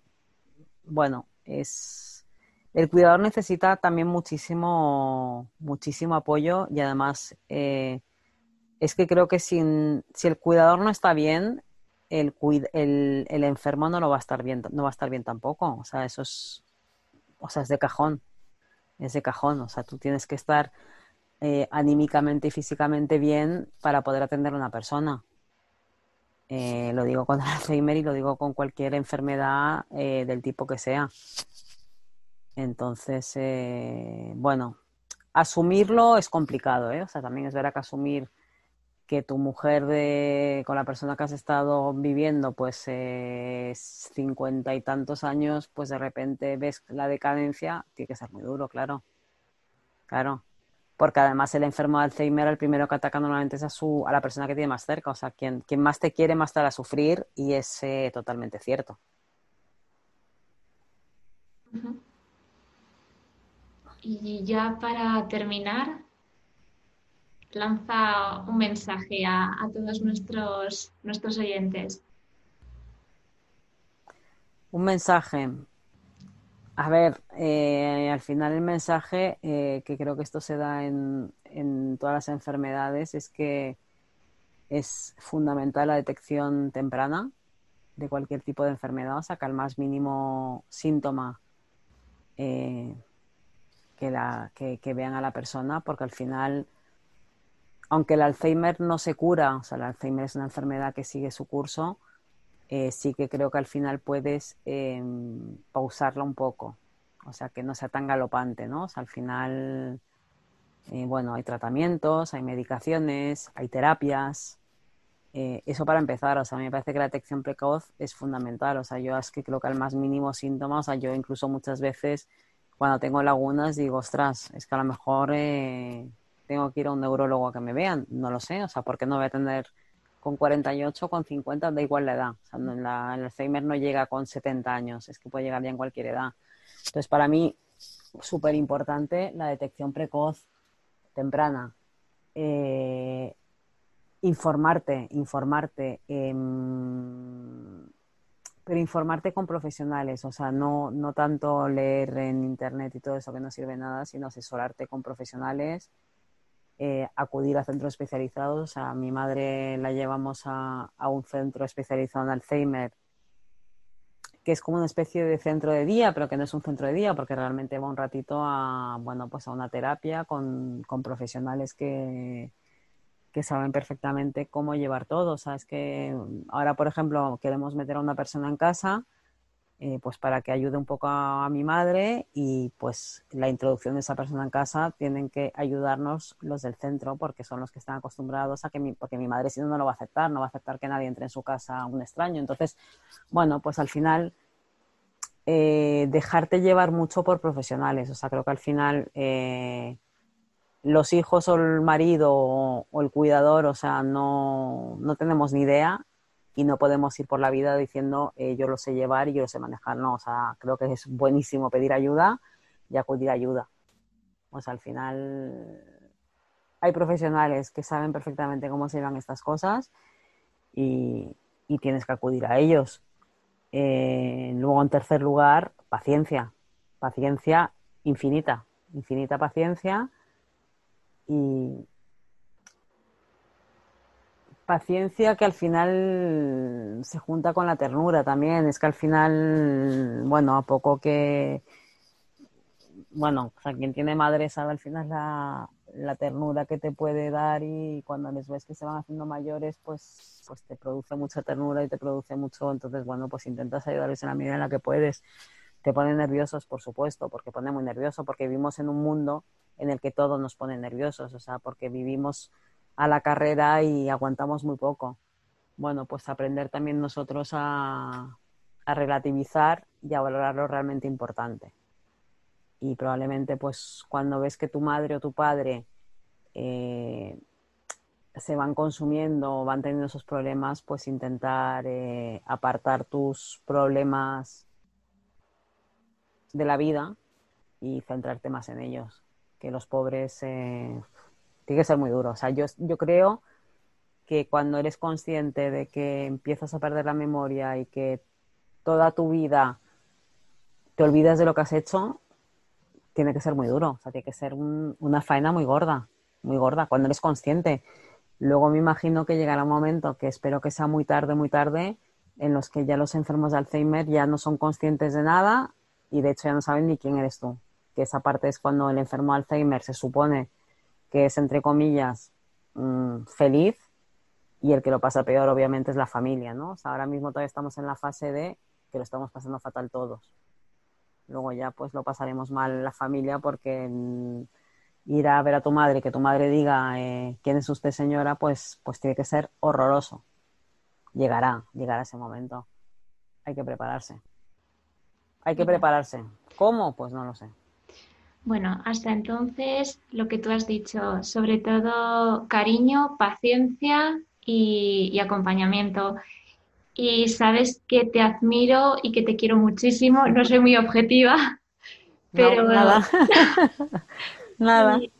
bueno, 0.85 1.27
es 1.45 2.25
el 2.73 2.89
cuidador 2.89 3.19
necesita 3.19 3.77
también 3.77 4.07
muchísimo, 4.07 5.51
muchísimo 5.59 6.15
apoyo 6.15 6.67
y 6.71 6.79
además 6.81 7.35
eh, 7.49 8.01
es 8.79 8.95
que 8.95 9.07
creo 9.07 9.27
que 9.27 9.39
sin, 9.39 10.03
si 10.13 10.27
el 10.27 10.37
cuidador 10.37 10.79
no 10.79 10.89
está 10.89 11.13
bien, 11.13 11.63
el, 12.09 12.33
el, 12.73 13.25
el 13.29 13.43
enfermo 13.43 13.89
no 13.89 13.99
lo 13.99 14.09
va 14.09 14.17
a 14.17 14.19
estar 14.19 14.43
bien, 14.43 14.63
no 14.71 14.83
va 14.83 14.89
a 14.89 14.91
estar 14.91 15.09
bien 15.09 15.23
tampoco. 15.23 15.77
O 15.79 15.83
sea, 15.83 16.05
eso 16.05 16.21
es, 16.21 16.63
o 17.39 17.49
sea, 17.49 17.63
es 17.63 17.69
de 17.69 17.77
cajón 17.77 18.21
ese 18.99 19.21
cajón. 19.21 19.61
O 19.61 19.69
sea, 19.69 19.83
tú 19.83 19.97
tienes 19.97 20.27
que 20.27 20.35
estar 20.35 20.71
eh, 21.41 21.67
anímicamente 21.71 22.47
y 22.47 22.51
físicamente 22.51 23.19
bien 23.19 23.69
para 23.81 24.01
poder 24.01 24.23
atender 24.23 24.53
a 24.53 24.57
una 24.57 24.69
persona. 24.69 25.23
Eh, 26.49 26.91
lo 26.93 27.03
digo 27.03 27.25
con 27.25 27.41
Alzheimer 27.41 27.97
y 27.97 28.03
lo 28.03 28.13
digo 28.13 28.37
con 28.37 28.53
cualquier 28.53 28.93
enfermedad 28.93 29.85
eh, 29.91 30.25
del 30.25 30.41
tipo 30.41 30.65
que 30.67 30.77
sea. 30.77 31.09
Entonces, 32.55 33.37
bueno, 34.35 34.77
asumirlo 35.31 36.17
es 36.17 36.27
complicado, 36.27 36.91
¿eh? 36.91 37.03
O 37.03 37.07
sea, 37.07 37.21
también 37.21 37.45
es 37.45 37.53
verdad 37.53 37.71
que 37.71 37.79
asumir 37.79 38.31
que 39.07 39.23
tu 39.23 39.37
mujer 39.37 39.85
de, 39.85 40.63
con 40.67 40.75
la 40.75 40.83
persona 40.83 41.15
que 41.15 41.23
has 41.23 41.31
estado 41.31 41.93
viviendo, 41.93 42.51
pues 42.51 42.85
cincuenta 44.13 44.75
y 44.75 44.81
tantos 44.81 45.23
años, 45.23 45.69
pues 45.73 45.89
de 45.89 45.97
repente 45.97 46.57
ves 46.57 46.83
la 46.87 47.07
decadencia, 47.07 47.85
tiene 47.93 48.07
que 48.07 48.15
ser 48.15 48.31
muy 48.31 48.43
duro, 48.43 48.67
claro. 48.67 49.03
Claro. 50.05 50.43
Porque 50.97 51.19
además 51.19 51.53
el 51.53 51.63
enfermo 51.63 51.99
de 51.99 52.05
Alzheimer, 52.05 52.47
el 52.47 52.57
primero 52.57 52.87
que 52.87 52.95
ataca 52.95 53.19
normalmente 53.19 53.55
es 53.55 53.63
a, 53.63 53.69
su, 53.69 54.03
a 54.07 54.11
la 54.11 54.19
persona 54.19 54.47
que 54.47 54.55
tiene 54.55 54.67
más 54.67 54.83
cerca. 54.83 55.11
O 55.11 55.15
sea, 55.15 55.29
quien, 55.29 55.61
quien 55.61 55.79
más 55.79 55.99
te 55.99 56.11
quiere, 56.11 56.33
más 56.33 56.53
te 56.53 56.59
hará 56.59 56.71
sufrir 56.71 57.27
y 57.35 57.53
es 57.53 57.83
eh, 57.83 58.09
totalmente 58.11 58.57
cierto. 58.57 58.99
Y 64.01 64.43
ya 64.43 64.77
para 64.81 65.27
terminar, 65.27 65.99
lanza 67.51 68.41
un 68.47 68.57
mensaje 68.57 69.25
a, 69.25 69.55
todos 69.73 70.01
nuestros, 70.01 70.91
nuestros 71.03 71.37
oyentes. 71.37 72.03
Un 74.71 74.83
mensaje. 74.83 75.49
A 76.75 76.89
ver, 76.89 77.21
eh, 77.37 78.09
al 78.11 78.21
final 78.21 78.53
el 78.53 78.61
mensaje, 78.61 79.39
eh, 79.41 79.81
que 79.85 79.97
creo 79.97 80.15
que 80.15 80.23
esto 80.23 80.41
se 80.41 80.57
da 80.57 80.83
en, 80.83 81.33
en, 81.45 81.97
todas 81.97 82.13
las 82.13 82.29
enfermedades, 82.29 83.15
es 83.15 83.29
que 83.29 83.77
es 84.69 85.15
fundamental 85.17 85.87
la 85.87 85.95
detección 85.95 86.71
temprana 86.71 87.31
de 87.95 88.09
cualquier 88.09 88.41
tipo 88.41 88.63
de 88.63 88.71
enfermedad, 88.71 89.17
o 89.17 89.23
sea, 89.23 89.37
al 89.41 89.53
más 89.53 89.79
mínimo 89.79 90.65
síntoma 90.69 91.39
eh, 92.37 92.93
que, 93.95 94.11
la, 94.11 94.51
que, 94.53 94.77
que 94.77 94.93
vean 94.93 95.15
a 95.15 95.21
la 95.21 95.31
persona, 95.31 95.79
porque 95.79 96.03
al 96.03 96.11
final 96.11 96.67
aunque 97.89 98.15
el 98.15 98.21
Alzheimer 98.21 98.79
no 98.81 98.97
se 98.97 99.15
cura, 99.15 99.55
o 99.55 99.63
sea, 99.63 99.77
el 99.77 99.83
Alzheimer 99.83 100.25
es 100.25 100.35
una 100.35 100.45
enfermedad 100.45 100.93
que 100.93 101.03
sigue 101.03 101.31
su 101.31 101.45
curso, 101.45 101.99
eh, 102.69 102.91
sí 102.91 103.13
que 103.13 103.29
creo 103.29 103.49
que 103.49 103.57
al 103.57 103.65
final 103.65 103.99
puedes 103.99 104.57
eh, 104.65 105.01
pausarla 105.71 106.23
un 106.23 106.33
poco, 106.33 106.77
o 107.25 107.31
sea, 107.31 107.49
que 107.49 107.63
no 107.63 107.75
sea 107.75 107.87
tan 107.89 108.07
galopante, 108.07 108.67
¿no? 108.67 108.83
O 108.83 108.89
sea, 108.89 109.01
al 109.01 109.07
final, 109.07 110.01
eh, 110.91 111.05
bueno, 111.05 111.33
hay 111.33 111.43
tratamientos, 111.43 112.33
hay 112.33 112.41
medicaciones, 112.41 113.51
hay 113.55 113.69
terapias, 113.69 114.59
eso 115.33 115.85
para 115.85 115.99
empezar, 115.99 116.39
o 116.39 116.45
sea, 116.45 116.57
me 116.57 116.71
parece 116.71 116.93
que 116.93 116.97
la 116.97 117.05
detección 117.05 117.43
precoz 117.43 117.93
es 117.99 118.15
fundamental, 118.15 118.77
o 118.77 118.83
sea, 118.83 118.97
yo 118.97 119.15
es 119.15 119.29
que 119.29 119.43
creo 119.43 119.59
que 119.59 119.67
al 119.67 119.75
más 119.75 119.93
mínimo 119.93 120.33
síntoma, 120.33 120.79
o 120.79 120.83
sea, 120.83 120.95
yo 120.95 121.13
incluso 121.13 121.47
muchas 121.47 121.79
veces 121.79 122.27
cuando 122.75 122.97
tengo 122.97 123.21
lagunas 123.21 123.75
digo, 123.75 123.97
ostras, 123.97 124.49
es 124.55 124.65
que 124.65 124.73
a 124.73 124.79
lo 124.79 124.83
mejor 124.85 125.31
tengo 126.47 126.71
que 126.71 126.79
ir 126.79 126.87
a 126.87 126.91
un 126.91 127.01
neurólogo 127.01 127.47
a 127.47 127.53
que 127.53 127.59
me 127.59 127.73
vean, 127.73 128.05
no 128.09 128.31
lo 128.31 128.39
sé, 128.39 128.63
o 128.63 128.67
sea, 128.67 128.81
¿por 128.81 128.97
qué 128.97 129.05
no 129.05 129.17
voy 129.17 129.25
a 129.25 129.29
tener 129.29 129.67
con 130.19 130.37
48, 130.37 131.09
con 131.09 131.23
50, 131.23 131.71
da 131.71 131.81
igual 131.81 132.05
la 132.05 132.15
edad? 132.15 132.31
O 132.31 132.45
sea, 132.45 132.59
en, 132.59 132.69
el 132.69 132.85
Alzheimer 132.85 133.63
no 133.63 133.75
llega 133.75 134.07
con 134.07 134.25
70 134.25 134.73
años, 134.73 135.09
es 135.09 135.19
que 135.19 135.29
puede 135.29 135.45
llegar 135.45 135.61
ya 135.61 135.69
en 135.69 135.77
cualquier 135.77 136.07
edad. 136.07 136.33
Entonces, 136.87 137.07
para 137.07 137.27
mí, 137.27 137.55
súper 138.21 138.55
importante 138.55 139.31
la 139.35 139.47
detección 139.47 139.93
precoz, 139.93 140.47
temprana. 141.13 141.73
eh, 142.35 143.35
informarte, 144.21 145.07
informarte, 145.11 146.01
em, 146.07 147.87
pero 148.63 148.79
informarte 148.79 149.33
con 149.33 149.47
profesionales, 149.47 150.25
o 150.25 150.31
sea, 150.31 150.51
no, 150.51 150.91
no 150.91 151.13
tanto 151.13 151.69
leer 151.69 152.17
en 152.17 152.43
internet 152.43 152.95
y 152.95 152.99
todo 152.99 153.15
eso 153.15 153.31
que 153.31 153.39
no 153.39 153.49
sirve 153.49 153.77
nada, 153.77 154.05
sino 154.05 154.27
asesorarte 154.27 154.87
con 154.87 155.01
profesionales, 155.01 155.89
eh, 156.79 157.07
acudir 157.15 157.57
a 157.57 157.63
centros 157.63 157.93
especializados. 157.93 158.77
A 158.77 158.93
mi 158.93 159.11
madre 159.11 159.77
la 159.77 159.91
llevamos 159.91 160.43
a, 160.45 160.91
un 161.09 161.23
centro 161.23 161.65
especializado 161.65 162.25
en 162.25 162.31
Alzheimer 162.31 162.93
que 164.43 164.53
es 164.53 164.61
como 164.61 164.77
una 164.77 164.85
especie 164.85 165.25
de 165.25 165.37
centro 165.39 165.73
de 165.73 165.83
día, 165.83 166.13
pero 166.13 166.29
que 166.29 166.37
no 166.37 166.45
es 166.45 166.53
un 166.53 166.61
centro 166.61 166.87
de 166.87 166.93
día, 166.93 167.13
porque 167.13 167.35
realmente 167.35 167.77
va 167.79 167.89
un 167.89 167.97
ratito 167.97 168.39
a, 168.41 168.97
bueno, 169.01 169.27
pues 169.27 169.45
a 169.49 169.51
una 169.51 169.67
terapia 169.67 170.23
con, 170.23 170.83
con 170.87 171.03
profesionales 171.03 171.73
que, 171.73 172.49
que 173.33 173.43
saben 173.43 173.71
perfectamente 173.71 174.47
cómo 174.47 174.73
llevar 174.73 175.05
todo. 175.05 175.33
O 175.33 175.37
sea, 175.37 175.55
es 175.55 175.65
que 175.65 176.15
ahora, 176.47 176.75
por 176.75 176.87
ejemplo, 176.87 177.37
queremos 177.41 177.75
meter 177.75 177.97
a 177.97 177.99
una 177.99 178.15
persona 178.15 178.47
en 178.47 178.55
casa, 178.57 179.05
eh, 179.79 179.99
pues 180.01 180.17
para 180.17 180.41
que 180.41 180.51
ayude 180.51 180.75
un 180.75 180.85
poco 180.85 181.05
a, 181.07 181.47
mi 181.51 181.63
madre 181.63 182.27
y 182.33 182.71
pues 182.79 183.23
la 183.29 183.47
introducción 183.47 183.93
de 183.93 183.99
esa 183.99 184.15
persona 184.15 184.43
en 184.43 184.49
casa 184.49 184.95
tienen 184.97 185.29
que 185.29 185.51
ayudarnos 185.53 186.35
los 186.41 186.63
del 186.63 186.73
centro 186.73 187.15
porque 187.15 187.43
son 187.43 187.59
los 187.59 187.69
que 187.69 187.77
están 187.77 187.97
acostumbrados 187.97 188.65
a 188.65 188.71
que 188.71 188.79
mi, 188.79 188.93
porque 188.93 189.19
mi 189.19 189.27
madre 189.27 189.51
si 189.51 189.61
no 189.61 189.67
no 189.67 189.77
lo 189.77 189.85
va 189.85 189.91
a 189.91 189.93
aceptar, 189.93 190.31
no 190.31 190.39
va 190.39 190.47
a 190.47 190.49
aceptar 190.49 190.79
que 190.79 190.87
nadie 190.87 191.05
entre 191.05 191.25
en 191.25 191.29
su 191.29 191.43
casa 191.43 191.85
un 191.85 192.01
extraño. 192.01 192.39
Entonces, 192.39 192.75
bueno, 193.29 193.59
pues 193.59 193.77
al 193.77 193.87
final 193.87 194.33
eh, 195.45 196.07
dejarte 196.09 196.61
llevar 196.61 196.91
mucho 196.91 197.23
por 197.23 197.39
profesionales. 197.39 198.09
O 198.09 198.15
sea, 198.15 198.31
creo 198.31 198.43
que 198.43 198.51
al 198.51 198.57
final 198.57 199.11
eh, 199.13 199.99
los 200.81 201.13
hijos 201.13 201.47
o 201.49 201.55
el 201.55 201.81
marido 201.81 202.33
o, 202.33 202.87
o 202.89 203.01
el 203.03 203.11
cuidador, 203.11 203.67
o 203.67 203.75
sea, 203.75 204.01
no, 204.01 204.97
no, 204.99 205.15
tenemos 205.17 205.53
ni 205.53 205.61
idea 205.61 206.06
y 206.57 206.63
no 206.63 206.77
podemos 206.77 207.17
ir 207.19 207.27
por 207.27 207.39
la 207.39 207.51
vida 207.51 207.77
diciendo 207.77 208.33
eh, 208.35 208.55
yo 208.55 208.67
lo 208.67 208.77
sé 208.77 208.95
llevar 208.95 209.27
y 209.27 209.33
yo 209.33 209.43
lo 209.43 209.47
sé 209.47 209.59
manejar. 209.59 209.95
No, 209.95 210.15
o 210.15 210.19
sea, 210.19 210.55
creo 210.57 210.75
que 210.75 210.91
es 210.91 211.05
buenísimo 211.05 211.69
pedir 211.69 211.93
ayuda 211.93 212.41
y 212.89 212.97
acudir 212.97 213.29
a 213.29 213.33
ayuda. 213.33 213.69
Sea, 214.59 214.73
al 214.73 214.79
final 214.79 215.83
hay 216.81 216.91
profesionales 216.91 217.69
que 217.69 217.83
saben 217.83 218.11
perfectamente 218.11 218.69
cómo 218.69 218.89
se 218.89 218.97
llevan 218.97 219.17
estas 219.17 219.43
cosas 219.43 219.91
y, 220.73 221.37
y 221.67 221.77
tienes 221.77 222.07
que 222.07 222.13
acudir 222.13 222.47
a 222.47 222.57
ellos. 222.57 223.03
Eh, 223.71 224.51
luego, 224.55 224.81
en 224.81 224.89
tercer 224.89 225.21
lugar, 225.21 225.73
paciencia. 225.89 226.53
Paciencia 226.97 227.71
infinita. 228.03 228.65
Infinita 228.95 229.37
paciencia. 229.37 230.09
Y 231.27 231.87
paciencia 234.67 235.37
que 235.37 235.45
al 235.45 235.53
final 235.53 236.99
se 237.03 237.17
junta 237.19 237.53
con 237.53 237.65
la 237.65 237.77
ternura 237.77 238.23
también. 238.23 238.67
Es 238.67 238.77
que 238.79 238.85
al 238.85 238.93
final, 238.93 240.23
bueno, 240.25 240.57
a 240.57 240.63
poco 240.63 240.99
que. 240.99 241.63
Bueno, 243.11 243.53
o 243.57 243.61
sea, 243.61 243.73
quien 243.73 243.93
tiene 243.93 244.13
madre 244.15 244.49
sabe 244.49 244.71
al 244.71 244.79
final 244.79 245.09
la, 245.09 245.69
la 245.93 246.15
ternura 246.15 246.65
que 246.65 246.77
te 246.77 246.91
puede 246.91 247.31
dar 247.31 247.63
y 247.63 248.03
cuando 248.05 248.31
les 248.31 248.47
ves 248.47 248.65
que 248.65 248.75
se 248.75 248.85
van 248.85 248.97
haciendo 248.97 249.25
mayores, 249.25 249.79
pues, 249.83 250.43
pues 250.45 250.61
te 250.63 250.75
produce 250.75 251.15
mucha 251.15 251.41
ternura 251.41 251.83
y 251.83 251.87
te 251.87 251.97
produce 251.97 252.35
mucho, 252.35 252.71
entonces 252.71 253.05
bueno, 253.05 253.29
pues 253.29 253.47
intentas 253.47 253.87
ayudarles 253.87 254.21
en 254.23 254.29
la 254.29 254.35
medida 254.35 254.53
en 254.55 254.59
la 254.59 254.69
que 254.69 254.79
puedes. 254.79 255.23
Te 255.81 255.93
ponen 255.93 256.17
nerviosos, 256.17 256.65
por 256.65 256.81
supuesto, 256.81 257.29
porque 257.29 257.51
pone 257.51 257.71
muy 257.71 257.83
nervioso, 257.83 258.25
porque 258.25 258.47
vivimos 258.47 258.77
en 258.79 258.89
un 258.89 259.01
mundo 259.01 259.45
en 259.77 259.89
el 259.89 260.01
que 260.01 260.11
todo 260.11 260.37
nos 260.37 260.55
pone 260.55 260.77
nerviosos, 260.77 261.33
o 261.33 261.39
sea, 261.39 261.59
porque 261.59 261.89
vivimos 261.89 262.51
a 262.97 263.07
la 263.07 263.21
carrera 263.21 263.81
y 263.83 264.09
aguantamos 264.09 264.65
muy 264.65 264.75
poco. 264.75 265.17
Bueno, 265.77 266.05
pues 266.05 266.27
aprender 266.27 266.69
también 266.69 266.99
nosotros 266.99 267.51
a, 267.53 268.37
relativizar 268.85 269.85
y 270.01 270.13
a 270.13 270.21
valorar 270.21 270.55
lo 270.55 270.65
realmente 270.67 271.07
importante 271.07 271.73
y 272.79 272.95
probablemente 272.95 273.57
pues 273.57 274.03
cuando 274.07 274.39
ves 274.39 274.55
que 274.55 274.69
tu 274.69 274.79
madre 274.79 275.15
o 275.15 275.19
tu 275.19 275.33
padre 275.33 275.85
eh, 276.53 277.37
se 278.39 278.55
van 278.55 278.73
consumiendo 278.73 279.61
o 279.61 279.65
van 279.65 279.81
teniendo 279.81 280.05
esos 280.05 280.23
problemas, 280.23 280.81
pues 280.81 281.07
intentar 281.07 281.85
eh, 281.85 282.41
apartar 282.45 283.05
tus 283.05 283.61
problemas 283.65 284.65
de 286.53 286.65
la 286.65 286.77
vida 286.77 287.15
y 287.79 288.01
centrarte 288.01 288.49
más 288.49 288.69
en 288.69 288.79
ellos. 288.79 289.23
Que 289.59 289.71
los 289.71 289.87
pobres 289.87 290.41
eh, 290.43 291.01
tiene 291.67 291.81
que 291.81 291.83
ser 291.83 291.97
muy 291.97 292.09
duro. 292.09 292.31
O 292.31 292.35
sea, 292.35 292.49
yo, 292.49 292.65
yo 292.77 292.97
creo 292.97 293.41
que 294.25 294.47
cuando 294.47 294.77
eres 294.77 294.97
consciente 294.97 295.69
de 295.69 295.87
que 295.87 296.25
empiezas 296.25 296.73
a 296.73 296.79
perder 296.79 297.05
la 297.05 297.13
memoria 297.13 297.77
y 297.77 297.85
que 297.85 298.23
toda 298.83 299.11
tu 299.11 299.29
vida 299.29 299.79
te 300.95 301.03
olvidas 301.03 301.37
de 301.37 301.45
lo 301.45 301.53
que 301.53 301.61
has 301.61 301.73
hecho, 301.73 302.21
tiene 303.11 303.33
que 303.33 303.41
ser 303.41 303.53
muy 303.53 303.67
duro, 303.67 303.91
o 303.91 303.97
sea, 303.97 304.11
tiene 304.11 304.23
que 304.23 304.31
ser 304.31 304.53
un, 304.53 304.95
una 304.99 305.21
faena 305.21 305.51
muy 305.51 305.65
gorda, 305.65 306.07
muy 306.41 306.55
gorda, 306.57 306.85
cuando 306.85 307.07
eres 307.07 307.19
consciente. 307.19 307.83
Luego 308.39 308.69
me 308.69 308.77
imagino 308.77 309.25
que 309.25 309.35
llegará 309.35 309.63
un 309.63 309.69
momento, 309.69 310.17
que 310.17 310.27
espero 310.27 310.61
que 310.61 310.71
sea 310.71 310.87
muy 310.87 311.03
tarde, 311.03 311.35
muy 311.35 311.49
tarde, 311.49 311.97
en 312.37 312.53
los 312.53 312.69
que 312.69 312.85
ya 312.85 312.95
los 312.95 313.13
enfermos 313.13 313.51
de 313.51 313.57
Alzheimer 313.57 314.07
ya 314.07 314.25
no 314.25 314.37
son 314.37 314.57
conscientes 314.57 315.13
de 315.13 315.23
nada 315.23 315.73
y 316.11 316.21
de 316.21 316.31
hecho 316.31 316.47
ya 316.47 316.53
no 316.53 316.61
saben 316.61 316.87
ni 316.87 316.97
quién 316.97 317.17
eres 317.17 317.39
tú. 317.39 317.57
Que 317.93 318.03
esa 318.03 318.21
parte 318.21 318.47
es 318.47 318.57
cuando 318.59 318.89
el 318.89 318.97
enfermo 318.99 319.33
de 319.33 319.39
Alzheimer 319.39 319.81
se 319.83 319.93
supone 319.93 320.49
que 321.09 321.25
es, 321.25 321.37
entre 321.37 321.61
comillas, 321.61 322.31
mmm, 322.73 323.23
feliz 323.25 323.77
y 324.61 324.73
el 324.73 324.81
que 324.81 324.91
lo 324.91 324.99
pasa 324.99 325.23
peor 325.23 325.49
obviamente 325.49 325.91
es 325.91 325.97
la 325.97 326.07
familia, 326.07 326.53
¿no? 326.53 326.71
O 326.71 326.77
sea, 326.77 326.91
ahora 326.91 327.05
mismo 327.05 327.31
todavía 327.31 327.47
estamos 327.47 327.77
en 327.77 327.85
la 327.85 327.95
fase 327.95 328.31
de 328.31 328.57
que 328.91 328.97
lo 328.97 329.03
estamos 329.03 329.31
pasando 329.31 329.59
fatal 329.59 329.89
todos. 329.89 330.31
Luego 331.27 331.51
ya 331.51 331.71
pues 331.71 331.93
lo 331.93 332.03
pasaremos 332.03 332.51
mal 332.51 332.83
la 332.83 332.91
familia 332.91 333.39
porque 333.39 333.87
mm, 333.89 334.43
ir 335.07 335.27
a 335.27 335.41
ver 335.41 335.55
a 335.55 335.61
tu 335.61 335.71
madre, 335.71 336.01
que 336.01 336.11
tu 336.11 336.19
madre 336.19 336.49
diga 336.49 336.99
eh, 336.99 337.37
quién 337.43 337.57
es 337.57 337.69
usted 337.69 337.91
señora, 337.91 338.35
pues, 338.35 338.79
pues 338.83 338.99
tiene 338.99 339.15
que 339.15 339.23
ser 339.23 339.49
horroroso. 339.59 340.23
Llegará, 341.13 341.65
llegará 341.73 342.01
ese 342.03 342.17
momento. 342.17 342.67
Hay 343.45 343.55
que 343.55 343.63
prepararse. 343.63 344.21
Hay 345.43 345.55
que 345.55 345.65
prepararse. 345.65 346.23
¿Cómo? 346.57 346.95
Pues 346.95 347.13
no 347.13 347.23
lo 347.23 347.33
sé. 347.33 347.49
Bueno, 348.43 348.81
hasta 348.85 349.11
entonces 349.11 349.99
lo 350.11 350.27
que 350.27 350.37
tú 350.37 350.51
has 350.51 350.67
dicho, 350.67 351.23
sobre 351.23 351.57
todo 351.57 352.47
cariño, 352.47 353.17
paciencia 353.17 354.19
y, 354.45 355.09
y 355.11 355.19
acompañamiento 355.19 356.15
y 356.97 357.27
sabes 357.27 357.83
que 357.87 358.05
te 358.05 358.19
admiro 358.19 358.95
y 359.03 359.11
que 359.11 359.21
te 359.21 359.35
quiero 359.35 359.55
muchísimo. 359.55 360.27
No 360.27 360.43
soy 360.43 360.59
muy 360.59 360.75
objetiva, 360.75 361.61
pero 362.33 362.63
no, 362.63 362.73
nada. 362.73 363.07
nada. 364.57 364.99
Si, 364.99 365.11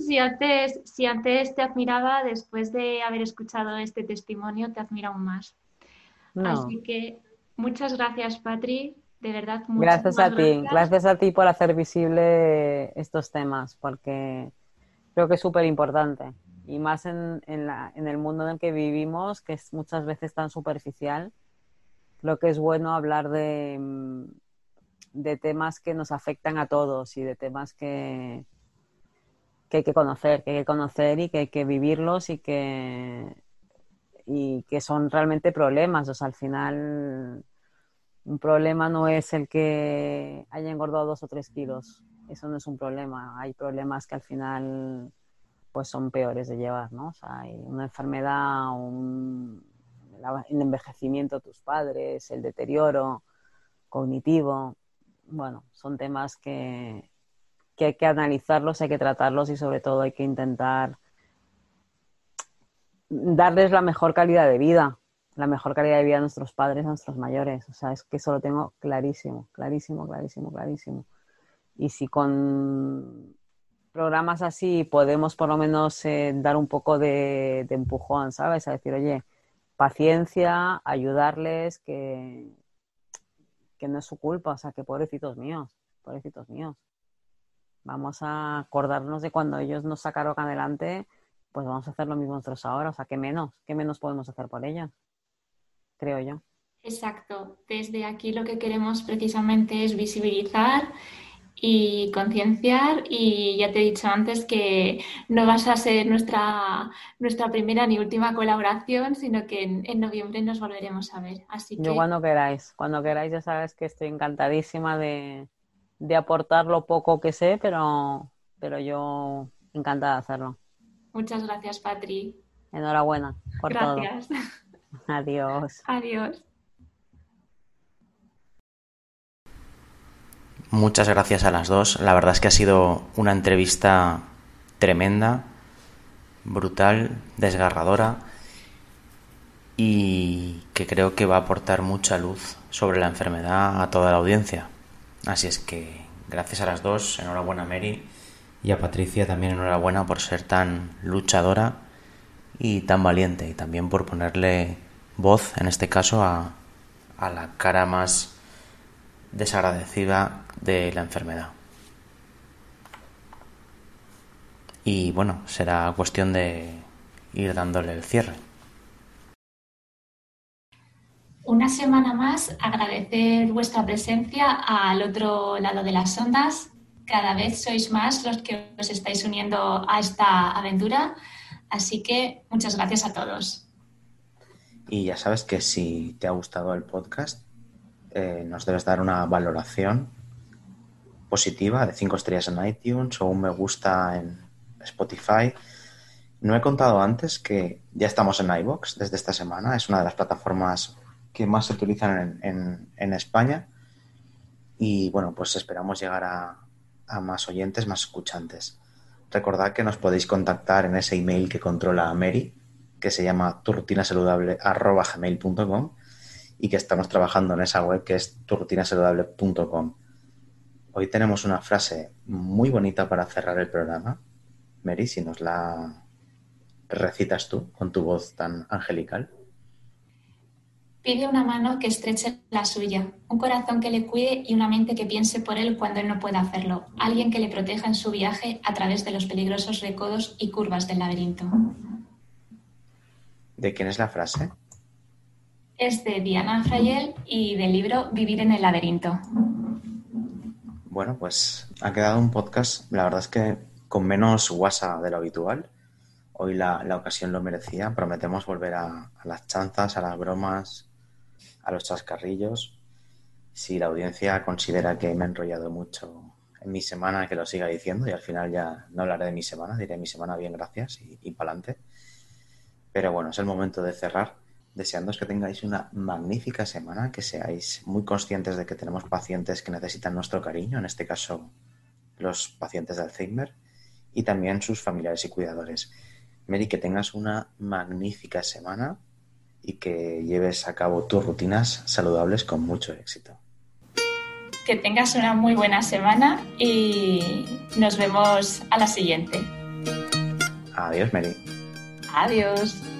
si, 0.00 0.18
antes, 0.18 0.80
si 0.84 1.04
antes 1.04 1.54
te 1.54 1.60
admiraba, 1.60 2.24
después 2.24 2.72
de 2.72 3.02
haber 3.02 3.20
escuchado 3.20 3.76
este 3.76 4.02
testimonio, 4.02 4.72
te 4.72 4.80
admiro 4.80 5.10
aún 5.10 5.24
más. 5.24 5.54
No. 6.32 6.48
Así 6.48 6.80
que 6.82 7.18
muchas 7.56 7.96
gracias, 7.98 8.38
Patri. 8.38 8.96
De 9.20 9.32
verdad, 9.32 9.62
muchas 9.68 10.02
gracias 10.02 10.18
a 10.18 10.36
ti. 10.36 10.60
Gracias. 10.60 10.72
gracias 10.72 11.04
a 11.06 11.16
ti 11.16 11.30
por 11.30 11.46
hacer 11.46 11.74
visible 11.74 12.92
estos 13.00 13.30
temas, 13.30 13.76
porque 13.76 14.52
creo 15.14 15.28
que 15.28 15.34
es 15.34 15.40
súper 15.40 15.64
importante 15.64 16.34
y 16.66 16.78
más 16.78 17.06
en, 17.06 17.42
en, 17.46 17.66
la, 17.66 17.92
en, 17.94 18.08
el 18.08 18.18
mundo 18.18 18.44
en 18.44 18.50
el 18.50 18.58
que 18.58 18.72
vivimos, 18.72 19.40
que 19.40 19.54
es 19.54 19.72
muchas 19.72 20.04
veces 20.04 20.34
tan 20.34 20.50
superficial, 20.50 21.32
creo 22.20 22.38
que 22.38 22.48
es 22.48 22.58
bueno 22.58 22.94
hablar 22.94 23.28
de, 23.30 23.78
mm, 23.78 24.24
de 25.12 25.36
temas 25.36 25.80
que 25.80 25.94
nos 25.94 26.10
afectan 26.12 26.58
a 26.58 26.66
todos 26.66 27.16
y 27.16 27.22
de 27.22 27.36
temas 27.36 27.72
que, 27.72 28.44
que 29.68 29.78
hay 29.78 29.84
que 29.84 29.94
conocer, 29.94 30.42
que 30.42 30.50
hay 30.50 30.58
que 30.58 30.64
conocer 30.64 31.20
y 31.20 31.28
que 31.28 31.38
hay 31.38 31.48
que 31.48 31.64
vivirlos 31.64 32.30
y 32.30 32.38
que, 32.38 33.34
y 34.26 34.64
que 34.64 34.80
son 34.80 35.10
realmente 35.10 35.52
problemas. 35.52 36.08
O 36.08 36.14
sea, 36.14 36.26
al 36.26 36.34
final 36.34 37.44
un 38.26 38.40
problema 38.40 38.88
no 38.88 39.06
es 39.06 39.32
el 39.32 39.48
que 39.48 40.46
haya 40.50 40.70
engordado 40.70 41.06
dos 41.06 41.22
o 41.22 41.28
tres 41.28 41.48
kilos. 41.48 42.02
Eso 42.28 42.48
no 42.48 42.56
es 42.56 42.66
un 42.66 42.76
problema. 42.76 43.40
Hay 43.40 43.52
problemas 43.54 44.06
que 44.06 44.16
al 44.16 44.20
final 44.20 45.12
pues 45.70 45.88
son 45.88 46.10
peores 46.10 46.48
de 46.48 46.56
llevar, 46.56 46.92
¿no? 46.92 47.08
O 47.08 47.12
sea, 47.12 47.40
hay 47.40 47.54
una 47.54 47.84
enfermedad, 47.84 48.70
un, 48.72 49.64
el 50.48 50.60
envejecimiento 50.60 51.36
de 51.36 51.42
tus 51.42 51.60
padres, 51.60 52.30
el 52.30 52.42
deterioro 52.42 53.22
cognitivo, 53.88 54.74
bueno, 55.26 55.64
son 55.72 55.96
temas 55.96 56.36
que, 56.36 57.10
que 57.76 57.84
hay 57.84 57.94
que 57.94 58.06
analizarlos, 58.06 58.80
hay 58.80 58.88
que 58.88 58.98
tratarlos 58.98 59.50
y 59.50 59.56
sobre 59.56 59.80
todo 59.80 60.00
hay 60.00 60.12
que 60.12 60.24
intentar 60.24 60.98
darles 63.08 63.70
la 63.70 63.82
mejor 63.82 64.14
calidad 64.14 64.48
de 64.48 64.58
vida, 64.58 64.98
la 65.36 65.46
mejor 65.46 65.74
calidad 65.74 65.98
de 65.98 66.04
vida 66.04 66.16
a 66.16 66.20
nuestros 66.20 66.52
padres, 66.52 66.84
a 66.84 66.88
nuestros 66.88 67.16
mayores. 67.16 67.68
O 67.68 67.74
sea, 67.74 67.92
es 67.92 68.02
que 68.02 68.16
eso 68.16 68.32
lo 68.32 68.40
tengo 68.40 68.72
clarísimo, 68.80 69.48
clarísimo, 69.52 70.08
clarísimo, 70.08 70.50
clarísimo. 70.50 71.04
Y 71.76 71.90
si 71.90 72.08
con 72.08 73.36
programas 73.92 74.42
así 74.42 74.84
podemos 74.84 75.36
por 75.36 75.48
lo 75.48 75.58
menos 75.58 76.04
eh, 76.06 76.32
dar 76.36 76.56
un 76.56 76.66
poco 76.66 76.98
de, 76.98 77.66
de 77.68 77.74
empujón, 77.74 78.32
¿sabes? 78.32 78.66
A 78.66 78.72
decir, 78.72 78.94
oye, 78.94 79.22
paciencia, 79.76 80.80
ayudarles, 80.84 81.78
que, 81.80 82.50
que 83.78 83.88
no 83.88 83.98
es 83.98 84.06
su 84.06 84.16
culpa, 84.16 84.52
o 84.52 84.58
sea, 84.58 84.72
que 84.72 84.84
pobrecitos 84.84 85.36
míos, 85.36 85.70
pobrecitos 86.02 86.48
míos. 86.48 86.76
Vamos 87.84 88.22
a 88.22 88.58
acordarnos 88.60 89.22
de 89.22 89.30
cuando 89.30 89.58
ellos 89.58 89.84
nos 89.84 90.00
sacaron 90.00 90.34
adelante, 90.36 91.06
pues 91.52 91.66
vamos 91.66 91.86
a 91.88 91.90
hacer 91.90 92.06
lo 92.06 92.16
mismo 92.16 92.34
nosotros 92.34 92.64
ahora, 92.64 92.90
o 92.90 92.92
sea, 92.94 93.04
¿qué 93.04 93.16
menos? 93.16 93.52
¿Qué 93.66 93.74
menos 93.74 93.98
podemos 93.98 94.28
hacer 94.28 94.48
por 94.48 94.64
ellos? 94.64 94.90
Creo 95.98 96.20
yo. 96.20 96.42
Exacto. 96.82 97.58
Desde 97.68 98.04
aquí 98.04 98.32
lo 98.32 98.44
que 98.44 98.58
queremos 98.58 99.02
precisamente 99.02 99.84
es 99.84 99.96
visibilizar 99.96 100.92
y 101.58 102.10
concienciar 102.12 103.04
y 103.08 103.56
ya 103.58 103.72
te 103.72 103.80
he 103.80 103.84
dicho 103.84 104.08
antes 104.08 104.44
que 104.44 105.02
no 105.28 105.46
vas 105.46 105.66
a 105.68 105.76
ser 105.76 106.06
nuestra, 106.06 106.90
nuestra 107.18 107.50
primera 107.50 107.86
ni 107.86 107.98
última 107.98 108.34
colaboración, 108.34 109.14
sino 109.14 109.46
que 109.46 109.64
en, 109.64 109.82
en 109.86 110.00
noviembre 110.00 110.42
nos 110.42 110.60
volveremos 110.60 111.12
a 111.14 111.20
ver. 111.20 111.44
Así 111.48 111.76
que... 111.76 111.82
Yo 111.82 111.94
cuando 111.94 112.20
queráis, 112.20 112.72
cuando 112.76 113.02
queráis 113.02 113.32
ya 113.32 113.40
sabes 113.40 113.74
que 113.74 113.86
estoy 113.86 114.08
encantadísima 114.08 114.98
de, 114.98 115.48
de 115.98 116.16
aportar 116.16 116.66
lo 116.66 116.84
poco 116.86 117.20
que 117.20 117.32
sé, 117.32 117.58
pero, 117.60 118.30
pero 118.60 118.78
yo 118.78 119.48
encantada 119.72 120.14
de 120.14 120.18
hacerlo. 120.18 120.58
Muchas 121.12 121.44
gracias, 121.46 121.78
Patri. 121.80 122.36
Enhorabuena 122.72 123.34
por 123.60 123.72
Gracias. 123.72 124.28
todo. 124.28 124.38
Adiós. 125.06 125.82
Adiós. 125.86 126.42
Muchas 130.70 131.08
gracias 131.08 131.44
a 131.44 131.50
las 131.50 131.68
dos. 131.68 132.00
La 132.00 132.12
verdad 132.14 132.32
es 132.32 132.40
que 132.40 132.48
ha 132.48 132.50
sido 132.50 133.02
una 133.16 133.32
entrevista 133.32 134.20
tremenda, 134.78 135.44
brutal, 136.44 137.18
desgarradora 137.36 138.18
y 139.76 140.64
que 140.74 140.86
creo 140.86 141.14
que 141.14 141.26
va 141.26 141.36
a 141.36 141.40
aportar 141.40 141.82
mucha 141.82 142.18
luz 142.18 142.56
sobre 142.70 142.98
la 142.98 143.06
enfermedad 143.06 143.80
a 143.80 143.90
toda 143.90 144.10
la 144.10 144.16
audiencia. 144.18 144.68
Así 145.24 145.46
es 145.46 145.58
que 145.58 146.04
gracias 146.28 146.60
a 146.60 146.66
las 146.66 146.82
dos, 146.82 147.18
enhorabuena 147.18 147.64
Mary 147.64 148.02
y 148.62 148.72
a 148.72 148.78
Patricia 148.78 149.26
también 149.26 149.52
enhorabuena 149.52 150.06
por 150.06 150.20
ser 150.20 150.42
tan 150.42 150.90
luchadora 151.02 151.74
y 152.58 152.82
tan 152.82 153.02
valiente 153.02 153.48
y 153.48 153.54
también 153.54 153.88
por 153.88 154.06
ponerle 154.06 154.78
voz, 155.16 155.56
en 155.58 155.68
este 155.68 155.88
caso, 155.88 156.22
a, 156.22 156.52
a 157.18 157.30
la 157.30 157.52
cara 157.56 157.86
más 157.86 158.34
desagradecida 159.32 160.44
de 160.60 160.92
la 160.92 161.02
enfermedad. 161.02 161.50
Y 164.84 165.10
bueno, 165.12 165.42
será 165.46 165.92
cuestión 165.96 166.32
de 166.32 166.70
ir 167.34 167.54
dándole 167.54 167.92
el 167.92 168.04
cierre. 168.04 168.34
Una 171.42 171.68
semana 171.68 172.14
más, 172.14 172.56
agradecer 172.60 173.52
vuestra 173.52 173.84
presencia 173.84 174.50
al 174.50 175.02
otro 175.02 175.58
lado 175.58 175.82
de 175.84 175.92
las 175.92 176.18
ondas. 176.18 176.70
Cada 177.06 177.34
vez 177.34 177.62
sois 177.62 177.90
más 177.90 178.24
los 178.24 178.38
que 178.38 178.74
os 178.78 178.90
estáis 178.90 179.24
uniendo 179.24 179.84
a 179.88 179.98
esta 180.00 180.50
aventura. 180.50 181.14
Así 181.70 182.02
que 182.02 182.42
muchas 182.50 182.76
gracias 182.76 183.04
a 183.04 183.12
todos. 183.12 183.65
Y 184.88 185.04
ya 185.04 185.16
sabes 185.16 185.42
que 185.44 185.60
si 185.60 186.16
te 186.20 186.26
ha 186.28 186.30
gustado 186.30 186.72
el 186.74 186.84
podcast, 186.84 187.42
eh, 188.10 188.44
nos 188.46 188.64
debes 188.66 188.84
dar 188.84 189.00
una 189.00 189.26
valoración 189.26 190.10
positiva 191.28 191.86
de 191.86 191.92
5 191.92 192.16
estrellas 192.16 192.48
en 192.48 192.64
iTunes 192.64 193.20
o 193.20 193.26
un 193.26 193.40
me 193.40 193.50
gusta 193.50 194.16
en 194.16 194.40
Spotify. 194.80 195.52
No 196.40 196.54
he 196.54 196.60
contado 196.60 197.00
antes 197.00 197.38
que 197.38 197.82
ya 197.92 198.06
estamos 198.06 198.38
en 198.40 198.50
iBox 198.60 198.98
desde 198.98 199.16
esta 199.16 199.32
semana. 199.32 199.74
Es 199.74 199.88
una 199.88 199.98
de 199.98 200.04
las 200.04 200.14
plataformas 200.14 200.96
que 201.32 201.46
más 201.46 201.66
se 201.66 201.72
utilizan 201.72 202.38
en, 202.42 202.56
en- 202.56 202.88
en 202.96 203.12
España. 203.12 203.68
Y 204.78 205.10
bueno, 205.10 205.34
pues 205.34 205.56
esperamos 205.56 206.00
llegar 206.00 206.22
a, 206.24 206.58
a 207.08 207.20
más 207.20 207.48
oyentes, 207.48 207.86
más 207.86 208.00
escuchantes. 208.00 208.78
Recordad 209.30 209.72
que 209.72 209.82
nos 209.82 209.96
podéis 209.96 210.26
contactar 210.26 210.84
en 210.84 210.94
ese 210.96 211.16
email 211.16 211.48
que 211.48 211.58
controla 211.58 212.12
Mary, 212.14 212.54
que 213.06 213.12
se 213.12 213.22
llama 213.22 213.62
turrutinasaludable.gmail.com 213.62 215.90
y 216.58 216.68
que 216.68 216.74
estamos 216.74 217.08
trabajando 217.08 217.54
en 217.54 217.60
esa 217.60 217.84
web 217.84 218.02
que 218.02 218.16
es 218.16 218.44
turrutinasaludable.com. 218.46 219.94
Hoy 220.90 221.06
tenemos 221.06 221.44
una 221.44 221.60
frase 221.60 222.10
muy 222.24 222.68
bonita 222.68 223.08
para 223.08 223.24
cerrar 223.26 223.60
el 223.60 223.70
programa. 223.70 224.20
Mary, 224.82 225.06
si 225.06 225.20
nos 225.20 225.40
la 225.40 226.02
recitas 226.88 227.48
tú 227.48 227.70
con 227.70 227.92
tu 227.92 228.02
voz 228.02 228.34
tan 228.34 228.66
angelical. 228.70 229.30
Pide 231.00 231.28
una 231.28 231.44
mano 231.44 231.78
que 231.78 231.86
estreche 231.86 232.40
la 232.50 232.64
suya, 232.64 233.12
un 233.28 233.38
corazón 233.38 233.78
que 233.78 233.92
le 233.92 234.06
cuide 234.06 234.42
y 234.44 234.54
una 234.54 234.66
mente 234.66 234.96
que 234.96 235.06
piense 235.06 235.38
por 235.38 235.58
él 235.58 235.78
cuando 235.78 236.00
él 236.00 236.08
no 236.08 236.18
pueda 236.18 236.40
hacerlo, 236.40 236.86
alguien 236.98 237.30
que 237.30 237.38
le 237.38 237.50
proteja 237.50 237.86
en 237.86 237.94
su 237.94 238.10
viaje 238.10 238.60
a 238.64 238.74
través 238.74 239.04
de 239.04 239.12
los 239.12 239.26
peligrosos 239.26 239.80
recodos 239.80 240.34
y 240.40 240.50
curvas 240.50 240.88
del 240.88 240.98
laberinto. 240.98 241.48
¿De 243.56 243.74
quién 243.74 243.88
es 243.88 243.98
la 243.98 244.08
frase? 244.08 244.50
Es 245.78 246.04
de 246.04 246.20
Diana 246.20 246.64
Frayel 246.64 247.14
y 247.26 247.56
del 247.56 247.72
libro 247.72 248.10
Vivir 248.12 248.40
en 248.40 248.52
el 248.52 248.62
laberinto. 248.62 249.18
Bueno, 250.84 251.16
pues 251.18 251.68
ha 251.82 251.92
quedado 251.92 252.18
un 252.18 252.30
podcast, 252.30 252.90
la 252.92 253.04
verdad 253.04 253.20
es 253.20 253.28
que 253.28 253.58
con 253.88 254.06
menos 254.06 254.50
guasa 254.50 255.00
de 255.00 255.10
lo 255.10 255.18
habitual. 255.18 255.68
Hoy 256.32 256.54
la, 256.54 256.82
la 256.84 256.96
ocasión 256.96 257.32
lo 257.32 257.42
merecía. 257.42 257.94
Prometemos 257.94 258.46
volver 258.46 258.74
a, 258.74 259.10
a 259.16 259.28
las 259.28 259.46
chanzas, 259.46 259.96
a 259.96 260.00
las 260.02 260.18
bromas, 260.18 260.88
a 261.62 261.72
los 261.72 261.84
chascarrillos. 261.84 262.78
Si 263.52 263.78
la 263.78 263.86
audiencia 263.86 264.44
considera 264.44 264.98
que 264.98 265.14
me 265.14 265.24
he 265.24 265.28
enrollado 265.28 265.70
mucho 265.70 266.36
en 266.60 266.72
mi 266.72 266.80
semana, 266.80 267.26
que 267.28 267.34
lo 267.34 267.46
siga 267.46 267.66
diciendo 267.66 268.08
y 268.08 268.10
al 268.10 268.20
final 268.20 268.50
ya 268.50 268.86
no 268.90 269.02
hablaré 269.02 269.26
de 269.26 269.32
mi 269.32 269.42
semana, 269.42 269.76
diré 269.76 269.96
mi 269.96 270.06
semana 270.06 270.36
bien, 270.36 270.52
gracias 270.52 271.00
y, 271.00 271.34
adelante. 271.38 271.78
Pero 272.96 273.12
bueno, 273.12 273.28
es 273.28 273.38
el 273.38 273.44
momento 273.44 273.82
de 273.82 273.92
cerrar 273.92 274.36
deseándoos 274.74 275.18
que 275.18 275.26
tengáis 275.26 275.62
una 275.62 275.90
magnífica 275.92 276.64
semana, 276.64 277.12
que 277.12 277.20
seáis 277.20 277.82
muy 277.84 278.06
conscientes 278.06 278.56
de 278.56 278.64
que 278.64 278.74
tenemos 278.74 279.04
pacientes 279.04 279.60
que 279.60 279.70
necesitan 279.70 280.14
nuestro 280.14 280.40
cariño, 280.40 280.78
en 280.78 280.86
este 280.86 281.06
caso 281.06 281.50
los 282.16 282.48
pacientes 282.48 282.96
de 282.96 283.02
Alzheimer, 283.02 283.52
y 284.14 284.22
también 284.22 284.62
sus 284.62 284.80
familiares 284.80 285.22
y 285.26 285.28
cuidadores. 285.28 285.92
Mary, 286.46 286.68
que 286.68 286.78
tengas 286.78 287.12
una 287.12 287.48
magnífica 287.58 288.42
semana 288.42 288.96
y 289.62 289.74
que 289.74 290.24
lleves 290.24 290.66
a 290.66 290.74
cabo 290.74 291.04
tus 291.04 291.22
rutinas 291.22 291.82
saludables 291.84 292.44
con 292.44 292.62
mucho 292.62 292.94
éxito. 292.94 293.36
Que 294.64 294.76
tengas 294.76 295.14
una 295.16 295.34
muy 295.34 295.54
buena 295.54 295.82
semana 295.82 296.42
y 296.58 297.44
nos 297.76 297.98
vemos 297.98 298.62
a 298.70 298.78
la 298.78 298.86
siguiente. 298.86 299.38
Adiós, 300.74 301.12
Mary. 301.12 301.55
Adiós. 302.16 302.95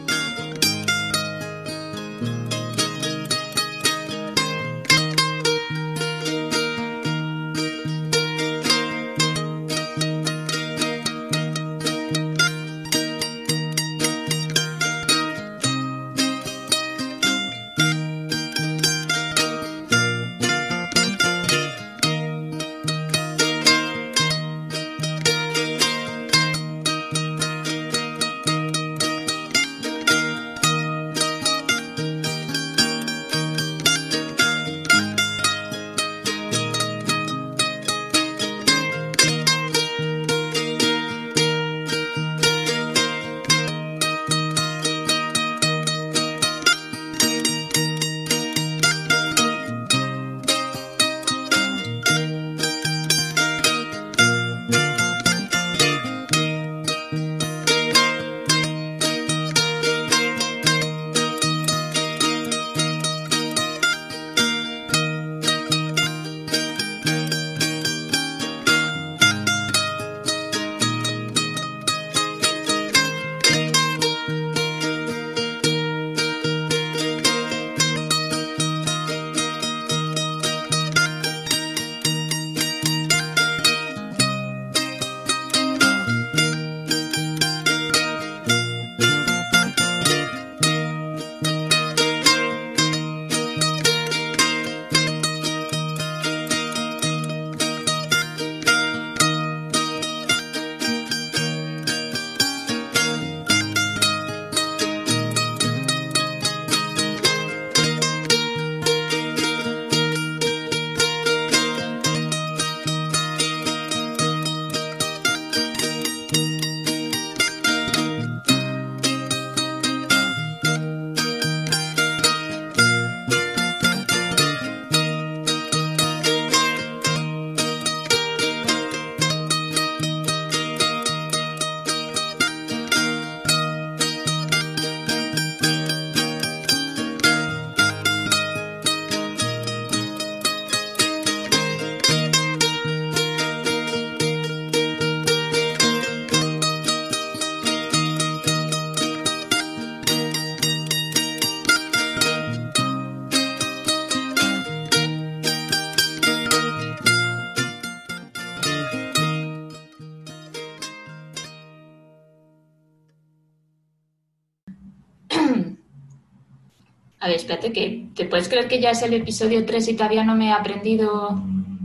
Espérate, 167.37 167.73
que 167.73 168.09
¿te 168.15 168.25
puedes 168.27 168.49
creer 168.49 168.69
que 168.69 168.81
ya 168.81 168.91
es 168.91 169.03
el 169.03 169.15
episodio 169.15 169.65
3 169.65 169.89
y 169.89 169.95
todavía 169.95 170.25
no 170.25 170.35
me 170.35 170.49
he 170.49 170.53
aprendido? 170.53 171.39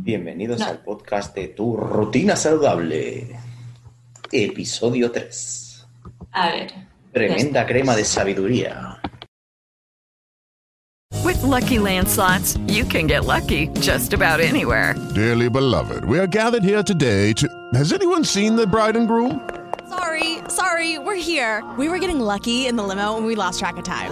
Bienvenidos 0.03 0.59
No. 0.59 0.65
al 0.65 0.79
podcast 0.79 1.35
de 1.35 1.49
Tu 1.49 1.77
Rutina 1.77 2.35
Saludable. 2.35 3.37
Episodio 4.31 5.11
3. 5.11 5.85
A 6.31 6.49
ver. 6.49 6.73
Tremenda 7.11 7.65
crema 7.65 7.95
de 7.95 8.05
sabiduría. 8.05 8.97
With 11.23 11.43
Lucky 11.43 11.77
landslots, 11.77 12.57
you 12.67 12.85
can 12.85 13.05
get 13.07 13.25
lucky 13.25 13.67
just 13.81 14.13
about 14.13 14.39
anywhere. 14.39 14.95
Dearly 15.13 15.49
beloved, 15.49 16.05
we 16.05 16.17
are 16.19 16.27
gathered 16.27 16.63
here 16.63 16.81
today 16.83 17.33
to. 17.33 17.47
Has 17.73 17.91
anyone 17.93 18.23
seen 18.23 18.55
the 18.55 18.65
bride 18.65 18.95
and 18.95 19.07
groom? 19.07 19.41
Sorry, 19.89 20.39
sorry, 20.47 20.97
we're 20.99 21.15
here. 21.21 21.61
We 21.77 21.89
were 21.89 21.99
getting 21.99 22.19
lucky 22.21 22.65
in 22.67 22.75
the 22.77 22.83
limo 22.83 23.17
and 23.17 23.25
we 23.25 23.35
lost 23.35 23.59
track 23.59 23.77
of 23.77 23.83
time. 23.83 24.11